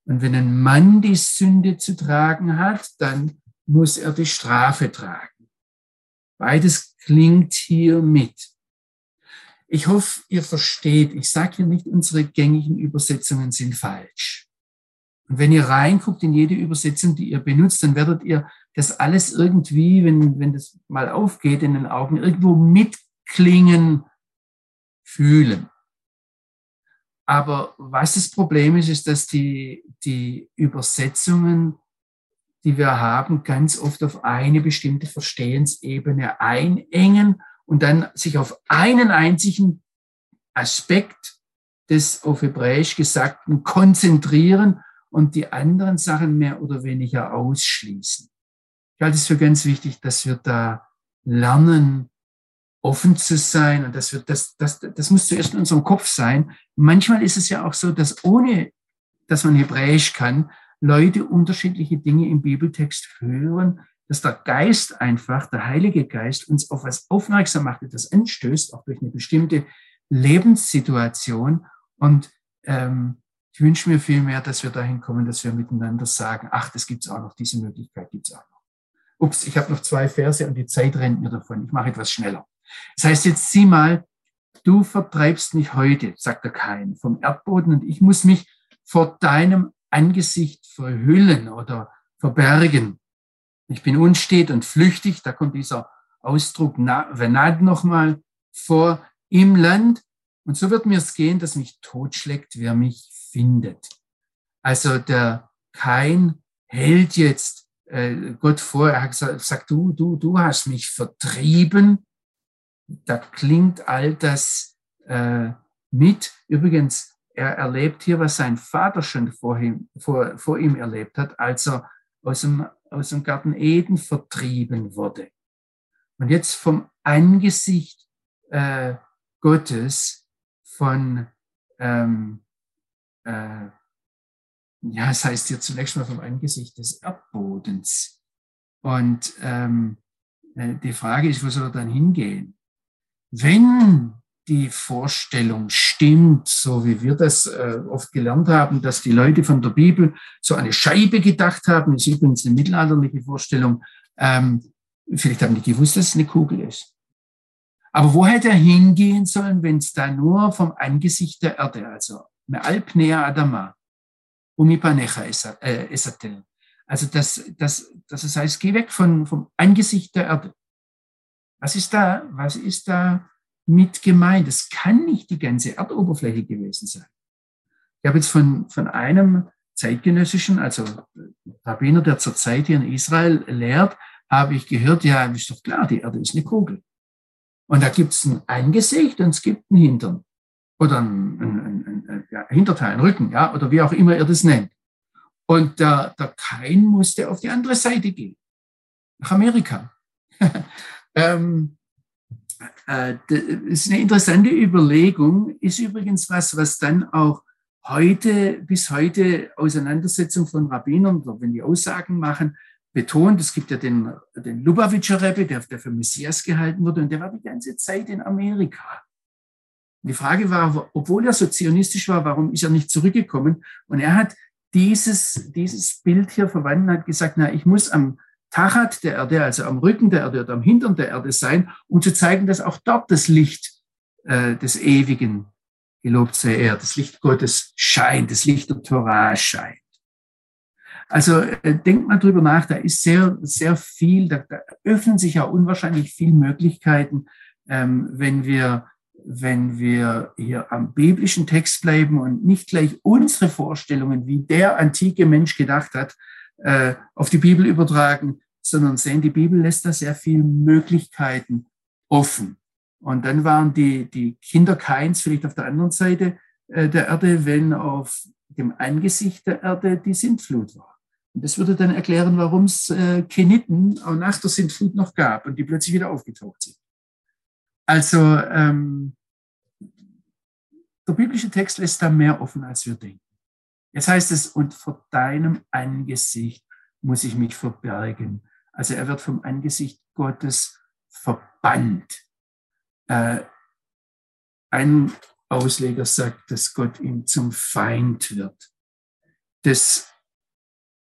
Und 0.06 0.22
wenn 0.22 0.36
ein 0.36 0.62
Mann 0.62 1.01
die 1.01 1.16
Sünde 1.16 1.78
zu 1.78 1.95
tragen 1.95 2.58
hat, 2.58 2.89
dann 2.99 3.41
muss 3.66 3.97
er 3.97 4.12
die 4.12 4.26
Strafe 4.26 4.91
tragen. 4.91 5.34
Beides 6.38 6.95
klingt 6.97 7.53
hier 7.53 8.01
mit. 8.01 8.49
Ich 9.67 9.88
hoffe, 9.88 10.21
ihr 10.29 10.43
versteht, 10.43 11.13
ich 11.13 11.29
sage 11.29 11.57
hier 11.57 11.65
nicht, 11.65 11.88
unsere 11.88 12.23
gängigen 12.23 12.77
Übersetzungen 12.77 13.51
sind 13.51 13.75
falsch. 13.75 14.47
Und 15.27 15.39
wenn 15.39 15.51
ihr 15.51 15.65
reinguckt 15.65 16.21
in 16.23 16.33
jede 16.33 16.53
Übersetzung, 16.53 17.15
die 17.15 17.31
ihr 17.31 17.39
benutzt, 17.39 17.81
dann 17.81 17.95
werdet 17.95 18.23
ihr 18.23 18.47
das 18.75 18.99
alles 18.99 19.33
irgendwie, 19.33 20.03
wenn, 20.03 20.39
wenn 20.39 20.53
das 20.53 20.77
mal 20.88 21.09
aufgeht 21.09 21.63
in 21.63 21.73
den 21.73 21.88
Augen, 21.88 22.17
irgendwo 22.17 22.55
mit 22.55 22.97
klingen, 23.25 24.03
fühlen. 25.03 25.69
Aber 27.27 27.73
was 27.77 28.13
das 28.15 28.29
Problem 28.29 28.77
ist, 28.77 28.89
ist, 28.89 29.07
dass 29.07 29.25
die, 29.25 29.83
die 30.03 30.49
Übersetzungen, 30.55 31.75
die 32.66 32.78
wir 32.78 32.99
haben, 32.99 33.43
ganz 33.43 33.80
oft 33.80 34.03
auf 34.03 34.24
eine 34.24 34.59
bestimmte 34.59 35.07
Verstehensebene 35.07 36.41
einengen 36.41 37.41
und 37.66 37.84
dann 37.84 38.07
sich 38.16 38.38
auf 38.38 38.59
einen 38.68 39.11
einzigen 39.11 39.84
Aspekt 40.53 41.38
des 41.89 42.24
auf 42.24 42.41
Hebräisch 42.41 42.95
Gesagten 42.95 43.63
konzentrieren 43.63 44.82
und 45.09 45.36
die 45.36 45.53
anderen 45.53 45.99
Sachen 45.99 46.38
mehr 46.38 46.61
oder 46.61 46.84
weniger 46.84 47.34
ausschließen. 47.34 48.30
Ich 48.97 49.03
halte 49.03 49.16
es 49.16 49.28
für 49.28 49.38
ganz 49.38 49.66
wichtig, 49.66 50.01
dass 50.01 50.26
wir 50.26 50.36
da 50.36 50.88
lernen, 51.24 52.09
offen 52.82 53.16
zu 53.16 53.38
sein. 53.38 53.86
Und 53.86 53.95
das, 53.95 54.13
wird, 54.13 54.30
das, 54.30 54.55
das, 54.57 54.80
das 54.80 55.09
muss 55.09 55.28
zuerst 55.28 55.53
in 55.53 55.59
unserem 55.59 55.84
Kopf 55.84 56.07
sein. 56.07 56.51
Manchmal 56.76 57.24
ist 57.24 57.38
es 57.38 57.49
ja 57.49 57.66
auch 57.66 57.74
so, 57.74 57.91
dass 57.91 58.24
ohne, 58.24 58.72
dass 59.28 59.43
man 59.43 59.55
Hebräisch 59.55 60.13
kann, 60.13 60.51
Leute 60.86 61.25
unterschiedliche 61.25 61.97
Dinge 61.97 62.29
im 62.29 62.43
Bibeltext 62.43 63.17
hören, 63.19 63.79
dass 64.07 64.21
der 64.21 64.33
Geist 64.33 65.01
einfach, 65.01 65.47
der 65.47 65.65
Heilige 65.65 66.05
Geist, 66.05 66.47
uns 66.47 66.69
auf 66.69 66.83
was 66.83 67.09
aufmerksam 67.09 67.63
macht, 67.63 67.81
das 67.91 68.11
anstößt, 68.11 68.73
auch 68.73 68.86
durch 68.86 69.01
eine 69.01 69.09
bestimmte 69.09 69.65
Lebenssituation. 70.09 71.65
Und 71.97 72.31
ähm, 72.65 73.17
ich 73.51 73.61
wünsche 73.61 73.89
mir 73.89 73.99
vielmehr, 73.99 74.41
dass 74.41 74.61
wir 74.61 74.69
dahin 74.69 75.01
kommen, 75.01 75.25
dass 75.25 75.43
wir 75.43 75.53
miteinander 75.53 76.05
sagen, 76.05 76.49
ach, 76.51 76.69
das 76.69 76.86
gibt's 76.86 77.09
auch 77.09 77.19
noch, 77.19 77.33
diese 77.33 77.59
Möglichkeit 77.59 78.11
gibt's 78.11 78.31
auch 78.31 78.38
noch. 78.51 78.61
Ups, 79.17 79.47
ich 79.47 79.57
habe 79.57 79.71
noch 79.71 79.81
zwei 79.81 80.07
Verse 80.07 80.47
und 80.47 80.53
die 80.53 80.67
Zeit 80.67 80.95
rennt 80.97 81.19
mir 81.19 81.31
davon. 81.31 81.65
Ich 81.65 81.71
mache 81.71 81.89
etwas 81.89 82.11
schneller. 82.11 82.45
Das 82.95 83.05
heißt, 83.05 83.25
jetzt 83.25 83.51
sieh 83.51 83.65
mal, 83.65 84.05
du 84.63 84.83
vertreibst 84.83 85.55
mich 85.55 85.73
heute, 85.73 86.13
sagt 86.15 86.43
der 86.43 86.51
Kain, 86.51 86.95
vom 86.95 87.17
Erdboden 87.23 87.73
und 87.73 87.83
ich 87.86 88.01
muss 88.01 88.23
mich 88.23 88.47
vor 88.83 89.17
deinem 89.19 89.71
Angesicht 89.96 90.66
verhüllen 90.68 91.50
oder 91.50 91.91
verbergen. 92.20 93.00
Ich 93.68 93.82
bin 93.82 93.98
unstet 93.98 94.52
und 94.52 94.64
flüchtig, 94.64 95.22
da 95.24 95.32
kommt 95.32 95.56
dieser 95.56 95.89
Ausdruck 96.22 96.78
Venad 96.78 97.62
nochmal 97.62 98.22
vor, 98.54 99.06
im 99.30 99.56
Land. 99.56 100.04
Und 100.46 100.56
so 100.56 100.70
wird 100.70 100.86
mir 100.86 101.00
es 101.00 101.14
gehen, 101.16 101.39
dass 101.39 101.56
mich 101.56 101.80
totschlägt, 101.82 102.60
wer 102.60 102.76
mich 102.76 103.10
findet. 103.32 103.89
Also 104.62 105.00
der 105.00 105.50
Kain 105.74 106.43
hält 106.68 107.18
jetzt 107.18 107.68
äh, 107.86 108.34
Gott 108.39 108.60
vor, 108.60 108.91
er 108.91 109.02
hat 109.02 109.12
gesagt, 109.12 109.70
du, 109.70 109.91
du, 109.91 110.16
du 110.16 110.38
hast 110.38 110.68
mich 110.68 110.89
vertrieben 110.89 112.06
da 112.88 113.18
klingt 113.18 113.88
all 113.88 114.16
das 114.16 114.78
äh, 115.06 115.50
mit. 115.91 116.34
Übrigens, 116.48 117.14
er 117.36 117.57
erlebt 117.57 118.03
hier, 118.03 118.19
was 118.19 118.38
sein 118.38 118.57
Vater 118.57 119.01
schon 119.01 119.31
vor 119.31 119.59
ihm, 119.59 119.89
vor, 119.97 120.38
vor 120.38 120.57
ihm 120.57 120.75
erlebt 120.75 121.17
hat, 121.17 121.39
als 121.39 121.67
er 121.67 121.89
aus 122.23 122.41
dem, 122.41 122.67
aus 122.89 123.09
dem 123.09 123.23
Garten 123.23 123.53
Eden 123.53 123.97
vertrieben 123.97 124.95
wurde 124.95 125.29
und 126.17 126.29
jetzt 126.29 126.55
vom 126.55 126.89
Angesicht 127.03 128.07
äh, 128.49 128.95
Gottes 129.41 130.27
von, 130.63 131.27
ähm, 131.79 132.43
äh, 133.23 133.67
ja, 134.81 135.11
es 135.11 135.25
heißt 135.25 135.47
hier 135.47 135.59
zunächst 135.59 135.97
mal 135.97 136.05
vom 136.05 136.19
Angesicht 136.19 136.77
des 136.77 137.01
Erdbodens. 137.01 138.21
Und 138.81 139.33
ähm, 139.41 139.97
äh, 140.55 140.75
die 140.75 140.93
Frage 140.93 141.29
ist, 141.29 141.43
wo 141.43 141.49
soll 141.49 141.63
er 141.63 141.71
dann 141.71 141.89
hingehen? 141.89 142.57
Wenn 143.31 144.13
die 144.48 144.70
Vorstellung 144.70 145.70
stimmt, 145.70 146.48
so 146.48 146.86
wie 146.86 147.02
wir 147.02 147.16
das 147.16 147.48
äh, 147.48 147.80
oft 147.89 148.12
gelernt 148.12 148.48
haben, 148.48 148.82
dass 148.82 149.02
die 149.02 149.12
Leute 149.12 149.43
von 149.43 149.62
der 149.62 149.72
Bibel 149.72 150.14
so 150.41 150.56
eine 150.56 150.72
Scheibe 150.72 151.20
gedacht 151.20 151.68
haben, 151.68 151.96
ist 151.96 152.08
übrigens 152.08 152.46
eine 152.46 152.56
mittelalterliche 152.56 153.22
Vorstellung, 153.24 153.84
ähm, 154.18 154.74
vielleicht 155.16 155.41
haben 155.41 155.56
die 155.56 155.72
gewusst, 155.72 155.98
dass 155.98 156.10
es 156.10 156.16
eine 156.16 156.26
Kugel 156.26 156.62
ist. 156.62 156.93
Aber 157.91 158.14
wo 158.14 158.26
hätte 158.26 158.50
er 158.50 158.56
hingehen 158.56 159.26
sollen, 159.26 159.64
wenn 159.64 159.78
es 159.78 159.93
da 159.93 160.12
nur 160.12 160.52
vom 160.52 160.74
Angesicht 160.78 161.41
der 161.41 161.58
Erde, 161.58 161.88
also 161.88 162.26
Alpnea 162.52 163.26
Adama, 163.26 163.74
Umipanecha 164.58 165.24
Esatel, 165.26 166.32
äh, 166.32 166.41
also 166.88 167.08
das, 167.08 167.43
das, 167.58 167.91
das 168.08 168.36
heißt, 168.36 168.60
geh 168.60 168.74
weg 168.74 168.91
von, 168.91 169.26
vom 169.26 169.48
Angesicht 169.58 170.16
der 170.16 170.28
Erde. 170.28 170.54
Was 171.60 171.76
ist 171.76 171.93
da, 171.93 172.24
was 172.32 172.58
ist 172.58 172.88
da 172.88 173.28
mit 173.66 174.01
gemeint? 174.01 174.47
Es 174.47 174.70
kann 174.70 175.05
nicht 175.05 175.30
die 175.30 175.39
ganze 175.39 175.78
Erdoberfläche 175.78 176.43
gewesen 176.43 176.88
sein. 176.88 177.05
Ich 178.01 178.07
habe 178.07 178.18
jetzt 178.18 178.30
von, 178.30 178.70
von 178.70 178.88
einem 178.88 179.47
zeitgenössischen, 179.74 180.59
also 180.59 180.86
Rabbiner, 181.66 182.01
der 182.01 182.18
zur 182.18 182.36
Zeit 182.36 182.68
hier 182.68 182.78
in 182.78 182.93
Israel 182.93 183.43
lehrt, 183.47 183.97
habe 184.30 184.55
ich 184.55 184.68
gehört, 184.68 185.03
ja, 185.03 185.26
ist 185.26 185.49
doch 185.49 185.61
klar, 185.61 185.88
die 185.88 185.99
Erde 185.99 186.20
ist 186.20 186.36
eine 186.36 186.43
Kugel. 186.43 186.84
Und 187.68 187.82
da 187.82 187.89
gibt 187.89 188.13
es 188.13 188.26
ein 188.26 188.41
Angesicht 188.47 189.20
und 189.20 189.30
es 189.30 189.41
gibt 189.41 189.63
einen 189.70 189.82
Hintern. 189.82 190.24
Oder 190.80 190.99
ein, 190.99 191.41
ein, 191.41 192.05
ein 192.07 192.28
ja, 192.32 192.47
Hinterteil, 192.49 192.93
ein 192.93 192.99
Rücken, 192.99 193.32
ja, 193.32 193.53
oder 193.53 193.72
wie 193.72 193.82
auch 193.82 193.91
immer 193.91 194.16
ihr 194.16 194.26
das 194.26 194.43
nennt. 194.43 194.72
Und 195.47 195.80
der, 195.80 196.16
der 196.20 196.34
Kain 196.38 196.84
musste 196.84 197.30
auf 197.30 197.39
die 197.39 197.49
andere 197.49 197.76
Seite 197.76 198.11
gehen, 198.11 198.36
nach 199.20 199.32
Amerika. 199.32 199.91
ähm, 201.16 201.78
äh, 202.88 203.16
ist 203.68 203.89
eine 203.89 204.01
interessante 204.01 204.49
Überlegung, 204.49 205.58
ist 205.60 205.80
übrigens 205.80 206.30
was, 206.30 206.56
was 206.56 206.78
dann 206.78 207.03
auch 207.06 207.43
heute, 207.86 208.62
bis 208.64 208.89
heute 208.89 209.51
Auseinandersetzung 209.58 210.47
von 210.47 210.68
Rabbinern, 210.68 211.22
wenn 211.39 211.53
die 211.53 211.62
Aussagen 211.62 212.20
machen, 212.20 212.58
betont. 212.93 213.39
Es 213.41 213.53
gibt 213.53 213.72
ja 213.72 213.78
den, 213.78 214.14
den 214.36 214.64
Lubavitcher 214.64 215.22
Rebbe, 215.22 215.45
der, 215.45 215.60
der 215.60 215.80
für 215.80 215.91
Messias 215.91 216.43
gehalten 216.43 216.84
wurde, 216.84 217.01
und 217.01 217.12
der 217.12 217.20
war 217.20 217.32
die 217.32 217.43
ganze 217.43 217.76
Zeit 217.76 218.10
in 218.10 218.22
Amerika. 218.22 219.03
Die 220.01 220.14
Frage 220.14 220.49
war, 220.49 220.89
obwohl 220.93 221.26
er 221.26 221.34
so 221.34 221.47
zionistisch 221.47 222.08
war, 222.10 222.24
warum 222.26 222.53
ist 222.53 222.64
er 222.64 222.70
nicht 222.70 222.89
zurückgekommen? 222.89 223.64
Und 223.88 223.99
er 223.99 224.16
hat 224.16 224.36
dieses, 224.74 225.51
dieses 225.51 226.01
Bild 226.01 226.32
hier 226.32 226.47
verwandt 226.47 226.88
und 226.88 226.97
hat 226.97 227.06
gesagt, 227.06 227.38
na, 227.38 227.51
ich 227.51 227.66
muss 227.66 227.89
am 227.89 228.20
Tachat 228.56 229.03
der 229.03 229.16
Erde, 229.16 229.43
also 229.43 229.66
am 229.66 229.80
Rücken 229.80 230.10
der 230.10 230.22
Erde 230.22 230.39
oder 230.39 230.53
am 230.53 230.62
Hintern 230.62 230.95
der 230.95 231.10
Erde 231.10 231.34
sein, 231.34 231.70
um 231.88 232.01
zu 232.01 232.14
zeigen, 232.14 232.47
dass 232.47 232.62
auch 232.62 232.78
dort 232.86 233.12
das 233.12 233.28
Licht 233.28 233.74
äh, 234.24 234.56
des 234.56 234.82
Ewigen, 234.82 235.47
gelobt 236.01 236.36
sei 236.36 236.56
er, 236.56 236.78
das 236.78 236.95
Licht 236.95 237.20
Gottes 237.20 237.74
scheint, 237.76 238.32
das 238.32 238.45
Licht 238.45 238.70
der 238.70 238.82
Torah 238.82 239.36
scheint. 239.36 239.80
Also 241.10 241.41
äh, 241.41 241.76
denkt 241.76 242.08
mal 242.08 242.18
drüber 242.18 242.41
nach, 242.41 242.66
da 242.66 242.76
ist 242.76 243.03
sehr, 243.03 243.38
sehr 243.41 243.76
viel, 243.76 244.30
da, 244.30 244.45
da 244.47 244.62
öffnen 244.86 245.18
sich 245.18 245.34
ja 245.34 245.43
unwahrscheinlich 245.43 246.14
viele 246.14 246.32
Möglichkeiten, 246.32 247.26
ähm, 247.68 248.08
wenn 248.14 248.45
wir 248.45 248.88
wenn 249.28 249.80
wir 249.80 250.34
hier 250.38 250.72
am 250.72 250.93
biblischen 250.93 251.47
Text 251.47 251.82
bleiben 251.82 252.20
und 252.20 252.45
nicht 252.45 252.70
gleich 252.70 252.99
unsere 253.01 253.49
Vorstellungen, 253.49 254.28
wie 254.28 254.43
der 254.43 254.78
antike 254.78 255.26
Mensch 255.26 255.58
gedacht 255.58 255.95
hat, 255.95 256.16
äh, 256.58 256.93
auf 257.16 257.32
die 257.32 257.39
Bibel 257.39 257.66
übertragen, 257.66 258.39
sondern 258.66 258.97
sehen, 258.97 259.22
die 259.22 259.30
Bibel 259.30 259.61
lässt 259.61 259.86
da 259.86 259.93
sehr 259.93 260.16
viele 260.16 260.43
Möglichkeiten 260.43 261.68
offen. 262.09 262.57
Und 262.99 263.26
dann 263.26 263.43
waren 263.43 263.74
die, 263.74 264.09
die 264.09 264.36
Kinder 264.41 264.76
Keins 264.76 265.22
vielleicht 265.22 265.45
auf 265.45 265.53
der 265.53 265.66
anderen 265.66 265.91
Seite 265.91 266.39
äh, 266.68 266.89
der 266.89 267.07
Erde, 267.07 267.45
wenn 267.45 267.74
auf 267.74 268.26
dem 268.49 268.74
Angesicht 268.78 269.45
der 269.45 269.61
Erde 269.61 269.97
die 269.97 270.13
Sintflut 270.13 270.76
war. 270.76 270.97
Und 271.34 271.43
das 271.43 271.57
würde 271.57 271.76
dann 271.76 271.93
erklären, 271.93 272.38
warum 272.38 272.66
es 272.66 272.89
äh, 272.89 273.22
Keniten 273.24 274.01
auch 274.01 274.16
nach 274.16 274.39
der 274.39 274.49
Sintflut 274.49 274.95
noch 274.95 275.13
gab 275.13 275.45
und 275.45 275.59
die 275.59 275.63
plötzlich 275.63 275.93
wieder 275.93 276.09
aufgetaucht 276.09 276.63
sind. 276.63 276.78
Also 277.86 278.18
ähm, 278.20 279.16
der 281.07 281.13
biblische 281.13 281.51
Text 281.51 281.78
lässt 281.78 282.01
da 282.01 282.09
mehr 282.09 282.41
offen, 282.41 282.63
als 282.63 282.86
wir 282.86 282.95
denken. 282.95 283.20
Jetzt 283.93 284.07
heißt 284.07 284.32
es, 284.32 284.47
und 284.47 284.74
vor 284.74 285.05
deinem 285.11 285.61
Angesicht 285.70 286.66
muss 287.01 287.24
ich 287.24 287.36
mich 287.36 287.55
verbergen. 287.55 288.41
Also 288.76 288.93
er 288.93 289.07
wird 289.07 289.21
vom 289.21 289.41
Angesicht 289.43 290.01
Gottes 290.13 290.80
verbannt. 291.09 292.26
Äh, 293.07 293.41
ein 294.71 295.13
Ausleger 295.49 296.05
sagt, 296.05 296.51
dass 296.51 296.73
Gott 296.73 296.99
ihm 296.99 297.26
zum 297.26 297.51
Feind 297.51 298.36
wird. 298.36 298.71
Das 299.63 300.11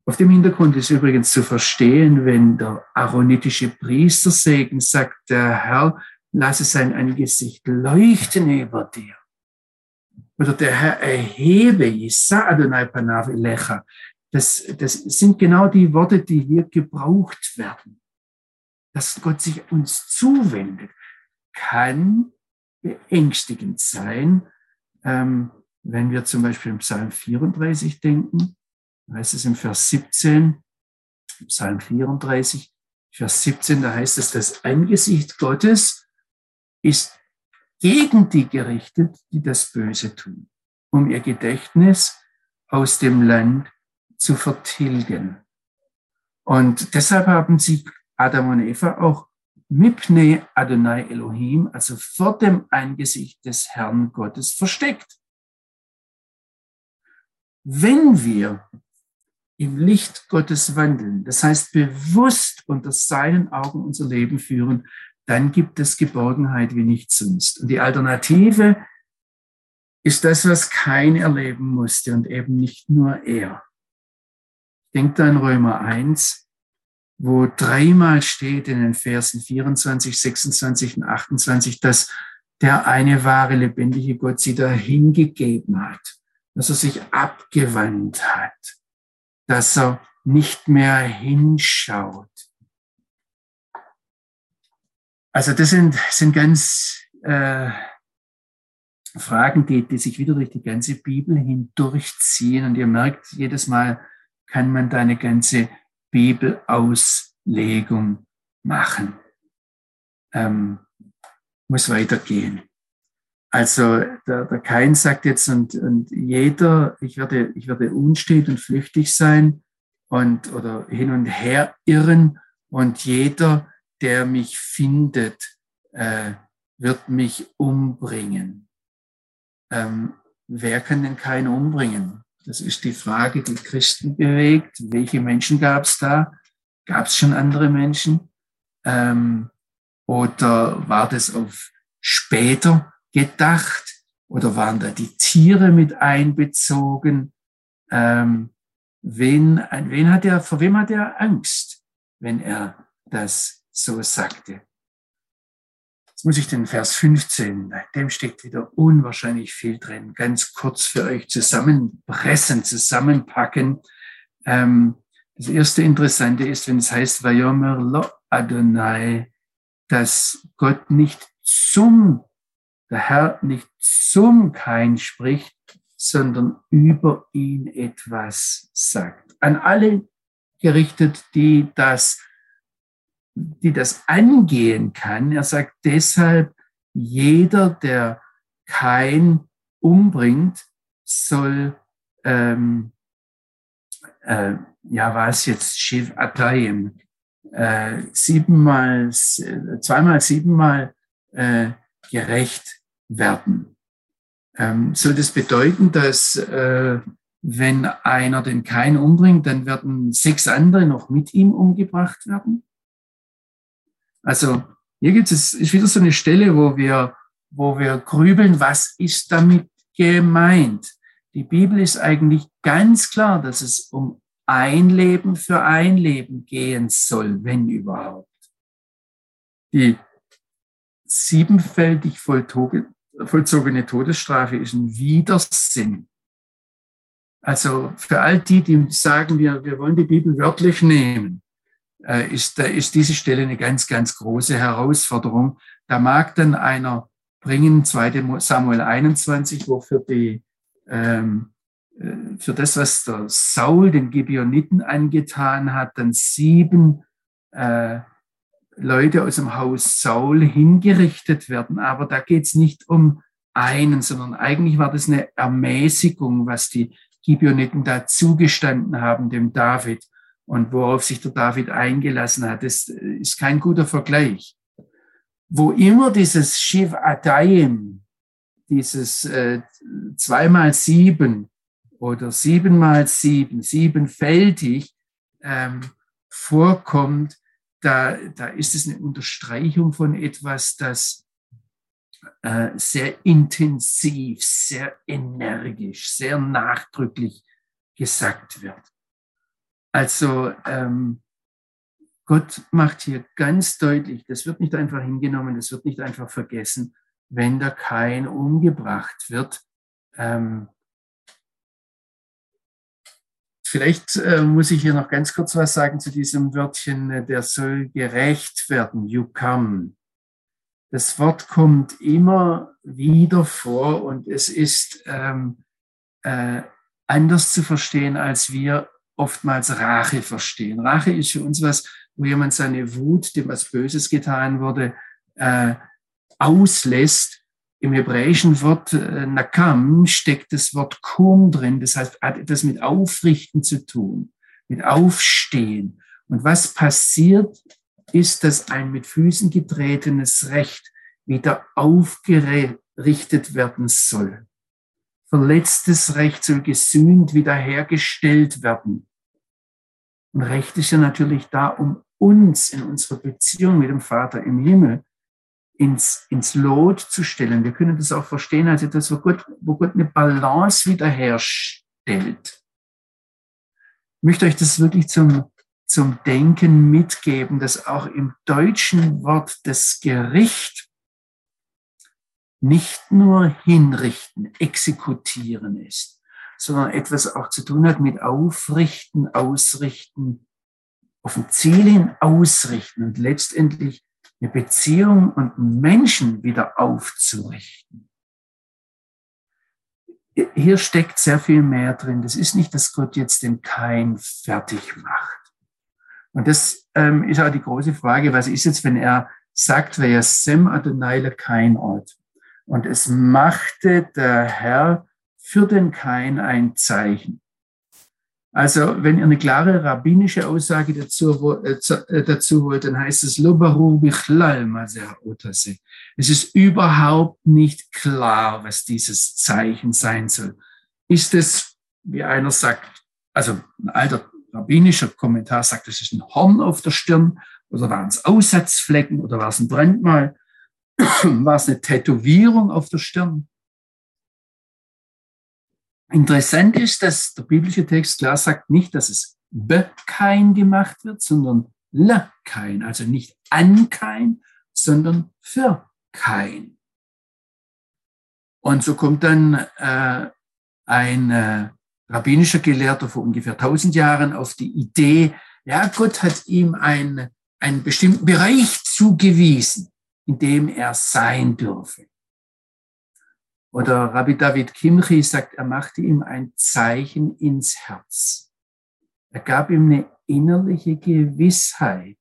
auf 0.08 0.16
dem 0.16 0.30
Hintergrund 0.30 0.76
ist 0.76 0.90
übrigens 0.90 1.32
zu 1.32 1.42
verstehen, 1.42 2.24
wenn 2.24 2.56
der 2.56 2.86
aaronitische 2.94 3.70
Priestersegen 3.70 4.78
sagt, 4.78 5.28
der 5.30 5.64
Herr 5.64 6.00
lasse 6.30 6.62
sein 6.62 6.94
Angesicht 6.94 7.66
leuchten 7.66 8.48
über 8.48 8.84
dir. 8.84 9.16
Oder 10.38 10.52
der 10.52 10.72
Herr 10.76 11.00
erhebe 11.00 11.86
Yisa 11.86 12.46
Adonai 12.46 12.84
Panav 12.84 13.28
Elecha. 13.28 13.84
Das, 14.32 14.64
das 14.78 14.94
sind 14.94 15.38
genau 15.38 15.68
die 15.68 15.92
Worte, 15.92 16.22
die 16.22 16.40
hier 16.40 16.64
gebraucht 16.64 17.56
werden. 17.56 18.00
Dass 18.92 19.20
Gott 19.20 19.40
sich 19.40 19.70
uns 19.70 20.08
zuwendet, 20.08 20.90
kann 21.52 22.32
beängstigend 22.82 23.80
sein, 23.80 24.46
ähm, 25.04 25.50
wenn 25.82 26.10
wir 26.10 26.24
zum 26.24 26.42
Beispiel 26.42 26.72
im 26.72 26.78
Psalm 26.78 27.10
34 27.10 28.00
denken 28.00 28.56
da 29.06 29.18
heißt 29.18 29.34
es 29.34 29.44
im 29.44 29.54
Vers 29.54 29.88
17, 29.90 30.62
Psalm 31.46 31.80
34, 31.80 32.72
Vers 33.12 33.42
17, 33.44 33.82
da 33.82 33.94
heißt 33.94 34.18
es, 34.18 34.32
das 34.32 34.64
Angesicht 34.64 35.38
Gottes 35.38 36.08
ist 36.82 37.18
gegen 37.80 38.28
die 38.28 38.48
gerichtet, 38.48 39.16
die 39.30 39.42
das 39.42 39.70
Böse 39.72 40.14
tun, 40.14 40.50
um 40.90 41.10
ihr 41.10 41.20
Gedächtnis 41.20 42.18
aus 42.68 42.98
dem 42.98 43.22
Land 43.22 43.70
zu 44.18 44.34
vertilgen. 44.34 45.38
Und 46.44 46.94
deshalb 46.94 47.26
haben 47.26 47.58
sie 47.58 47.84
Adam 48.16 48.50
und 48.50 48.60
Eva 48.60 48.98
auch 48.98 49.28
Mipne 49.68 50.48
Adonai 50.54 51.02
Elohim, 51.08 51.68
also 51.72 51.96
vor 51.96 52.38
dem 52.38 52.66
Angesicht 52.70 53.44
des 53.44 53.68
Herrn 53.70 54.12
Gottes 54.12 54.52
versteckt. 54.52 55.18
Wenn 57.64 58.22
wir 58.24 58.68
im 59.58 59.76
Licht 59.76 60.28
Gottes 60.28 60.76
wandeln, 60.76 61.24
das 61.24 61.42
heißt 61.42 61.72
bewusst 61.72 62.62
unter 62.66 62.92
seinen 62.92 63.48
Augen 63.48 63.82
unser 63.82 64.06
Leben 64.06 64.38
führen, 64.38 64.86
dann 65.26 65.50
gibt 65.50 65.80
es 65.80 65.96
Geborgenheit 65.96 66.76
wie 66.76 66.84
nichts 66.84 67.18
sonst. 67.18 67.60
Und 67.60 67.68
die 67.68 67.80
Alternative 67.80 68.76
ist 70.04 70.22
das, 70.24 70.48
was 70.48 70.70
kein 70.70 71.16
erleben 71.16 71.66
musste 71.66 72.14
und 72.14 72.28
eben 72.28 72.54
nicht 72.54 72.88
nur 72.88 73.24
er. 73.24 73.65
Denkt 74.97 75.20
an 75.20 75.36
Römer 75.36 75.80
1, 75.80 76.49
wo 77.18 77.47
dreimal 77.47 78.20
steht 78.22 78.66
in 78.66 78.82
den 78.82 78.94
Versen 78.94 79.40
24, 79.40 80.18
26 80.18 80.97
und 80.97 81.05
28, 81.05 81.78
dass 81.78 82.11
der 82.61 82.88
eine 82.88 83.22
wahre, 83.22 83.55
lebendige 83.55 84.16
Gott 84.16 84.40
sie 84.40 84.57
dahingegeben 84.57 85.80
hat, 85.80 86.18
dass 86.55 86.70
er 86.70 86.74
sich 86.74 87.01
abgewandt 87.12 88.24
hat 88.24 88.76
dass 89.47 89.76
er 89.76 90.01
nicht 90.24 90.68
mehr 90.68 90.99
hinschaut. 90.99 92.30
Also 95.32 95.53
das 95.53 95.70
sind, 95.70 95.94
sind 96.11 96.32
ganz 96.32 97.01
äh, 97.22 97.70
Fragen, 99.16 99.66
die, 99.66 99.86
die 99.86 99.99
sich 99.99 100.18
wieder 100.18 100.34
durch 100.34 100.51
die 100.51 100.62
ganze 100.62 100.97
Bibel 100.97 101.36
hindurchziehen. 101.36 102.64
Und 102.64 102.76
ihr 102.76 102.86
merkt, 102.86 103.32
jedes 103.32 103.66
Mal 103.66 104.01
kann 104.47 104.72
man 104.72 104.90
da 104.90 104.99
eine 104.99 105.16
ganze 105.16 105.68
Bibelauslegung 106.11 108.26
machen. 108.64 109.14
Ähm, 110.32 110.78
muss 111.68 111.88
weitergehen. 111.88 112.62
Also 113.51 114.01
der, 114.26 114.44
der 114.44 114.61
Kain 114.61 114.94
sagt 114.94 115.24
jetzt, 115.24 115.49
und, 115.49 115.74
und 115.74 116.11
jeder, 116.11 116.97
ich 117.01 117.16
werde, 117.16 117.53
ich 117.55 117.66
werde 117.68 117.92
unstet 117.92 118.49
und 118.49 118.61
flüchtig 118.61 119.14
sein, 119.14 119.62
und 120.09 120.53
oder 120.53 120.86
hin 120.88 121.11
und 121.11 121.26
her 121.26 121.74
irren 121.84 122.38
und 122.68 123.05
jeder, 123.05 123.72
der 124.01 124.26
mich 124.26 124.59
findet, 124.59 125.59
äh, 125.92 126.34
wird 126.78 127.09
mich 127.09 127.47
umbringen. 127.57 128.68
Ähm, 129.70 130.14
wer 130.47 130.80
kann 130.80 131.03
denn 131.03 131.16
keinen 131.16 131.49
umbringen? 131.49 132.22
Das 132.47 132.61
ist 132.61 132.84
die 132.84 132.92
Frage, 132.92 133.42
die 133.42 133.57
Christen 133.57 134.16
bewegt. 134.16 134.76
Welche 134.78 135.20
Menschen 135.20 135.59
gab 135.59 135.82
es 135.82 135.99
da? 135.99 136.32
Gab 136.86 137.07
es 137.07 137.16
schon 137.16 137.32
andere 137.32 137.68
Menschen? 137.68 138.30
Ähm, 138.84 139.51
oder 140.07 140.88
war 140.88 141.09
das 141.09 141.34
auf 141.34 141.72
später 142.01 142.94
gedacht? 143.12 144.05
Oder 144.28 144.55
waren 144.55 144.78
da 144.78 144.90
die 144.90 145.16
Tiere 145.16 145.72
mit 145.72 145.94
einbezogen? 145.94 147.32
Ähm, 147.90 148.55
wen, 149.03 149.61
wen 149.70 150.12
hat 150.12 150.24
er, 150.24 150.40
vor 150.40 150.61
wem 150.61 150.76
hat 150.76 150.92
er 150.92 151.20
Angst, 151.20 151.82
wenn 152.20 152.40
er 152.40 152.86
das 153.07 153.64
so 153.72 154.01
sagte? 154.03 154.62
Jetzt 156.16 156.24
muss 156.24 156.38
ich 156.38 156.48
den 156.48 156.64
Vers 156.64 156.96
15, 156.96 157.74
dem 157.94 158.08
steckt 158.08 158.42
wieder 158.42 158.72
unwahrscheinlich 158.78 159.52
viel 159.52 159.78
drin, 159.78 160.14
ganz 160.14 160.54
kurz 160.54 160.86
für 160.86 161.04
euch 161.04 161.28
zusammenpressen, 161.28 162.64
zusammenpacken. 162.64 163.82
Ähm, 164.46 164.94
das 165.34 165.48
erste 165.48 165.82
Interessante 165.82 166.48
ist, 166.48 166.68
wenn 166.68 166.78
es 166.78 166.90
heißt, 166.90 167.22
Vayomer 167.22 167.76
lo 167.76 168.06
Adonai, 168.30 169.30
dass 169.88 170.48
Gott 170.56 170.90
nicht 170.90 171.28
zum, 171.42 172.24
der 172.88 173.10
Herr 173.10 173.38
nicht 173.42 173.68
zum 173.78 174.52
Kain 174.52 174.96
spricht, 174.96 175.54
sondern 175.98 176.56
über 176.70 177.26
ihn 177.34 177.66
etwas 177.66 178.70
sagt. 178.72 179.36
An 179.40 179.56
alle 179.56 180.08
gerichtet, 180.62 181.26
die 181.34 181.68
das, 181.74 182.18
die 183.37 183.72
das 183.72 184.03
angehen 184.07 184.93
kann. 184.93 185.30
Er 185.30 185.45
sagt 185.45 185.74
deshalb, 185.84 186.55
jeder, 186.95 187.70
der 187.70 188.20
kein 188.66 189.41
umbringt, 189.80 190.64
soll, 191.05 191.76
ähm, 192.24 192.93
äh, 194.22 194.55
ja, 194.82 195.14
was 195.14 195.47
jetzt, 195.47 195.78
Shiv 195.78 196.12
Atayim, 196.16 196.99
äh, 197.53 198.03
siebenmal, 198.12 199.11
zweimal, 199.12 200.20
siebenmal 200.20 200.95
äh, 201.32 201.70
gerecht 202.11 202.80
werden. 203.09 203.76
Ähm, 204.57 204.95
soll 204.95 205.14
das 205.14 205.30
bedeuten, 205.30 205.93
dass 205.93 206.37
äh, 206.37 207.01
wenn 207.43 207.84
einer 207.84 208.43
den 208.43 208.64
Kain 208.64 208.97
umbringt, 208.97 209.47
dann 209.47 209.66
werden 209.66 210.12
sechs 210.12 210.49
andere 210.49 210.87
noch 210.87 211.11
mit 211.11 211.34
ihm 211.34 211.53
umgebracht 211.53 212.26
werden? 212.26 212.65
Also 214.26 214.64
hier 215.00 215.12
gibt 215.12 215.30
es 215.30 215.54
ist 215.54 215.72
wieder 215.72 215.86
so 215.86 216.00
eine 216.00 216.12
Stelle, 216.12 216.56
wo 216.56 216.76
wir, 216.76 217.14
wo 217.50 217.78
wir 217.78 217.98
grübeln, 217.98 218.58
was 218.58 218.96
ist 218.98 219.30
damit 219.30 219.70
gemeint? 219.96 220.92
Die 221.32 221.44
Bibel 221.44 221.78
ist 221.78 221.96
eigentlich 221.96 222.46
ganz 222.62 223.10
klar, 223.10 223.40
dass 223.40 223.60
es 223.60 223.88
um 223.92 224.20
ein 224.46 224.90
Leben 224.90 225.36
für 225.36 225.62
ein 225.62 225.96
Leben 225.96 226.44
gehen 226.44 226.88
soll, 226.88 227.44
wenn 227.44 227.68
überhaupt. 227.68 228.28
Die 229.72 229.96
siebenfältig 231.04 232.18
vollzogene 232.18 233.86
Todesstrafe 233.86 234.56
ist 234.56 234.72
ein 234.72 234.96
Widersinn. 234.96 236.08
Also 237.42 237.92
für 237.96 238.20
all 238.20 238.40
die, 238.40 238.62
die 238.62 238.86
sagen, 238.90 239.38
wir, 239.38 239.62
wir 239.64 239.78
wollen 239.78 239.94
die 239.94 240.04
Bibel 240.04 240.36
wörtlich 240.36 240.82
nehmen, 240.82 241.42
äh, 242.07 242.32
ist, 242.32 242.59
da 242.59 242.64
ist 242.64 242.94
diese 242.94 243.14
Stelle 243.14 243.42
eine 243.42 243.57
ganz, 243.57 243.86
ganz 243.86 244.16
große 244.16 244.57
Herausforderung. 244.57 245.59
Da 245.88 245.98
mag 245.98 246.34
dann 246.34 246.54
einer 246.54 247.09
bringen, 247.40 247.84
2. 247.84 248.38
Samuel 248.38 248.80
21, 248.80 249.68
wo 249.68 249.80
für 249.80 250.00
die, 250.00 250.42
ähm, 250.88 251.52
äh, 251.98 252.38
für 252.38 252.54
das, 252.54 252.76
was 252.76 253.04
der 253.04 253.24
Saul 253.28 253.90
den 253.90 254.11
Gibeoniten 254.11 254.82
angetan 254.82 255.72
hat, 255.74 255.92
dann 255.96 256.12
sieben 256.12 257.02
äh, 257.52 258.00
Leute 258.76 259.22
aus 259.22 259.36
dem 259.36 259.57
Haus 259.57 260.00
Saul 260.00 260.44
hingerichtet 260.44 261.48
werden. 261.48 261.78
Aber 261.78 262.07
da 262.07 262.20
geht 262.20 262.44
es 262.44 262.54
nicht 262.54 262.88
um 262.88 263.22
einen, 263.54 264.02
sondern 264.02 264.34
eigentlich 264.34 264.78
war 264.78 264.92
das 264.92 265.09
eine 265.09 265.28
Ermäßigung, 265.34 266.46
was 266.46 266.68
die 266.68 266.96
Gibeoniten 267.22 267.84
da 267.84 268.07
zugestanden 268.07 269.00
haben, 269.00 269.30
dem 269.30 269.52
David 269.52 270.04
und 270.47 270.72
worauf 270.72 271.05
sich 271.05 271.20
der 271.20 271.32
David 271.32 271.70
eingelassen 271.70 272.49
hat. 272.49 272.62
Das 272.62 272.88
ist 272.88 273.38
kein 273.38 273.61
guter 273.61 273.84
Vergleich. 273.84 274.57
Wo 275.49 275.72
immer 275.72 276.11
dieses 276.11 276.59
Shiv 276.59 276.94
Adayim, 276.94 278.03
dieses 278.68 279.24
äh, 279.24 279.62
zweimal 280.16 280.72
sieben 280.72 281.51
oder 281.99 282.32
siebenmal 282.32 283.07
sieben, 283.07 283.62
siebenfältig 283.62 284.94
ähm, 285.42 285.80
vorkommt, 286.28 287.38
da, 287.80 288.16
da 288.16 288.49
ist 288.49 288.74
es 288.74 288.88
eine 288.88 288.99
Unterstreichung 288.99 289.92
von 289.92 290.14
etwas, 290.14 290.76
das 290.76 291.26
äh, 292.42 292.70
sehr 292.76 293.24
intensiv, 293.24 294.42
sehr 294.42 294.97
energisch, 295.07 296.11
sehr 296.11 296.38
nachdrücklich 296.38 297.44
gesagt 297.97 298.62
wird. 298.62 298.82
Also 299.97 300.53
ähm, 300.66 301.22
Gott 302.26 302.61
macht 302.70 303.01
hier 303.01 303.24
ganz 303.34 303.78
deutlich, 303.78 304.26
das 304.26 304.44
wird 304.44 304.61
nicht 304.61 304.74
einfach 304.74 305.01
hingenommen, 305.01 305.55
das 305.55 305.72
wird 305.72 305.86
nicht 305.86 306.01
einfach 306.01 306.28
vergessen, 306.28 306.94
wenn 307.30 307.59
da 307.59 307.70
kein 307.70 308.28
umgebracht 308.28 309.30
wird. 309.30 309.62
Ähm, 310.16 310.68
Vielleicht 313.66 314.16
äh, 314.16 314.42
muss 314.42 314.70
ich 314.70 314.82
hier 314.82 314.92
noch 314.92 315.09
ganz 315.09 315.32
kurz 315.32 315.57
was 315.57 315.72
sagen 315.72 315.99
zu 315.99 316.11
diesem 316.11 316.55
Wörtchen, 316.55 317.11
äh, 317.11 317.24
der 317.24 317.40
soll 317.40 317.88
gerecht 317.88 318.68
werden, 318.68 319.09
you 319.09 319.24
come. 319.24 319.97
Das 320.90 321.18
Wort 321.18 321.49
kommt 321.49 322.03
immer 322.03 322.76
wieder 322.82 323.47
vor 323.47 324.05
und 324.05 324.28
es 324.28 324.51
ist 324.51 325.03
ähm, 325.07 325.64
äh, 326.22 326.64
anders 327.07 327.55
zu 327.55 327.62
verstehen, 327.62 328.18
als 328.18 328.53
wir 328.53 328.90
oftmals 329.16 329.78
Rache 329.78 330.22
verstehen. 330.22 330.80
Rache 330.80 331.12
ist 331.12 331.32
für 331.32 331.42
uns 331.42 331.62
was, 331.62 331.84
wo 332.16 332.24
jemand 332.24 332.54
seine 332.54 332.94
Wut, 332.94 333.34
dem 333.36 333.48
was 333.48 333.70
Böses 333.70 334.08
getan 334.08 334.60
wurde, 334.60 334.94
äh, 335.34 335.74
auslässt 336.38 337.42
im 337.80 337.92
hebräischen 337.92 338.60
Wort 338.62 338.92
äh, 338.92 339.26
Nakam 339.26 340.06
steckt 340.06 340.52
das 340.52 340.74
Wort 340.74 341.02
Kum 341.02 341.50
drin, 341.50 341.80
das 341.80 341.96
heißt, 341.96 342.18
hat 342.22 342.38
etwas 342.38 342.62
mit 342.62 342.82
Aufrichten 342.82 343.62
zu 343.62 343.84
tun, 343.84 344.32
mit 344.68 344.82
Aufstehen. 344.82 346.02
Und 346.28 346.42
was 346.42 346.72
passiert, 346.72 347.58
ist, 348.12 348.44
dass 348.44 348.70
ein 348.70 348.92
mit 348.92 349.06
Füßen 349.06 349.50
getretenes 349.50 350.48
Recht 350.50 350.90
wieder 351.26 351.66
aufgerichtet 351.74 353.54
werden 353.54 353.88
soll. 353.88 354.46
Verletztes 355.28 356.14
Recht 356.14 356.44
soll 356.44 356.62
gesühnt 356.62 357.34
wiederhergestellt 357.34 358.62
werden. 358.62 359.08
Und 360.32 360.42
Recht 360.42 360.76
ist 360.76 360.90
ja 360.92 360.98
natürlich 360.98 361.46
da, 361.46 361.68
um 361.68 362.04
uns 362.18 362.70
in 362.70 362.82
unserer 362.82 363.18
Beziehung 363.18 363.78
mit 363.78 363.88
dem 363.88 364.00
Vater 364.00 364.42
im 364.42 364.58
Himmel 364.64 365.04
ins, 365.78 366.26
ins 366.30 366.54
Lot 366.54 367.00
zu 367.00 367.24
stellen. 367.24 367.64
Wir 367.64 367.72
können 367.72 367.96
das 367.96 368.12
auch 368.12 368.24
verstehen 368.24 368.68
als 368.68 368.82
etwas, 368.82 369.10
wo 369.10 369.18
Gott, 369.18 369.44
wo 369.60 369.76
Gott 369.76 369.94
eine 369.94 370.04
Balance 370.04 370.88
wiederherstellt. 370.88 372.62
Ich 374.18 374.22
möchte 374.22 374.46
euch 374.46 374.56
das 374.56 374.80
wirklich 374.80 375.08
zum, 375.08 375.50
zum 375.86 376.18
Denken 376.24 376.90
mitgeben, 376.90 377.58
dass 377.58 377.86
auch 377.86 378.06
im 378.06 378.34
deutschen 378.44 379.22
Wort 379.22 379.58
das 379.64 380.00
Gericht 380.00 380.88
nicht 382.61 383.11
nur 383.11 383.57
hinrichten, 383.64 384.52
exekutieren 384.59 385.76
ist, 385.76 386.20
sondern 386.59 386.90
etwas 386.90 387.34
auch 387.34 387.50
zu 387.50 387.64
tun 387.64 387.86
hat 387.86 388.00
mit 388.00 388.20
aufrichten, 388.20 389.28
ausrichten, 389.28 390.46
auf 391.22 391.36
ein 391.36 391.50
Ziel 391.50 391.82
hin 391.82 392.16
ausrichten 392.20 393.02
und 393.02 393.18
letztendlich 393.18 394.04
eine 394.40 394.50
Beziehung 394.50 395.32
und 395.32 395.59
Menschen 395.59 396.42
wieder 396.42 396.78
aufzurichten. 396.78 398.09
Hier 400.54 400.76
steckt 400.76 401.18
sehr 401.18 401.40
viel 401.40 401.62
mehr 401.62 401.94
drin. 401.94 402.20
Das 402.20 402.36
ist 402.36 402.54
nicht, 402.54 402.74
dass 402.74 402.92
Gott 402.92 403.16
jetzt 403.16 403.42
den 403.42 403.62
Kain 403.62 404.18
fertig 404.18 404.96
macht. 404.96 405.52
Und 406.32 406.46
das 406.46 406.86
ähm, 406.94 407.24
ist 407.24 407.40
auch 407.40 407.50
die 407.50 407.62
große 407.62 407.94
Frage, 407.94 408.34
was 408.34 408.46
ist 408.46 408.64
jetzt, 408.64 408.84
wenn 408.84 408.96
er 408.96 409.30
sagt, 409.54 409.98
wer 409.98 410.22
Sem 410.22 410.66
Adonai 410.68 411.30
kein 411.30 411.78
Ort. 411.78 412.14
Und 412.66 412.84
es 412.84 413.08
machte 413.08 414.08
der 414.14 414.44
Herr 414.44 415.06
für 415.38 415.66
den 415.66 415.92
Kain 415.92 416.40
ein 416.40 416.76
Zeichen. 416.76 417.40
Also, 418.52 419.02
wenn 419.02 419.18
ihr 419.18 419.24
eine 419.24 419.36
klare 419.36 419.84
rabbinische 419.84 420.48
Aussage 420.48 420.94
dazu, 420.94 421.62
äh, 421.62 421.78
äh, 422.08 422.22
dazu 422.24 422.64
wollt, 422.64 422.84
dann 422.84 422.98
heißt 422.98 423.22
es. 423.24 423.38
Es 426.16 426.30
ist 426.30 426.54
überhaupt 426.54 427.46
nicht 427.46 427.92
klar, 427.92 428.64
was 428.64 428.84
dieses 428.86 429.36
Zeichen 429.36 429.92
sein 429.92 430.30
soll. 430.30 430.56
Ist 431.06 431.34
es, 431.34 431.76
wie 432.02 432.24
einer 432.24 432.50
sagt, 432.50 433.04
also 433.34 433.60
ein 433.78 433.90
alter 433.90 434.24
rabbinischer 434.54 435.08
Kommentar 435.08 435.62
sagt, 435.62 435.86
es 435.88 436.00
ist 436.00 436.14
ein 436.14 436.22
Horn 436.22 436.62
auf 436.62 436.80
der 436.80 436.92
Stirn, 436.92 437.38
oder 437.68 437.90
waren 437.90 438.08
es 438.08 438.24
Aussatzflecken, 438.24 439.20
oder 439.20 439.38
war 439.38 439.48
es 439.48 439.60
ein 439.60 439.68
Brandmal, 439.68 440.34
war 441.44 441.57
es 441.57 441.68
eine 441.68 441.80
Tätowierung 441.80 442.70
auf 442.70 442.88
der 442.88 442.99
Stirn? 442.99 443.49
Interessant 446.12 446.76
ist, 446.76 447.03
dass 447.03 447.34
der 447.34 447.42
biblische 447.42 447.84
Text 447.84 448.18
klar 448.18 448.36
sagt 448.36 448.70
nicht, 448.70 448.94
dass 448.94 449.09
es 449.09 449.36
bekein 449.51 450.55
gemacht 450.55 451.05
wird, 451.05 451.20
sondern 451.20 451.72
lekein, 451.90 452.82
also 452.82 453.05
nicht 453.05 453.36
an 453.51 453.90
kein, 453.90 454.42
sondern 454.72 455.30
für 455.40 455.88
kein. 456.12 456.78
Und 458.61 458.82
so 458.84 458.94
kommt 458.94 459.24
dann 459.24 459.55
äh, 459.76 460.30
ein 460.86 461.30
äh, 461.30 461.70
rabbinischer 462.09 462.61
Gelehrter 462.61 463.09
vor 463.09 463.22
ungefähr 463.22 463.55
1000 463.55 463.94
Jahren 463.94 464.32
auf 464.32 464.55
die 464.55 464.70
Idee, 464.72 465.34
ja, 465.64 465.88
Gott 465.88 466.22
hat 466.22 466.47
ihm 466.47 466.74
ein, 466.74 467.30
einen 467.59 467.82
bestimmten 467.82 468.24
Bereich 468.24 468.84
zugewiesen, 468.84 469.90
in 470.26 470.38
dem 470.38 470.68
er 470.68 470.92
sein 470.94 471.56
dürfe. 471.56 472.06
Oder 473.72 474.14
Rabbi 474.14 474.36
David 474.36 474.74
Kimchi 474.74 475.22
sagt, 475.22 475.54
er 475.54 475.64
machte 475.64 476.00
ihm 476.00 476.22
ein 476.22 476.52
Zeichen 476.56 477.36
ins 477.36 477.76
Herz. 477.76 478.52
Er 479.30 479.40
gab 479.40 479.70
ihm 479.70 479.92
eine 479.92 480.10
innerliche 480.26 480.96
Gewissheit. 480.96 482.18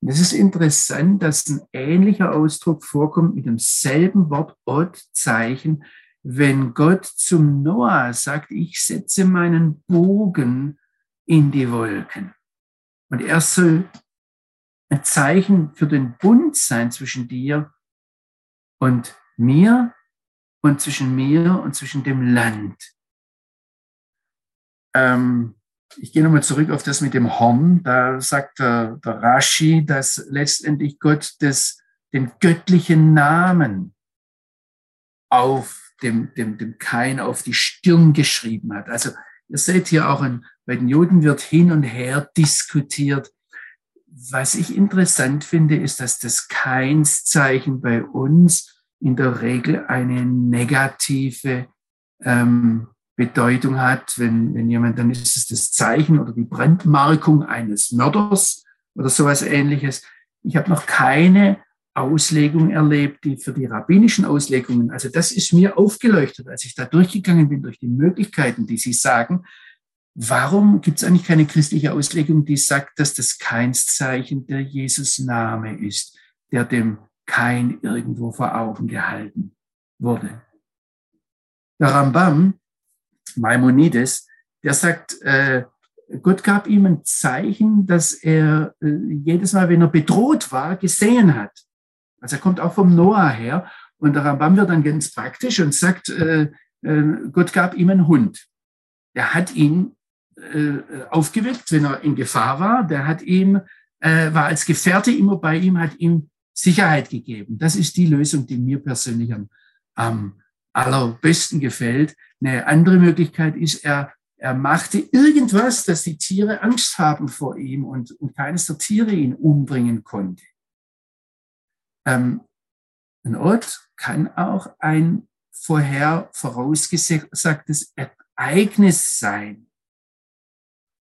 Und 0.00 0.08
es 0.08 0.20
ist 0.20 0.32
interessant, 0.32 1.22
dass 1.22 1.48
ein 1.48 1.62
ähnlicher 1.72 2.34
Ausdruck 2.34 2.84
vorkommt 2.84 3.34
mit 3.34 3.46
demselben 3.46 4.30
Wort 4.30 4.56
Ot, 4.64 5.02
Zeichen, 5.12 5.84
wenn 6.22 6.74
Gott 6.74 7.04
zum 7.04 7.62
Noah 7.62 8.12
sagt, 8.12 8.50
ich 8.50 8.80
setze 8.80 9.24
meinen 9.24 9.82
Bogen 9.86 10.78
in 11.24 11.50
die 11.50 11.70
Wolken. 11.70 12.34
Und 13.10 13.22
er 13.22 13.40
soll 13.40 13.88
ein 14.90 15.04
Zeichen 15.04 15.74
für 15.74 15.86
den 15.86 16.16
Bund 16.18 16.56
sein 16.56 16.90
zwischen 16.90 17.28
dir 17.28 17.72
und 18.80 19.16
mir 19.36 19.94
und 20.62 20.80
zwischen 20.80 21.14
mir 21.14 21.60
und 21.60 21.74
zwischen 21.74 22.02
dem 22.02 22.22
Land. 22.22 22.94
Ähm, 24.94 25.54
ich 25.96 26.12
gehe 26.12 26.22
nochmal 26.22 26.42
zurück 26.42 26.70
auf 26.70 26.82
das 26.82 27.00
mit 27.00 27.14
dem 27.14 27.38
Horn. 27.38 27.82
Da 27.82 28.20
sagt 28.20 28.58
der, 28.58 28.96
der 28.96 29.22
Rashi, 29.22 29.84
dass 29.84 30.24
letztendlich 30.28 30.98
Gott 30.98 31.34
das, 31.40 31.80
den 32.12 32.32
göttlichen 32.40 33.14
Namen 33.14 33.94
auf 35.30 35.92
dem, 36.02 36.32
dem, 36.34 36.58
dem 36.58 36.78
Kain 36.78 37.20
auf 37.20 37.42
die 37.42 37.54
Stirn 37.54 38.12
geschrieben 38.12 38.74
hat. 38.74 38.88
Also 38.88 39.10
ihr 39.48 39.58
seht 39.58 39.88
hier 39.88 40.08
auch, 40.08 40.20
ein, 40.20 40.44
bei 40.66 40.76
den 40.76 40.88
Juden 40.88 41.22
wird 41.22 41.40
hin 41.40 41.72
und 41.72 41.82
her 41.82 42.30
diskutiert. 42.36 43.32
Was 44.10 44.54
ich 44.54 44.76
interessant 44.76 45.44
finde, 45.44 45.76
ist, 45.76 46.00
dass 46.00 46.18
das 46.18 46.48
Keinszeichen 46.48 47.80
bei 47.80 48.02
uns 48.02 48.84
in 49.00 49.16
der 49.16 49.42
Regel 49.42 49.86
eine 49.86 50.24
negative 50.24 51.66
ähm, 52.22 52.88
Bedeutung 53.16 53.80
hat. 53.80 54.14
Wenn, 54.16 54.54
wenn 54.54 54.70
jemand, 54.70 54.98
dann 54.98 55.10
ist 55.10 55.36
es 55.36 55.46
das 55.46 55.72
Zeichen 55.72 56.18
oder 56.18 56.32
die 56.32 56.44
Brandmarkung 56.44 57.42
eines 57.42 57.92
Mörders 57.92 58.64
oder 58.94 59.08
sowas 59.08 59.42
ähnliches. 59.42 60.02
Ich 60.42 60.56
habe 60.56 60.70
noch 60.70 60.86
keine 60.86 61.58
Auslegung 61.94 62.70
erlebt, 62.70 63.24
die 63.24 63.36
für 63.36 63.52
die 63.52 63.66
rabbinischen 63.66 64.24
Auslegungen, 64.24 64.90
also 64.90 65.08
das 65.08 65.32
ist 65.32 65.52
mir 65.52 65.76
aufgeleuchtet, 65.76 66.48
als 66.48 66.64
ich 66.64 66.74
da 66.74 66.84
durchgegangen 66.84 67.48
bin 67.48 67.62
durch 67.62 67.78
die 67.78 67.88
Möglichkeiten, 67.88 68.66
die 68.66 68.78
Sie 68.78 68.92
sagen. 68.92 69.44
Warum 70.20 70.80
gibt 70.80 70.98
es 70.98 71.04
eigentlich 71.04 71.28
keine 71.28 71.46
christliche 71.46 71.92
Auslegung, 71.92 72.44
die 72.44 72.56
sagt, 72.56 72.98
dass 72.98 73.14
das 73.14 73.38
Keinszeichen 73.38 74.48
der 74.48 74.60
Jesus 74.60 75.20
Name 75.20 75.78
ist, 75.78 76.18
der 76.50 76.64
dem 76.64 76.98
kein 77.24 77.78
irgendwo 77.82 78.32
vor 78.32 78.56
Augen 78.56 78.88
gehalten 78.88 79.54
wurde. 80.00 80.42
Der 81.78 81.90
Rambam, 81.90 82.58
Maimonides, 83.36 84.26
der 84.64 84.74
sagt, 84.74 85.22
äh, 85.22 85.66
Gott 86.20 86.42
gab 86.42 86.66
ihm 86.66 86.86
ein 86.86 87.04
Zeichen, 87.04 87.86
dass 87.86 88.12
er 88.14 88.74
äh, 88.80 88.88
jedes 89.22 89.52
Mal, 89.52 89.68
wenn 89.68 89.82
er 89.82 89.88
bedroht 89.88 90.50
war, 90.50 90.74
gesehen 90.76 91.36
hat. 91.36 91.64
Also 92.20 92.36
er 92.36 92.42
kommt 92.42 92.58
auch 92.58 92.74
vom 92.74 92.92
Noah 92.92 93.28
her 93.28 93.70
und 93.98 94.14
der 94.14 94.24
Rambam 94.24 94.56
wird 94.56 94.70
dann 94.70 94.82
ganz 94.82 95.12
praktisch 95.12 95.60
und 95.60 95.74
sagt, 95.74 96.08
äh, 96.08 96.50
äh, 96.82 97.02
Gott 97.30 97.52
gab 97.52 97.74
ihm 97.74 97.90
einen 97.90 98.08
Hund. 98.08 98.48
Der 99.14 99.32
hat 99.32 99.54
ihn 99.54 99.94
aufgeweckt, 101.10 101.70
wenn 101.72 101.84
er 101.84 102.00
in 102.02 102.14
Gefahr 102.14 102.60
war. 102.60 102.86
Der 102.86 103.06
hat 103.06 103.22
ihm, 103.22 103.60
äh, 104.00 104.32
war 104.32 104.46
als 104.46 104.64
Gefährte 104.64 105.10
immer 105.10 105.36
bei 105.36 105.56
ihm, 105.56 105.78
hat 105.78 105.98
ihm 105.98 106.30
Sicherheit 106.54 107.10
gegeben. 107.10 107.58
Das 107.58 107.76
ist 107.76 107.96
die 107.96 108.06
Lösung, 108.06 108.46
die 108.46 108.58
mir 108.58 108.82
persönlich 108.82 109.32
am, 109.32 109.48
am 109.94 110.40
allerbesten 110.72 111.60
gefällt. 111.60 112.16
Eine 112.40 112.66
andere 112.66 112.98
Möglichkeit 112.98 113.56
ist, 113.56 113.84
er, 113.84 114.12
er 114.36 114.54
machte 114.54 114.98
irgendwas, 114.98 115.84
dass 115.84 116.02
die 116.02 116.18
Tiere 116.18 116.62
Angst 116.62 116.98
haben 116.98 117.28
vor 117.28 117.56
ihm 117.56 117.84
und, 117.84 118.12
und 118.12 118.36
keines 118.36 118.66
der 118.66 118.78
Tiere 118.78 119.12
ihn 119.12 119.34
umbringen 119.34 120.04
konnte. 120.04 120.44
Ähm, 122.06 122.40
ein 123.24 123.36
Ort 123.36 123.88
kann 123.96 124.28
auch 124.36 124.68
ein 124.78 125.28
vorher 125.52 126.30
vorausgesagtes 126.32 127.94
Ereignis 128.36 129.18
sein. 129.18 129.67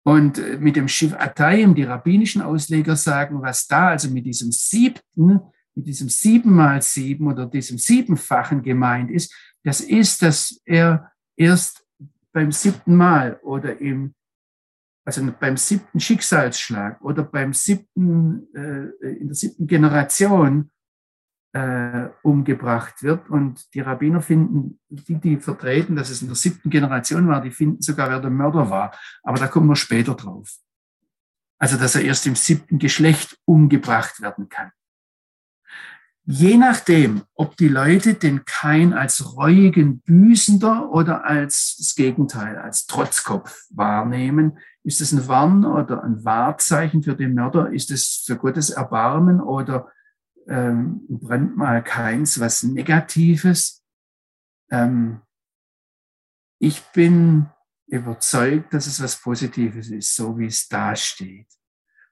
Und 0.05 0.39
äh, 0.39 0.59
mit 0.59 0.77
dem 0.77 0.89
Shiv 0.89 1.15
Atayim, 1.15 1.75
die 1.75 1.85
rabbinischen 1.85 2.43
Ausleger 2.43 2.97
sagen, 2.97 3.43
was 3.43 3.67
da 3.67 3.89
also 3.89 4.11
mit 4.11 4.27
diesem 4.27 4.51
siebten, 4.51 5.41
mit 5.75 5.87
diesem 5.87 6.09
sieben 6.09 6.55
mal 6.55 6.83
sieben 6.83 7.29
oder 7.29 7.47
diesem 7.47 7.79
siebenfachen 7.79 8.63
gemeint 8.63 9.11
ist, 9.11 9.35
das 9.65 9.81
ist, 9.81 10.23
dass 10.23 10.61
er 10.65 11.13
erst 11.37 11.85
beim 12.33 12.51
siebten 12.51 12.97
Mal 12.97 13.39
oder 13.43 13.81
im, 13.81 14.15
also 15.05 15.27
beim 15.39 15.57
siebten 15.57 16.01
Schicksalsschlag 16.01 17.01
oder 17.03 17.23
beim 17.23 17.53
siebten, 17.53 18.49
äh, 18.55 19.07
in 19.07 19.29
der 19.29 19.35
siebten 19.35 19.67
Generation 19.67 20.71
äh, 21.53 22.09
umgebracht 22.23 23.03
wird. 23.03 23.29
Und 23.29 23.75
die 23.75 23.81
Rabbiner 23.81 24.21
finden, 24.21 24.81
die, 24.89 25.17
die 25.17 25.37
vertreten, 25.37 25.97
dass 25.97 26.11
es 26.11 26.23
in 26.23 26.29
der 26.29 26.37
siebten 26.37 26.71
Generation 26.71 27.29
war, 27.29 27.41
die 27.41 27.51
finden 27.51 27.83
sogar, 27.83 28.09
wer 28.09 28.21
der 28.21 28.31
Mörder 28.31 28.71
war. 28.71 28.97
Aber 29.23 29.39
da 29.39 29.47
kommen 29.49 29.69
wir 29.69 29.77
später 29.77 30.15
drauf. 30.15 30.57
Also, 31.59 31.77
dass 31.77 31.95
er 31.95 32.03
erst 32.03 32.27
im 32.27 32.35
siebten 32.35 32.79
Geschlecht 32.79 33.39
umgebracht 33.45 34.21
werden 34.21 34.49
kann. 34.49 34.73
Je 36.25 36.57
nachdem, 36.57 37.23
ob 37.35 37.57
die 37.57 37.69
Leute 37.69 38.15
den 38.15 38.45
Kain 38.45 38.93
als 38.93 39.37
reuigen 39.37 40.01
Büßender 40.03 40.91
oder 40.91 41.25
als 41.25 41.77
das 41.79 41.97
Gegenteil, 41.97 42.59
als 42.59 42.87
Trotzkopf 42.87 43.67
wahrnehmen, 43.71 44.59
ist 44.85 45.01
es 45.01 45.13
ein 45.13 45.27
Warn 45.27 45.65
oder 45.65 46.05
ein 46.05 46.25
Wahrzeichen 46.25 47.03
für 47.03 47.17
den 47.17 47.35
Mörder? 47.35 47.73
Ist 47.73 47.91
es 47.91 48.23
für 48.25 48.37
Gottes 48.37 48.71
Erbarmen 48.71 49.41
oder 49.41 49.89
ähm, 50.49 51.07
Brandmal 51.09 51.83
keins, 51.83 52.41
was 52.41 52.63
Negatives. 52.63 53.83
Ähm, 54.71 55.23
ich 56.59 56.81
bin 56.93 57.51
überzeugt, 57.87 58.73
dass 58.73 58.87
es 58.87 59.03
was 59.03 59.21
Positives 59.21 59.91
ist, 59.91 60.15
so 60.17 60.39
wie 60.39 60.47
es 60.47 60.69
da 60.69 60.97
steht. 60.97 61.49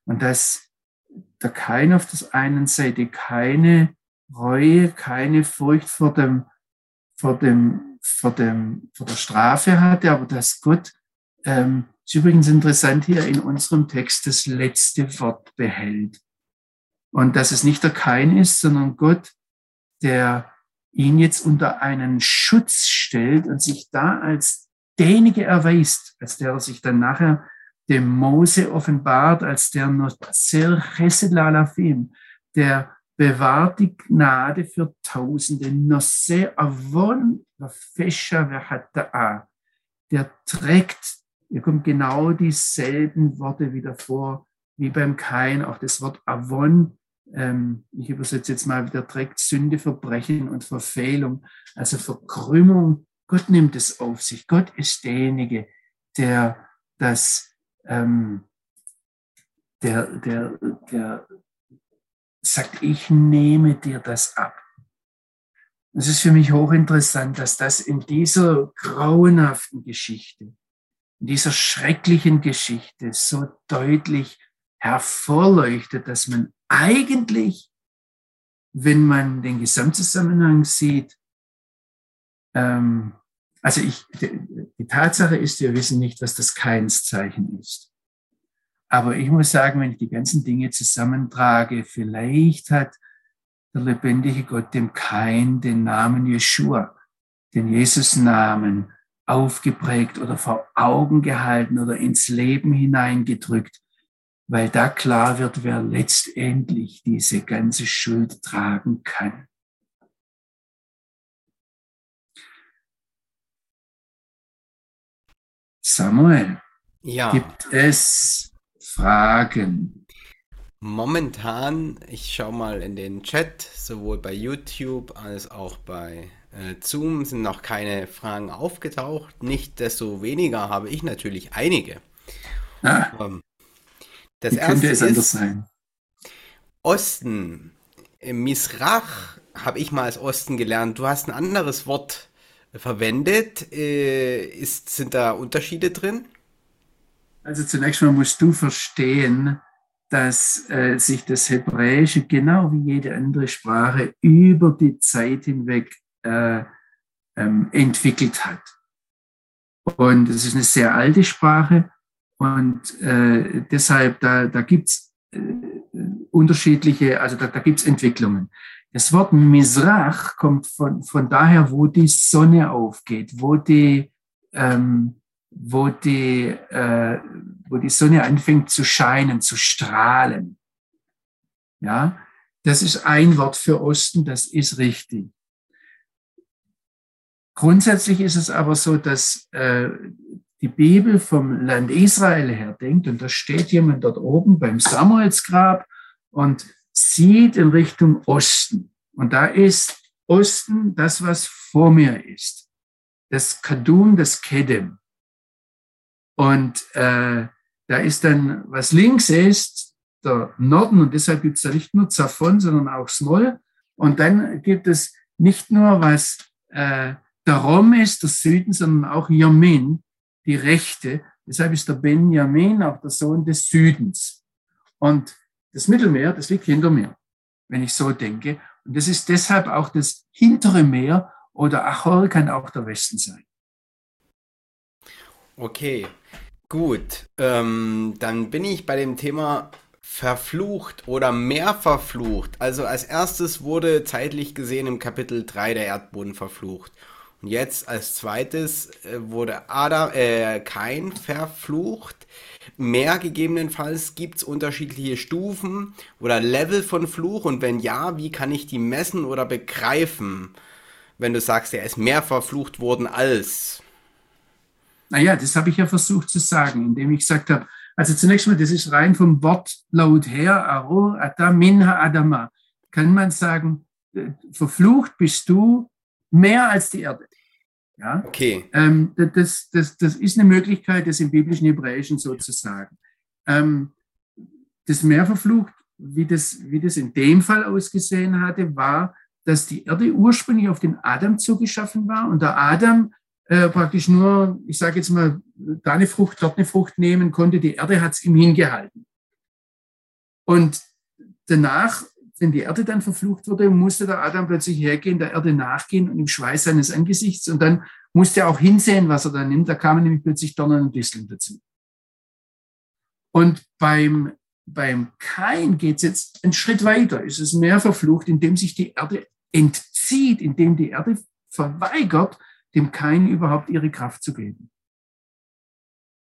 Und 0.05 0.22
dass 0.22 0.68
der 1.43 1.51
Kein 1.51 1.93
auf 1.93 2.07
der 2.07 2.35
einen 2.35 2.66
Seite 2.66 3.07
keine 3.07 3.95
Reue, 4.35 4.93
keine 4.93 5.45
Furcht 5.45 5.89
vor 5.89 6.14
dem, 6.14 6.47
vor 7.18 7.39
dem, 7.39 7.99
vor 8.03 8.31
dem, 8.33 8.91
vor 8.95 9.07
der 9.07 9.14
Strafe 9.16 9.81
hatte, 9.81 10.11
aber 10.11 10.26
dass 10.26 10.61
Gott, 10.61 10.93
ähm, 11.45 11.87
ist 12.05 12.14
übrigens 12.14 12.49
interessant 12.49 13.07
hier 13.07 13.26
in 13.26 13.41
unserem 13.41 13.89
Text, 13.89 14.26
das 14.26 14.47
letzte 14.47 15.20
Wort 15.20 15.55
behält. 15.57 16.20
Und 17.13 17.37
dass 17.37 17.51
es 17.51 17.65
nicht 17.65 17.83
der 17.83 17.91
Kain 17.91 18.37
ist, 18.37 18.61
sondern 18.61 18.97
Gott, 18.97 19.33
der 20.03 20.51
ihn 20.93 21.19
jetzt 21.19 21.45
unter 21.45 21.83
einen 21.83 22.21
Schutz 22.21 22.87
stellt 22.87 23.47
und 23.47 23.63
sich 23.63 23.91
da 23.91 24.19
als 24.21 24.69
derjenige 24.99 25.45
erweist, 25.45 26.17
als 26.21 26.37
der 26.37 26.53
er 26.53 26.61
sich 26.61 26.81
dann 26.81 26.99
nachher 26.99 27.49
dem 27.89 28.09
Mose 28.09 28.73
offenbart, 28.73 29.43
als 29.43 29.71
der 29.71 29.89
Nozer 29.89 30.81
Chesed 30.97 31.33
Lalafim, 31.33 32.13
der 32.55 32.97
bewahrt 33.17 33.81
die 33.81 33.97
Gnade 33.97 34.65
für 34.65 34.95
Tausende, 35.03 35.73
Nozer 35.73 36.53
Avon 36.57 37.45
Der 40.11 40.31
trägt 40.47 41.21
hier 41.51 41.63
kommen 41.63 41.83
genau 41.83 42.31
dieselben 42.33 43.39
Worte 43.41 43.73
wieder 43.73 43.97
vor 43.97 44.47
wie 44.77 44.89
beim 44.89 45.17
Kain, 45.17 45.65
auch 45.65 45.79
das 45.79 46.01
Wort 46.01 46.23
Avon. 46.25 46.97
Ähm, 47.35 47.85
ich 47.93 48.11
übersetze 48.11 48.53
jetzt 48.53 48.66
mal 48.66 48.87
wieder 48.87 49.07
trägt 49.07 49.39
Sünde, 49.39 49.78
Verbrechen 49.78 50.49
und 50.49 50.64
Verfehlung, 50.64 51.45
also 51.74 51.99
Verkrümmung. 51.99 53.07
Gott 53.28 53.49
nimmt 53.49 53.76
es 53.76 54.01
auf 54.01 54.22
sich. 54.22 54.47
Gott 54.47 54.72
ist 54.76 55.05
derjenige, 55.05 55.68
der 56.16 56.68
das, 56.99 57.55
ähm, 57.85 58.45
der, 59.83 60.07
der, 60.18 60.59
der 60.91 61.26
sagt, 62.43 62.83
ich 62.83 63.11
nehme 63.11 63.76
dir 63.76 64.01
das 64.01 64.37
ab. 64.37 64.55
Es 65.93 66.07
ist 66.07 66.20
für 66.20 66.33
mich 66.33 66.53
hochinteressant, 66.53 67.39
dass 67.39 67.57
das 67.57 67.81
in 67.81 68.01
dieser 68.01 68.72
grauenhaften 68.76 69.85
Geschichte, 69.85 70.53
in 71.20 71.26
dieser 71.26 71.51
schrecklichen 71.51 72.41
Geschichte 72.41 73.12
so 73.12 73.49
deutlich 73.66 74.39
hervorleuchtet, 74.78 76.07
dass 76.07 76.28
man 76.28 76.53
eigentlich, 76.71 77.71
wenn 78.73 79.05
man 79.05 79.43
den 79.43 79.59
Gesamtzusammenhang 79.59 80.64
sieht, 80.64 81.18
ähm, 82.55 83.12
also 83.61 83.83
ich, 83.83 84.07
die 84.79 84.87
Tatsache 84.87 85.37
ist, 85.37 85.61
wir 85.61 85.75
wissen 85.75 85.99
nicht, 85.99 86.23
was 86.23 86.35
das 86.35 86.55
Keinszeichen 86.55 87.59
ist. 87.59 87.93
Aber 88.89 89.16
ich 89.16 89.31
muss 89.31 89.51
sagen, 89.51 89.81
wenn 89.81 89.93
ich 89.93 89.99
die 89.99 90.09
ganzen 90.09 90.45
Dinge 90.45 90.71
zusammentrage, 90.71 91.85
vielleicht 91.85 92.71
hat 92.71 92.97
der 93.75 93.83
lebendige 93.83 94.45
Gott 94.45 94.73
dem 94.73 94.93
Kain 94.93 95.61
den 95.61 95.85
Namen 95.85 96.27
Jeshua, 96.27 96.97
den 97.55 97.68
Jesus-Namen 97.68 98.93
aufgeprägt 99.27 100.18
oder 100.18 100.37
vor 100.37 100.66
Augen 100.75 101.23
gehalten 101.23 101.79
oder 101.79 101.97
ins 101.97 102.29
Leben 102.29 102.73
hineingedrückt, 102.73 103.80
weil 104.51 104.68
da 104.68 104.88
klar 104.88 105.38
wird, 105.38 105.62
wer 105.62 105.80
letztendlich 105.80 107.05
diese 107.05 107.42
ganze 107.42 107.86
Schuld 107.86 108.42
tragen 108.42 109.05
kann. 109.05 109.46
Samuel, 115.80 116.61
ja. 117.03 117.30
gibt 117.30 117.72
es 117.72 118.53
Fragen? 118.80 120.05
Momentan, 120.80 122.01
ich 122.09 122.34
schaue 122.34 122.53
mal 122.53 122.82
in 122.82 122.96
den 122.96 123.22
Chat, 123.22 123.62
sowohl 123.62 124.18
bei 124.18 124.32
YouTube 124.32 125.16
als 125.16 125.48
auch 125.48 125.76
bei 125.76 126.28
äh, 126.51 126.74
Zoom 126.80 127.24
sind 127.24 127.42
noch 127.42 127.62
keine 127.62 128.09
Fragen 128.09 128.51
aufgetaucht. 128.51 129.44
Nichtsdestoweniger 129.44 130.68
habe 130.68 130.88
ich 130.88 131.05
natürlich 131.05 131.53
einige. 131.53 132.01
Ah, 132.82 133.12
ähm, 133.20 133.42
das 134.41 134.55
erste 134.55 134.91
es 134.91 135.03
ist 135.03 135.30
sein? 135.32 135.66
Osten. 136.82 137.72
Misrach 138.22 139.38
habe 139.55 139.78
ich 139.78 139.93
mal 139.93 140.05
als 140.05 140.18
Osten 140.18 140.57
gelernt. 140.57 140.99
Du 140.99 141.07
hast 141.07 141.28
ein 141.28 141.34
anderes 141.34 141.86
Wort 141.86 142.30
verwendet. 142.74 143.72
Äh, 143.72 144.45
ist, 144.45 144.91
sind 144.91 145.14
da 145.14 145.32
Unterschiede 145.32 145.91
drin? 145.91 146.26
Also 147.43 147.64
zunächst 147.64 148.03
mal 148.03 148.12
musst 148.12 148.41
du 148.41 148.53
verstehen, 148.53 149.61
dass 150.09 150.68
äh, 150.68 150.99
sich 150.99 151.24
das 151.24 151.49
Hebräische 151.49 152.26
genau 152.26 152.70
wie 152.72 152.95
jede 152.95 153.14
andere 153.14 153.49
Sprache 153.49 154.14
über 154.20 154.76
die 154.78 154.99
Zeit 154.99 155.45
hinweg 155.45 155.95
äh, 156.22 156.64
ähm, 157.36 157.68
entwickelt 157.72 158.45
hat. 158.45 158.62
Und 159.97 160.28
es 160.28 160.45
ist 160.45 160.55
eine 160.55 160.64
sehr 160.64 160.95
alte 160.95 161.24
Sprache 161.24 161.91
und 162.41 162.99
äh, 163.03 163.66
deshalb, 163.70 164.20
da, 164.20 164.47
da 164.47 164.62
gibt's 164.62 165.12
äh, 165.30 165.41
unterschiedliche, 166.30 167.20
also 167.20 167.36
da, 167.36 167.49
da 167.49 167.59
gibt's 167.59 167.84
Entwicklungen. 167.84 168.51
Das 168.95 169.12
Wort 169.12 169.34
Misrach 169.34 170.38
kommt 170.38 170.66
von, 170.66 171.03
von 171.03 171.28
daher, 171.28 171.70
wo 171.70 171.86
die 171.86 172.09
Sonne 172.09 172.70
aufgeht, 172.70 173.32
wo 173.34 173.57
die, 173.57 174.11
ähm, 174.55 175.20
wo 175.51 175.91
die, 175.91 176.47
äh, 176.47 177.20
wo 177.68 177.76
die 177.76 177.91
Sonne 177.91 178.22
anfängt 178.22 178.70
zu 178.70 178.84
scheinen, 178.84 179.43
zu 179.43 179.57
strahlen. 179.57 180.57
Ja, 181.80 182.16
das 182.62 182.80
ist 182.80 183.05
ein 183.05 183.36
Wort 183.36 183.57
für 183.57 183.82
Osten, 183.82 184.24
das 184.24 184.47
ist 184.47 184.78
richtig. 184.78 185.30
Grundsätzlich 187.55 188.22
ist 188.22 188.36
es 188.36 188.49
aber 188.49 188.76
so, 188.76 188.97
dass 188.97 189.47
äh, 189.53 189.91
die 190.61 190.69
Bibel 190.69 191.19
vom 191.19 191.61
Land 191.61 191.91
Israel 191.91 192.51
her 192.51 192.77
denkt, 192.81 193.09
und 193.09 193.23
da 193.23 193.29
steht 193.29 193.73
jemand 193.73 194.05
dort 194.05 194.19
oben 194.19 194.59
beim 194.59 194.79
Samuelsgrab 194.79 195.87
und 196.31 196.67
sieht 196.93 197.57
in 197.57 197.69
Richtung 197.69 198.23
Osten. 198.27 198.93
Und 199.13 199.33
da 199.33 199.47
ist 199.47 200.03
Osten 200.27 200.95
das, 200.95 201.25
was 201.25 201.47
vor 201.47 201.91
mir 201.91 202.25
ist. 202.27 202.69
Das 203.31 203.63
Kadum, 203.63 204.17
das 204.17 204.43
Kedem. 204.43 204.99
Und 206.37 206.83
äh, 206.95 207.47
da 207.87 207.97
ist 207.97 208.25
dann, 208.25 208.65
was 208.71 208.93
links 208.93 209.31
ist, 209.31 209.97
der 210.25 210.55
Norden, 210.59 211.01
und 211.01 211.15
deshalb 211.15 211.43
gibt 211.43 211.57
es 211.57 211.63
da 211.63 211.71
nicht 211.71 211.95
nur 211.95 212.09
Zafon, 212.09 212.61
sondern 212.61 212.89
auch 212.89 213.09
Smol. 213.09 213.59
Und 213.97 214.21
dann 214.21 214.63
gibt 214.63 214.87
es 214.87 215.15
nicht 215.39 215.71
nur, 215.71 216.01
was 216.01 216.39
äh, 216.69 217.15
der 217.47 217.57
Rom 217.57 217.93
ist, 217.95 218.23
der 218.23 218.29
Süden, 218.29 218.73
sondern 218.73 219.11
auch 219.11 219.31
Yamin, 219.31 220.03
die 220.51 220.57
Rechte. 220.57 221.22
Deshalb 221.46 221.72
ist 221.72 221.88
der 221.88 221.94
Benjamin 221.94 222.82
auch 222.82 223.01
der 223.01 223.11
Sohn 223.11 223.44
des 223.44 223.68
Südens. 223.68 224.44
Und 224.98 225.36
das 225.72 225.88
Mittelmeer, 225.88 226.32
das 226.32 226.51
liegt 226.51 226.64
hinter 226.64 226.90
mir, 226.90 227.16
wenn 227.68 227.82
ich 227.82 227.92
so 227.92 228.11
denke. 228.12 228.61
Und 228.84 228.96
das 228.96 229.09
ist 229.09 229.28
deshalb 229.28 229.66
auch 229.66 229.88
das 229.90 230.26
hintere 230.32 230.82
Meer 230.82 231.32
oder 231.53 231.86
Achor 231.86 232.28
kann 232.28 232.48
auch 232.48 232.70
der 232.70 232.86
Westen 232.86 233.18
sein. 233.18 233.44
Okay, 235.57 236.07
Gut, 236.70 237.28
ähm, 237.36 238.14
dann 238.20 238.51
bin 238.51 238.64
ich 238.64 238.86
bei 238.86 238.94
dem 238.94 239.16
Thema 239.16 239.72
verflucht 240.01 241.09
oder 241.09 241.32
mehr 241.32 241.74
verflucht. 241.74 242.53
Also 242.61 242.86
als 242.86 243.03
erstes 243.03 243.62
wurde 243.62 244.05
zeitlich 244.05 244.55
gesehen 244.55 244.86
im 244.86 245.01
Kapitel 245.01 245.44
3 245.44 245.74
der 245.74 245.86
Erdboden 245.86 246.36
verflucht. 246.36 246.92
Und 247.43 247.49
jetzt 247.49 247.88
als 247.88 248.14
zweites 248.14 248.91
äh, 249.05 249.18
wurde 249.18 249.70
Adam, 249.70 250.11
äh, 250.12 250.61
kein 250.61 251.12
verflucht. 251.12 252.26
Mehr 252.76 253.18
gegebenenfalls 253.18 254.14
gibt 254.14 254.38
es 254.38 254.45
unterschiedliche 254.45 255.16
Stufen 255.16 255.95
oder 256.18 256.41
Level 256.41 256.82
von 256.82 257.07
Fluch 257.07 257.47
und 257.47 257.62
wenn 257.62 257.80
ja, 257.80 258.16
wie 258.16 258.30
kann 258.30 258.53
ich 258.53 258.66
die 258.66 258.78
messen 258.78 259.24
oder 259.24 259.47
begreifen, 259.47 260.51
wenn 261.18 261.32
du 261.32 261.41
sagst, 261.41 261.72
er 261.74 261.84
ist 261.84 261.97
mehr 261.97 262.22
verflucht 262.22 262.80
worden 262.80 263.07
als. 263.07 263.82
Naja, 265.09 265.34
das 265.36 265.57
habe 265.57 265.70
ich 265.70 265.78
ja 265.78 265.86
versucht 265.86 266.28
zu 266.28 266.38
sagen, 266.38 266.86
indem 266.86 267.12
ich 267.12 267.20
gesagt 267.20 267.51
habe, 267.51 267.66
also 267.97 268.14
zunächst 268.14 268.47
mal, 268.47 268.57
das 268.57 268.70
ist 268.70 268.93
rein 268.93 269.14
vom 269.14 269.43
Wortlaut 269.43 270.26
her, 270.26 270.66
Aro, 270.66 271.16
Adam, 271.18 271.59
Minha, 271.59 272.01
Adama. 272.01 272.51
Kann 272.91 273.12
man 273.12 273.30
sagen, 273.30 273.84
äh, 274.14 274.30
verflucht 274.53 275.16
bist 275.18 275.49
du 275.49 275.91
mehr 276.30 276.70
als 276.70 276.91
die 276.91 277.03
Erde. 277.03 277.26
Ja? 278.01 278.24
Okay. 278.26 278.64
Ähm, 278.72 279.12
das, 279.16 279.68
das, 279.70 279.96
das 279.96 280.16
ist 280.16 280.38
eine 280.38 280.48
Möglichkeit, 280.48 281.07
das 281.07 281.20
im 281.20 281.30
biblischen 281.30 281.66
Hebräischen 281.66 282.18
so 282.18 282.34
zu 282.34 282.53
sagen. 282.53 282.96
Ähm, 283.46 283.92
das 284.86 285.03
mehr 285.03 285.26
verflucht, 285.26 285.72
wie 285.98 286.24
das, 286.24 286.59
wie 286.62 286.80
das 286.80 286.96
in 286.96 287.12
dem 287.12 287.42
Fall 287.42 287.64
ausgesehen 287.64 288.40
hatte, 288.40 288.74
war, 288.74 289.14
dass 289.44 289.66
die 289.66 289.84
Erde 289.84 290.12
ursprünglich 290.12 290.68
auf 290.68 290.80
den 290.80 290.96
Adam 291.03 291.38
zugeschaffen 291.38 292.09
war 292.09 292.28
und 292.28 292.42
der 292.42 292.57
Adam 292.59 293.12
äh, 293.44 293.68
praktisch 293.68 294.09
nur, 294.09 294.61
ich 294.66 294.78
sage 294.78 294.96
jetzt 294.96 295.11
mal, 295.11 295.40
da 295.55 295.94
eine 295.94 296.07
Frucht, 296.07 296.40
dort 296.40 296.57
eine 296.57 296.64
Frucht 296.64 296.98
nehmen 296.98 297.32
konnte. 297.32 297.61
Die 297.61 297.74
Erde 297.74 298.01
hat 298.01 298.12
es 298.12 298.24
ihm 298.24 298.36
hingehalten. 298.36 299.07
Und 300.46 300.80
danach, 301.46 302.05
wenn 302.41 302.53
die 302.53 302.61
Erde 302.61 302.84
dann 302.84 303.03
verflucht 303.03 303.47
wurde, 303.47 303.68
musste 303.68 304.07
der 304.07 304.22
Adam 304.22 304.47
plötzlich 304.49 304.78
hergehen, 304.78 305.18
der 305.18 305.32
Erde 305.32 305.53
nachgehen 305.53 306.09
und 306.09 306.18
im 306.18 306.26
Schweiß 306.26 306.64
seines 306.64 306.91
Angesichts. 306.91 307.49
Und 307.49 307.61
dann 307.61 307.84
musste 308.14 308.41
er 308.41 308.49
auch 308.49 308.59
hinsehen, 308.59 309.09
was 309.09 309.26
er 309.26 309.32
da 309.32 309.45
nimmt. 309.45 309.68
Da 309.68 309.74
kamen 309.74 310.03
nämlich 310.03 310.22
plötzlich 310.22 310.55
Donner 310.55 310.80
und 310.80 310.95
Disteln 310.95 311.28
dazu. 311.28 311.61
Und 313.32 313.64
beim, 313.78 314.32
beim 314.66 315.12
Kain 315.18 315.76
geht 315.76 315.97
es 315.97 316.03
jetzt 316.03 316.43
einen 316.43 316.55
Schritt 316.55 316.82
weiter. 316.82 317.24
Es 317.24 317.38
ist 317.38 317.53
mehr 317.53 317.78
verflucht, 317.78 318.26
indem 318.28 318.57
sich 318.57 318.74
die 318.74 318.93
Erde 318.93 319.26
entzieht, 319.53 320.41
indem 320.41 320.76
die 320.76 320.91
Erde 320.91 321.22
verweigert, 321.51 322.38
dem 322.74 322.91
Kain 322.91 323.28
überhaupt 323.28 323.68
ihre 323.68 323.91
Kraft 323.91 324.22
zu 324.22 324.32
geben. 324.32 324.70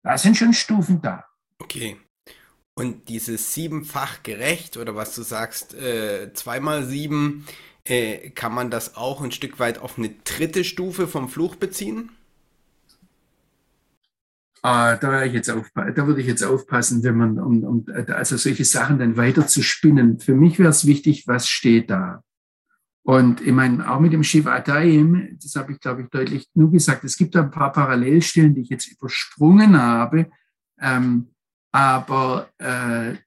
Da 0.03 0.19
sind 0.19 0.37
schon 0.37 0.53
Stufen 0.53 1.01
da. 1.01 1.25
Okay. 1.57 1.97
Und 2.77 3.07
dieses 3.07 3.53
siebenfach 3.53 4.21
gerecht 4.21 4.75
oder 4.75 4.95
was 4.95 5.15
du 5.15 5.23
sagst, 5.23 5.73
äh, 5.75 6.33
zweimal 6.33 6.83
sieben, 6.83 7.45
äh, 7.85 8.31
kann 8.31 8.53
man 8.53 8.69
das 8.69 8.97
auch 8.97 9.21
ein 9.21 9.31
Stück 9.31 9.59
weit 9.59 9.77
auf 9.77 9.97
eine 9.97 10.09
dritte 10.25 10.65
Stufe 10.65 11.07
vom 11.07 11.29
Fluch 11.29 11.55
beziehen? 11.55 12.11
Ah, 14.61 14.95
da, 14.95 15.23
ich 15.23 15.33
jetzt 15.33 15.47
da 15.47 16.07
würde 16.07 16.19
ich 16.19 16.27
jetzt 16.27 16.43
aufpassen, 16.43 17.03
wenn 17.03 17.15
man, 17.15 17.39
um, 17.39 17.63
um 17.63 17.85
also 18.07 18.35
solche 18.35 18.65
Sachen 18.65 18.99
dann 18.99 19.15
weiter 19.15 19.47
zu 19.47 19.61
spinnen. 19.61 20.19
Für 20.19 20.33
mich 20.33 20.59
wäre 20.59 20.69
es 20.69 20.85
wichtig, 20.85 21.27
was 21.27 21.47
steht 21.47 21.89
da. 21.89 22.23
Und 23.03 23.41
ich 23.41 23.53
meine, 23.53 23.89
auch 23.89 23.99
mit 23.99 24.11
dem 24.11 24.23
Shivatayim, 24.23 25.37
das 25.41 25.55
habe 25.55 25.71
ich, 25.71 25.79
glaube 25.79 26.01
ich, 26.01 26.09
deutlich 26.09 26.51
genug 26.51 26.73
gesagt, 26.73 27.03
es 27.03 27.15
gibt 27.15 27.35
ein 27.35 27.51
paar 27.51 27.71
Parallelstellen, 27.71 28.55
die 28.55 28.61
ich 28.61 28.69
jetzt 28.69 28.91
übersprungen 28.91 29.79
habe, 29.79 30.31
ähm, 30.81 31.34
aber 31.75 32.47
äh, 32.57 33.17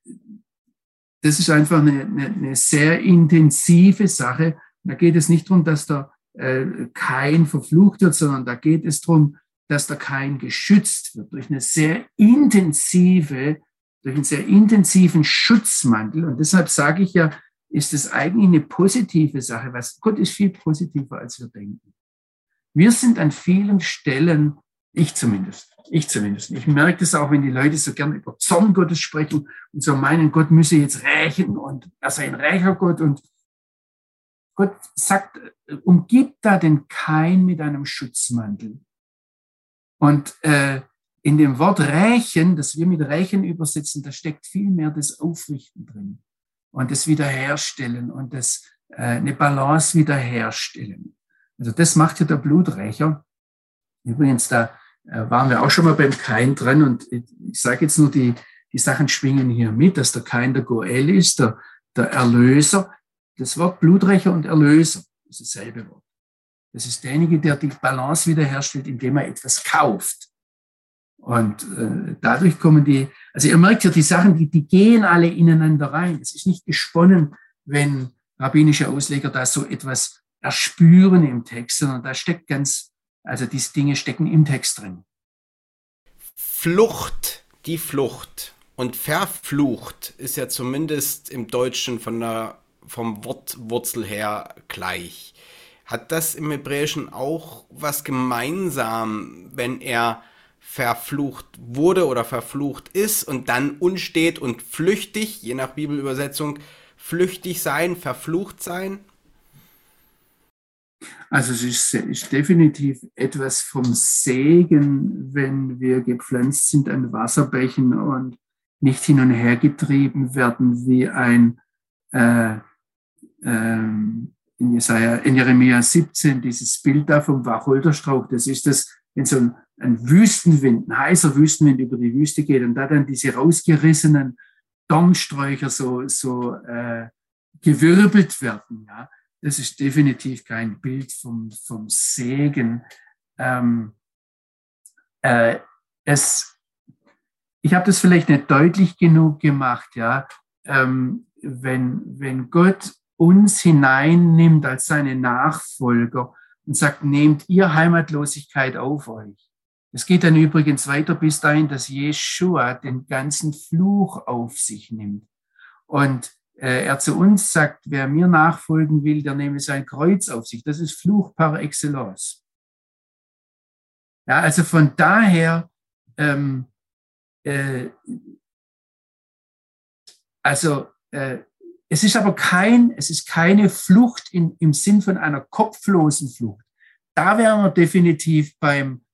das 1.21 1.39
ist 1.39 1.51
einfach 1.51 1.81
eine, 1.81 2.01
eine, 2.01 2.27
eine, 2.29 2.57
sehr 2.57 2.99
intensive 2.99 4.09
Sache. 4.09 4.57
Da 4.85 4.95
geht 4.95 5.17
es 5.17 5.29
nicht 5.29 5.51
darum, 5.51 5.65
dass 5.65 5.85
der 5.85 6.11
äh, 6.33 6.65
Kain 6.95 7.45
verflucht 7.45 8.01
wird, 8.01 8.15
sondern 8.15 8.47
da 8.47 8.55
geht 8.55 8.87
es 8.87 9.03
darum, 9.03 9.37
dass 9.69 9.87
der 9.87 9.99
Kain 9.99 10.39
geschützt 10.39 11.15
wird 11.15 11.31
durch 11.31 11.51
eine 11.51 11.61
sehr 11.61 12.07
intensive, 12.17 13.59
durch 14.03 14.15
einen 14.15 14.25
sehr 14.25 14.47
intensiven 14.47 15.25
Schutzmantel. 15.25 16.25
Und 16.25 16.41
deshalb 16.41 16.71
sage 16.71 17.03
ich 17.03 17.13
ja, 17.13 17.31
ist 17.69 17.93
es 17.93 18.11
eigentlich 18.11 18.47
eine 18.47 18.61
positive 18.63 19.43
Sache. 19.43 19.75
Was, 19.75 20.01
Gott 20.01 20.19
ist 20.19 20.33
viel 20.33 20.49
positiver, 20.49 21.19
als 21.19 21.39
wir 21.39 21.49
denken. 21.49 21.93
Wir 22.73 22.93
sind 22.93 23.19
an 23.19 23.31
vielen 23.31 23.81
Stellen, 23.81 24.57
ich 24.99 25.15
zumindest, 25.15 25.75
ich 25.91 26.09
zumindest, 26.09 26.51
ich 26.51 26.67
merke 26.67 26.99
das 26.99 27.15
auch, 27.15 27.31
wenn 27.31 27.43
die 27.43 27.51
Leute 27.51 27.77
so 27.77 27.95
gern 27.95 28.13
über 28.13 28.37
Zorn 28.39 28.75
Gottes 28.75 29.01
sprechen 29.01 29.49
und 29.73 29.83
so 29.83 29.97
meinen, 29.97 30.33
Gott 30.33 30.51
müsse 30.51 30.77
jetzt 30.77 31.03
rächen 31.05 31.57
und 31.57 31.91
er 32.01 32.11
sei 32.11 32.27
ein 32.27 32.35
rächer 32.35 32.75
Gott 32.75 33.01
und 33.01 33.23
Gott 34.55 34.77
sagt, 34.97 35.39
umgibt 35.85 36.39
da 36.41 36.59
den 36.59 36.89
Kain 36.89 37.45
mit 37.45 37.61
einem 37.61 37.85
Schutzmantel. 37.85 38.81
Und 40.01 40.35
äh, 40.43 40.81
in 41.23 41.39
dem 41.39 41.59
Wort 41.59 41.81
rächen, 41.81 42.57
das 42.57 42.77
wir 42.77 42.87
mit 42.87 43.01
rächen 43.01 43.45
übersetzen, 43.45 44.03
da 44.03 44.11
steckt 44.11 44.47
viel 44.47 44.71
mehr 44.71 44.91
das 44.91 45.21
Aufrichten 45.21 45.87
drin 45.87 46.23
und 46.73 46.91
das 46.91 47.07
Wiederherstellen 47.07 48.11
und 48.11 48.35
das 48.35 48.65
äh, 48.89 49.03
eine 49.03 49.35
Balance 49.35 49.97
wiederherstellen. 49.97 51.17
Also 51.59 51.73
das 51.73 51.97
macht 51.97 52.21
ja 52.21 52.27
der 52.27 52.37
Bluträcher. 52.37 53.25
Übrigens, 54.05 54.49
da 54.49 54.65
äh, 54.65 54.69
waren 55.11 55.51
wir 55.51 55.63
auch 55.63 55.71
schon 55.71 55.85
mal 55.85 55.95
beim 55.95 56.11
Kain 56.11 56.55
drin 56.55 56.83
und 56.83 57.07
ich, 57.11 57.25
sage 57.61 57.83
jetzt 57.83 57.99
nur, 57.99 58.11
die, 58.11 58.35
die 58.73 58.79
Sachen 58.79 59.09
schwingen 59.09 59.51
hier 59.51 59.73
mit, 59.73 59.97
dass 59.97 60.13
der 60.13 60.23
Kain 60.23 60.55
der 60.55 60.63
Goel 60.63 61.11
ist, 61.11 61.39
der, 61.39 61.59
der 61.97 62.11
Erlöser. 62.13 62.93
Das 63.37 63.57
Wort 63.57 63.81
Bluträcher 63.81 64.33
und 64.33 64.47
Erlöser 64.47 65.03
ist 65.29 65.41
dasselbe 65.41 65.89
Wort. 65.89 66.03
Das 66.73 66.87
ist 66.87 67.03
derjenige, 67.03 67.39
der 67.39 67.57
die 67.57 67.69
Balance 67.69 68.29
wiederherstellt, 68.29 68.87
indem 68.87 69.17
er 69.17 69.29
etwas 69.29 69.65
kauft. 69.65 70.29
Und 71.17 71.63
äh, 71.77 72.17
dadurch 72.21 72.59
kommen 72.59 72.85
die, 72.85 73.09
also 73.33 73.49
ihr 73.49 73.59
merkt 73.59 73.85
ja, 73.85 73.91
die 73.91 74.03
Sachen, 74.03 74.37
die, 74.37 74.49
die 74.49 74.67
gehen 74.67 75.05
alle 75.05 75.29
ineinander 75.29 75.93
rein. 75.93 76.21
Es 76.21 76.35
ist 76.35 76.47
nicht 76.47 76.65
gesponnen, 76.65 77.35
wenn 77.65 78.11
rabbinische 78.39 78.89
Ausleger 78.89 79.31
da 79.31 79.45
so 79.45 79.67
etwas 79.67 80.23
erspüren 80.41 81.27
im 81.27 81.45
Text, 81.45 81.79
sondern 81.79 82.03
da 82.03 82.15
steckt 82.15 82.47
ganz, 82.47 82.93
also 83.29 83.47
diese 83.47 83.73
Dinge 83.73 83.97
stecken 83.97 84.27
im 84.27 84.45
Text 84.45 84.81
drin. 84.81 85.05
Flucht, 86.35 87.45
die 87.67 87.79
Flucht 87.79 88.55
und 88.75 88.97
verflucht 88.97 90.15
ist 90.19 90.37
ja 90.37 90.49
zumindest 90.49 91.31
im 91.31 91.49
Deutschen 91.49 92.01
von 92.01 92.21
der, 92.21 92.59
vom 92.87 93.25
Wortwurzel 93.25 94.05
her 94.05 94.55
gleich. 94.69 95.35
Hat 95.85 96.11
das 96.13 96.35
im 96.35 96.51
Hebräischen 96.51 97.13
auch 97.13 97.65
was 97.71 98.05
gemeinsam, 98.05 99.51
wenn 99.53 99.81
er 99.81 100.23
verflucht 100.59 101.47
wurde 101.59 102.07
oder 102.07 102.25
verflucht 102.25 102.89
ist 102.89 103.25
und 103.25 103.49
dann 103.49 103.77
unstet 103.79 104.39
und 104.39 104.63
flüchtig, 104.63 105.43
je 105.43 105.55
nach 105.55 105.71
Bibelübersetzung, 105.71 106.59
flüchtig 106.97 107.63
sein, 107.63 107.97
verflucht 107.97 108.63
sein? 108.63 109.01
Also 111.31 111.53
es 111.53 111.63
ist, 111.63 111.95
ist, 111.95 112.33
definitiv 112.33 113.01
etwas 113.15 113.61
vom 113.61 113.85
Segen, 113.85 115.33
wenn 115.33 115.79
wir 115.79 116.01
gepflanzt 116.01 116.69
sind 116.71 116.89
an 116.89 117.13
Wasserbächen 117.13 117.97
und 117.97 118.37
nicht 118.81 119.05
hin 119.05 119.21
und 119.21 119.31
her 119.31 119.57
getrieben 119.57 120.35
werden 120.35 120.87
wie 120.87 121.09
ein 121.09 121.61
äh, 122.13 122.59
ähm, 123.43 124.35
in, 124.59 124.73
Jesaja, 124.73 125.17
in 125.17 125.37
Jeremia 125.37 125.83
17, 125.83 126.41
dieses 126.41 126.81
Bild 126.83 127.09
da 127.09 127.21
vom 127.21 127.45
Wacholderstrauch, 127.45 128.27
das 128.29 128.47
ist 128.47 128.67
das, 128.67 128.93
wenn 129.15 129.25
so 129.25 129.37
ein, 129.37 129.55
ein 129.81 130.09
Wüstenwind, 130.09 130.89
ein 130.89 130.99
heißer 130.99 131.37
Wüstenwind 131.37 131.81
über 131.81 131.97
die 131.97 132.13
Wüste 132.13 132.43
geht 132.43 132.63
und 132.63 132.75
da 132.75 132.87
dann 132.87 133.07
diese 133.07 133.35
rausgerissenen 133.35 134.37
Dornsträucher 134.89 135.71
so, 135.71 136.09
so 136.09 136.55
äh, 136.55 137.09
gewirbelt 137.61 138.41
werden. 138.43 138.87
Ja, 138.89 139.09
das 139.41 139.59
ist 139.59 139.79
definitiv 139.81 140.45
kein 140.45 140.81
Bild 140.81 141.13
vom, 141.13 141.51
vom 141.51 141.89
Segen. 141.89 142.85
Ähm, 143.39 143.95
äh, 145.23 145.59
es, 146.05 146.57
ich 147.63 147.75
habe 147.75 147.87
das 147.87 148.01
vielleicht 148.01 148.29
nicht 148.29 148.51
deutlich 148.51 148.97
genug 148.97 149.41
gemacht, 149.41 149.95
ja. 149.95 150.27
Ähm, 150.65 151.27
wenn, 151.43 152.03
wenn 152.19 152.51
Gott 152.51 152.93
uns 153.17 153.61
hineinnimmt 153.61 154.67
als 154.67 154.87
seine 154.87 155.15
Nachfolger 155.17 156.35
und 156.67 156.77
sagt, 156.77 157.05
nehmt 157.05 157.45
ihr 157.49 157.75
Heimatlosigkeit 157.75 158.77
auf 158.77 159.09
euch. 159.09 159.51
Es 159.93 160.05
geht 160.05 160.25
dann 160.25 160.37
übrigens 160.37 160.87
weiter 160.87 161.15
bis 161.15 161.41
dahin, 161.41 161.69
dass 161.69 161.89
Jeshua 161.89 162.75
den 162.75 163.07
ganzen 163.07 163.55
Fluch 163.55 164.27
auf 164.27 164.59
sich 164.59 164.91
nimmt. 164.91 165.27
Und 165.87 166.38
er 166.61 166.99
zu 166.99 167.17
uns 167.17 167.53
sagt, 167.53 167.85
wer 167.87 168.09
mir 168.09 168.27
nachfolgen 168.27 169.05
will, 169.05 169.23
der 169.23 169.35
nehme 169.35 169.61
sein 169.61 169.87
Kreuz 169.87 170.29
auf 170.29 170.47
sich. 170.47 170.63
Das 170.65 170.81
ist 170.81 171.01
Fluch 171.01 171.35
par 171.35 171.61
excellence. 171.61 172.45
Ja, 174.27 174.41
also 174.41 174.65
von 174.65 174.95
daher, 174.97 175.71
ähm, 176.17 176.67
äh, 177.45 177.89
also 180.43 180.89
äh, 181.13 181.39
es 181.89 182.05
ist 182.05 182.17
aber 182.17 182.35
kein, 182.35 182.93
es 182.97 183.09
ist 183.09 183.27
keine 183.27 183.71
Flucht 183.71 184.29
in, 184.33 184.57
im 184.59 184.75
Sinn 184.75 185.01
von 185.01 185.17
einer 185.17 185.41
kopflosen 185.41 186.29
Flucht. 186.29 186.65
Da 187.15 187.39
wären 187.39 187.63
wir 187.63 187.71
definitiv 187.71 188.59
beim, 188.59 189.05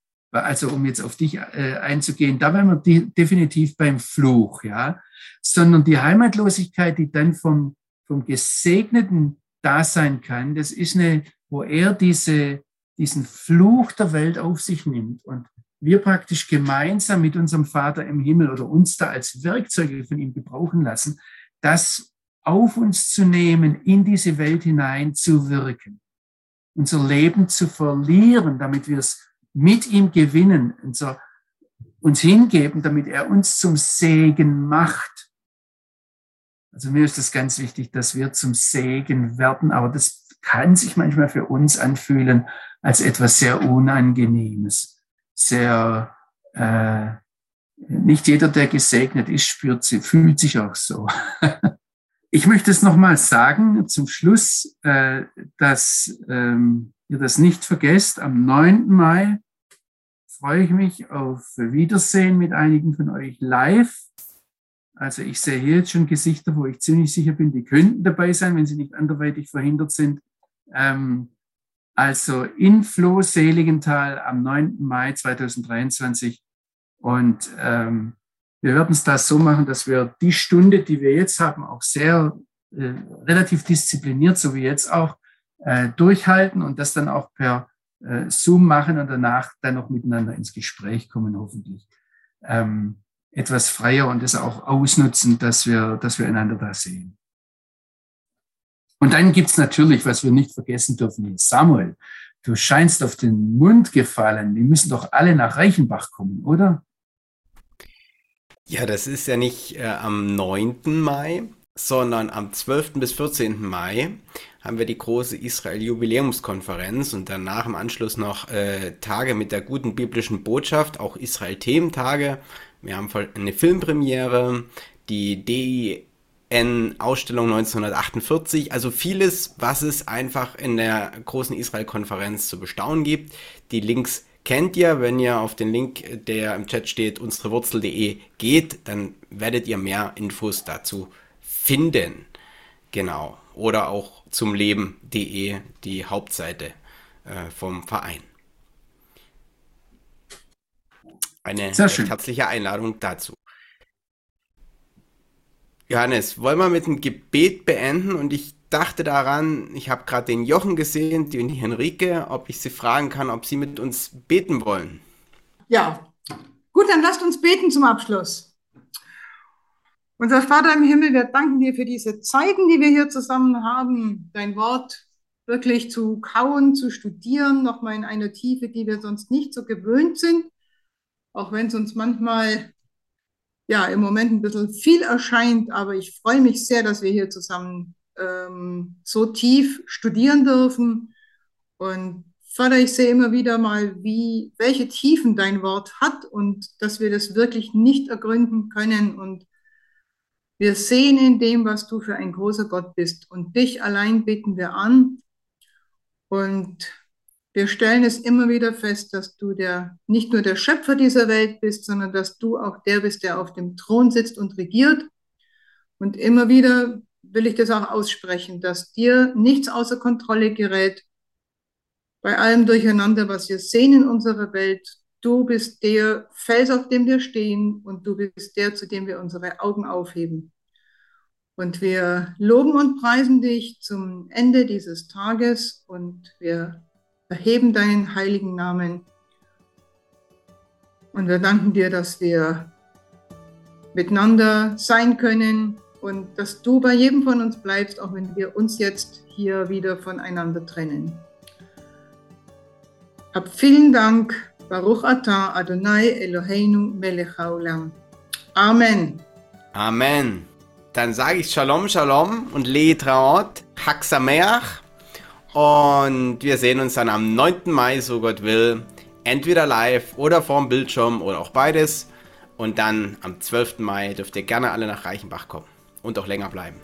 also 0.43 0.69
um 0.71 0.85
jetzt 0.85 1.01
auf 1.01 1.17
dich 1.17 1.37
äh, 1.37 1.79
einzugehen, 1.81 2.39
da 2.39 2.53
wären 2.53 2.67
wir 2.69 2.77
de 2.77 3.07
definitiv 3.17 3.77
beim 3.77 4.01
Fluch, 4.01 4.65
ja. 4.65 5.01
Sondern 5.43 5.85
die 5.85 5.99
Heimatlosigkeit, 5.99 6.99
die 6.99 7.11
dann 7.11 7.35
vom, 7.35 7.77
vom 8.07 8.25
Gesegneten 8.25 9.37
da 9.63 9.85
sein 9.85 10.21
kann, 10.21 10.55
das 10.55 10.73
ist 10.73 10.97
eine, 10.97 11.23
wo 11.49 11.63
er 11.63 11.95
diese, 11.95 12.63
diesen 12.99 13.25
Fluch 13.25 13.93
der 13.93 14.13
Welt 14.13 14.39
auf 14.39 14.61
sich 14.61 14.87
nimmt 14.87 15.25
und 15.25 15.47
wir 15.81 15.99
praktisch 15.99 16.49
gemeinsam 16.49 17.21
mit 17.21 17.37
unserem 17.37 17.67
Vater 17.67 18.07
im 18.07 18.21
Himmel 18.21 18.51
oder 18.51 18.67
uns 18.67 18.97
da 18.97 19.09
als 19.09 19.43
Werkzeuge 19.45 20.05
von 20.05 20.19
ihm 20.19 20.33
gebrauchen 20.33 20.83
lassen, 20.83 21.21
das 21.61 22.15
auf 22.43 22.77
uns 22.77 23.11
zu 23.11 23.25
nehmen, 23.25 23.83
in 23.83 24.05
diese 24.05 24.39
Welt 24.39 24.65
hinein 24.65 25.15
zu 25.15 25.49
wirken, 25.49 26.01
unser 26.75 27.07
Leben 27.07 27.49
zu 27.49 27.67
verlieren, 27.67 28.59
damit 28.59 28.89
wir 28.89 28.99
es 28.99 29.34
mit 29.55 29.87
ihm 29.87 30.13
gewinnen, 30.13 30.75
unser, 30.83 31.21
uns 32.01 32.21
hingeben, 32.21 32.83
damit 32.83 33.07
er 33.07 33.31
uns 33.31 33.59
zum 33.59 33.77
Segen 33.77 34.67
macht. 34.67 35.31
Also 36.73 36.91
mir 36.91 37.05
ist 37.05 37.19
das 37.19 37.33
ganz 37.33 37.59
wichtig, 37.59 37.93
dass 37.93 38.15
wir 38.15 38.33
zum 38.33 38.53
Segen 38.53 39.39
werden, 39.39 39.71
aber 39.71 39.89
das 39.89 40.29
kann 40.43 40.77
sich 40.77 40.97
manchmal 40.97 41.29
für 41.29 41.47
uns 41.47 41.79
anfühlen 41.79 42.47
als 42.83 43.01
etwas 43.01 43.39
sehr 43.39 43.63
Unangenehmes, 43.63 45.01
sehr 45.35 46.15
äh, 46.53 47.13
nicht 47.77 48.27
jeder, 48.27 48.49
der 48.49 48.67
gesegnet 48.67 49.29
ist, 49.29 49.47
spürt 49.47 49.85
sie, 49.85 50.01
fühlt 50.01 50.39
sich 50.39 50.59
auch 50.59 50.75
so. 50.75 51.07
Ich 52.31 52.49
möchte 52.49 52.73
es 52.73 52.83
nochmal 52.83 53.17
sagen 53.17 53.87
zum 53.87 54.09
Schluss, 54.09 54.77
äh, 54.83 55.23
dass 55.57 56.19
ähm, 56.29 56.93
ihr 57.07 57.21
das 57.21 57.39
nicht 57.39 57.65
vergesst. 57.65 58.19
Am 58.19 58.45
9. 58.45 58.89
Mai 58.89 59.39
freue 60.45 60.65
ich 60.65 60.71
mich 60.71 61.11
auf 61.11 61.41
Wiedersehen 61.57 62.37
mit 62.37 62.53
einigen 62.53 62.93
von 62.93 63.09
euch 63.09 63.39
live. 63.41 63.97
Also 64.95 65.23
ich 65.23 65.41
sehe 65.41 65.59
hier 65.59 65.77
jetzt 65.77 65.93
schon 65.93 66.07
Gesichter, 66.07 66.55
wo 66.55 66.67
ich 66.67 66.81
ziemlich 66.81 67.15
sicher 67.15 67.33
bin, 67.33 67.51
die 67.51 67.65
könnten 67.65 68.05
dabei 68.05 68.35
sein, 68.35 68.55
wenn 68.55 68.67
sie 68.67 68.77
nicht 68.77 68.95
anderweitig 68.95 69.49
verhindert 69.49 69.91
sind. 69.91 70.21
Ähm, 70.75 71.31
also 71.95 72.43
in 72.45 72.85
Floh 72.85 73.23
Seligenthal 73.23 74.19
am 74.19 74.43
9. 74.43 74.77
Mai 74.81 75.13
2023. 75.13 76.43
Und 76.99 77.49
ähm, 77.59 78.13
wir 78.61 78.75
werden 78.75 78.93
es 78.93 79.03
da 79.03 79.17
so 79.17 79.39
machen, 79.39 79.65
dass 79.65 79.87
wir 79.87 80.15
die 80.21 80.33
Stunde, 80.33 80.85
die 80.85 81.01
wir 81.01 81.15
jetzt 81.15 81.41
haben, 81.41 81.65
auch 81.65 81.81
sehr 81.81 82.39
äh, 82.77 82.93
relativ 83.23 83.65
diszipliniert, 83.65 84.37
so 84.37 84.55
wie 84.55 84.65
jetzt 84.65 84.93
auch, 84.93 85.17
äh, 85.61 85.89
durchhalten 85.97 86.61
und 86.61 86.79
das 86.79 86.93
dann 86.93 87.09
auch 87.09 87.33
per 87.33 87.67
äh, 88.01 88.31
Zoom 88.31 88.67
machen 88.67 88.99
und 88.99 89.09
danach 89.09 89.53
dann 89.61 89.75
noch 89.75 89.91
miteinander 89.91 90.35
ins 90.35 90.53
Gespräch 90.53 91.09
kommen, 91.09 91.37
hoffentlich. 91.37 91.87
ähm, 92.43 93.01
etwas 93.35 93.69
freier 93.69 94.09
und 94.09 94.23
es 94.23 94.37
auch 94.37 94.67
ausnutzen, 94.67 95.39
dass 95.39 95.67
wir, 95.67 95.97
dass 95.97 96.19
wir 96.19 96.27
einander 96.27 96.57
da 96.57 96.73
sehen. 96.73 97.19
Und 99.01 99.13
dann 99.13 99.33
gibt 99.33 99.51
es 99.51 99.59
natürlich, 99.59 100.07
was 100.07 100.25
wir 100.25 100.31
nicht 100.31 100.55
vergessen 100.55 100.97
dürfen, 100.97 101.37
Samuel, 101.37 101.97
du 102.43 102.55
scheinst 102.55 103.03
auf 103.03 103.17
den 103.17 103.59
Mund 103.59 103.93
gefallen. 103.93 104.55
Die 104.55 104.63
müssen 104.63 104.89
doch 104.89 105.13
alle 105.13 105.35
nach 105.35 105.57
Reichenbach 105.57 106.11
kommen, 106.11 106.45
oder? 106.45 106.85
Ja, 108.67 108.87
das 108.87 109.07
ist 109.07 109.27
ja 109.27 109.37
nicht 109.37 109.77
äh, 109.77 109.85
am 109.85 110.37
9. 110.37 110.77
Mai, 110.85 111.43
sondern 111.77 112.31
am 112.31 112.53
12. 112.53 112.95
bis 112.95 113.13
14. 113.13 113.61
Mai 113.61 114.19
haben 114.65 114.79
wir 114.79 114.87
die 114.87 114.97
große 114.97 115.37
Israel-Jubiläumskonferenz 115.37 117.13
und 117.13 117.29
danach 117.29 117.67
im 117.67 117.75
Anschluss 117.75 118.17
noch 118.17 118.49
äh, 118.49 118.93
Tage 119.01 119.35
mit 119.35 119.53
der 119.53 119.61
guten 119.61 119.95
biblischen 119.95 120.43
Botschaft, 120.43 120.99
auch 121.01 121.17
Israel-Thementage. 121.17 122.39
Wir 122.81 122.97
haben 122.97 123.11
eine 123.35 123.53
Filmpremiere, 123.53 124.65
die 125.11 125.45
DIN-Ausstellung 126.51 127.53
1948, 127.53 128.73
also 128.73 128.91
vieles, 128.91 129.55
was 129.59 129.83
es 129.83 130.09
einfach 130.09 130.57
in 130.57 130.79
der 130.79 131.13
großen 131.27 131.55
Israel-Konferenz 131.55 132.49
zu 132.49 132.59
bestaunen 132.59 133.05
gibt. 133.05 133.35
Die 133.71 133.81
Links 133.81 134.25
kennt 134.45 134.79
ihr, 134.79 134.99
wenn 134.99 135.19
ihr 135.19 135.41
auf 135.41 135.55
den 135.55 135.73
Link, 135.73 136.25
der 136.27 136.55
im 136.55 136.67
Chat 136.67 136.89
steht, 136.89 137.19
unserewurzel.de 137.19 138.17
geht, 138.39 138.89
dann 138.89 139.15
werdet 139.29 139.69
ihr 139.69 139.77
mehr 139.77 140.13
Infos 140.15 140.65
dazu 140.65 141.09
finden. 141.43 142.25
Genau. 142.93 143.37
Oder 143.55 143.89
auch 143.89 144.25
zum 144.31 144.55
Leben.de, 144.55 145.61
die 145.85 146.05
Hauptseite 146.05 146.73
äh, 147.25 147.51
vom 147.51 147.87
Verein. 147.87 148.23
Eine 151.43 151.73
herzliche 151.73 152.49
Einladung 152.49 152.99
dazu. 153.01 153.35
Johannes, 155.89 156.41
wollen 156.41 156.59
wir 156.59 156.71
mit 156.71 156.87
dem 156.87 157.01
Gebet 157.01 157.67
beenden? 157.67 158.15
Und 158.15 158.33
ich 158.33 158.55
dachte 158.71 159.05
daran, 159.05 159.69
ich 159.75 159.91
habe 159.91 160.05
gerade 160.07 160.27
den 160.27 160.45
Jochen 160.45 160.75
gesehen, 160.75 161.29
die 161.29 161.47
Henrike, 161.47 162.27
ob 162.31 162.49
ich 162.49 162.61
sie 162.61 162.71
fragen 162.71 163.11
kann, 163.11 163.31
ob 163.31 163.45
sie 163.45 163.57
mit 163.57 163.79
uns 163.79 164.11
beten 164.27 164.65
wollen. 164.65 165.01
Ja, 165.69 166.07
gut, 166.73 166.89
dann 166.89 167.03
lasst 167.03 167.23
uns 167.23 167.41
beten 167.41 167.71
zum 167.71 167.85
Abschluss. 167.85 168.54
Unser 170.25 170.41
Vater 170.41 170.73
im 170.73 170.83
Himmel, 170.83 171.13
wir 171.13 171.25
danken 171.25 171.61
dir 171.61 171.75
für 171.75 171.85
diese 171.85 172.19
Zeiten, 172.23 172.67
die 172.67 172.81
wir 172.81 172.89
hier 172.89 173.11
zusammen 173.11 173.63
haben, 173.63 174.31
dein 174.33 174.57
Wort 174.57 175.07
wirklich 175.45 175.91
zu 175.91 176.19
kauen, 176.23 176.75
zu 176.75 176.91
studieren, 176.91 177.63
nochmal 177.63 177.95
in 177.95 178.07
einer 178.07 178.33
Tiefe, 178.33 178.71
die 178.71 178.87
wir 178.87 179.03
sonst 179.03 179.31
nicht 179.31 179.53
so 179.53 179.67
gewöhnt 179.67 180.19
sind, 180.19 180.47
auch 181.35 181.53
wenn 181.53 181.67
es 181.67 181.75
uns 181.75 181.95
manchmal 181.95 182.73
ja 183.69 183.85
im 183.85 184.01
Moment 184.01 184.33
ein 184.33 184.41
bisschen 184.41 184.73
viel 184.73 185.03
erscheint, 185.03 185.71
aber 185.71 185.95
ich 185.95 186.19
freue 186.23 186.41
mich 186.41 186.67
sehr, 186.67 186.83
dass 186.83 187.03
wir 187.03 187.11
hier 187.11 187.29
zusammen 187.29 187.95
ähm, 188.17 188.97
so 189.05 189.27
tief 189.27 189.83
studieren 189.85 190.47
dürfen. 190.47 191.15
Und 191.77 192.25
Vater, 192.49 192.79
ich 192.79 192.95
sehe 192.95 193.11
immer 193.11 193.31
wieder 193.31 193.59
mal, 193.59 194.03
wie, 194.03 194.55
welche 194.57 194.89
Tiefen 194.89 195.37
dein 195.37 195.61
Wort 195.61 195.93
hat 196.01 196.25
und 196.25 196.81
dass 196.81 196.99
wir 196.99 197.11
das 197.11 197.35
wirklich 197.35 197.75
nicht 197.75 198.09
ergründen 198.09 198.71
können. 198.71 199.19
Und 199.19 199.45
wir 200.65 200.75
sehen 200.77 201.19
in 201.19 201.39
dem, 201.39 201.67
was 201.67 201.89
du 201.89 202.01
für 202.01 202.17
ein 202.17 202.33
großer 202.33 202.65
Gott 202.65 202.95
bist. 202.95 203.31
Und 203.31 203.55
dich 203.55 203.83
allein 203.83 204.25
beten 204.25 204.57
wir 204.57 204.73
an. 204.73 205.19
Und 206.29 206.91
wir 207.53 207.67
stellen 207.67 208.03
es 208.03 208.19
immer 208.19 208.49
wieder 208.49 208.73
fest, 208.73 209.13
dass 209.13 209.37
du 209.37 209.53
der, 209.53 209.99
nicht 210.07 210.33
nur 210.33 210.41
der 210.41 210.57
Schöpfer 210.57 210.95
dieser 210.95 211.29
Welt 211.29 211.61
bist, 211.61 211.85
sondern 211.85 212.15
dass 212.15 212.39
du 212.39 212.57
auch 212.57 212.83
der 212.83 213.01
bist, 213.01 213.23
der 213.25 213.39
auf 213.43 213.53
dem 213.53 213.77
Thron 213.77 214.11
sitzt 214.11 214.39
und 214.39 214.57
regiert. 214.57 215.05
Und 215.99 216.17
immer 216.17 216.49
wieder 216.49 217.03
will 217.21 217.47
ich 217.47 217.57
das 217.57 217.71
auch 217.71 217.91
aussprechen, 217.91 218.63
dass 218.63 218.91
dir 218.91 219.35
nichts 219.37 219.69
außer 219.69 219.99
Kontrolle 219.99 220.55
gerät 220.55 221.05
bei 222.23 222.39
allem 222.39 222.65
Durcheinander, 222.65 223.29
was 223.29 223.51
wir 223.51 223.59
sehen 223.59 223.93
in 223.93 224.09
unserer 224.09 224.55
Welt. 224.55 224.89
Du 225.21 225.45
bist 225.45 225.83
der 225.83 226.31
Fels, 226.33 226.71
auf 226.71 226.89
dem 226.89 227.05
wir 227.05 227.21
stehen 227.21 227.83
und 227.85 228.07
du 228.07 228.17
bist 228.17 228.57
der, 228.57 228.75
zu 228.75 228.89
dem 228.89 229.07
wir 229.07 229.21
unsere 229.21 229.61
Augen 229.61 229.85
aufheben. 229.85 230.53
Und 231.57 231.81
wir 231.81 232.35
loben 232.39 232.73
und 232.73 233.01
preisen 233.01 233.41
dich 233.41 233.79
zum 233.81 234.29
Ende 234.31 234.67
dieses 234.67 235.09
Tages 235.09 235.85
und 235.87 236.23
wir 236.41 236.83
erheben 237.29 237.73
deinen 237.73 238.15
heiligen 238.15 238.55
Namen. 238.55 239.03
Und 241.13 241.29
wir 241.29 241.39
danken 241.39 241.73
dir, 241.73 241.91
dass 241.91 242.21
wir 242.21 242.73
miteinander 243.95 244.77
sein 244.77 245.17
können, 245.17 245.79
und 246.05 246.39
dass 246.39 246.61
du 246.61 246.81
bei 246.81 246.93
jedem 246.93 247.23
von 247.23 247.41
uns 247.41 247.57
bleibst, 247.57 247.99
auch 247.99 248.13
wenn 248.13 248.37
wir 248.37 248.55
uns 248.55 248.79
jetzt 248.79 249.23
hier 249.27 249.71
wieder 249.71 249.97
voneinander 249.97 250.65
trennen. 250.67 251.11
Hab 253.35 253.49
vielen 253.49 253.91
Dank. 253.91 254.35
Baruch 254.69 255.03
atah 255.03 255.55
Adonai 255.55 256.11
Eloheinu 256.11 256.93
melech 256.95 257.39
haolam. 257.39 257.91
Amen. 258.55 259.19
Amen. 259.73 260.54
Dann 260.95 261.13
sage 261.13 261.41
ich 261.41 261.51
Shalom, 261.51 261.89
Shalom 261.89 262.47
und 262.53 262.69
Letraot, 262.69 263.65
Sameach. 264.03 264.81
Und 265.53 266.39
wir 266.41 266.57
sehen 266.57 266.79
uns 266.79 266.95
dann 266.95 267.09
am 267.09 267.35
9. 267.35 267.63
Mai, 267.65 268.01
so 268.01 268.21
Gott 268.21 268.43
will, 268.43 268.83
entweder 269.25 269.67
live 269.67 270.17
oder 270.17 270.41
vorm 270.41 270.69
Bildschirm 270.69 271.21
oder 271.21 271.41
auch 271.41 271.51
beides. 271.51 272.09
Und 272.57 272.79
dann 272.79 273.17
am 273.23 273.41
12. 273.41 273.81
Mai 273.81 274.15
dürft 274.15 274.37
ihr 274.37 274.45
gerne 274.45 274.71
alle 274.71 274.87
nach 274.87 275.05
Reichenbach 275.05 275.49
kommen 275.49 275.67
und 276.03 276.17
auch 276.17 276.29
länger 276.29 276.49
bleiben. 276.49 276.77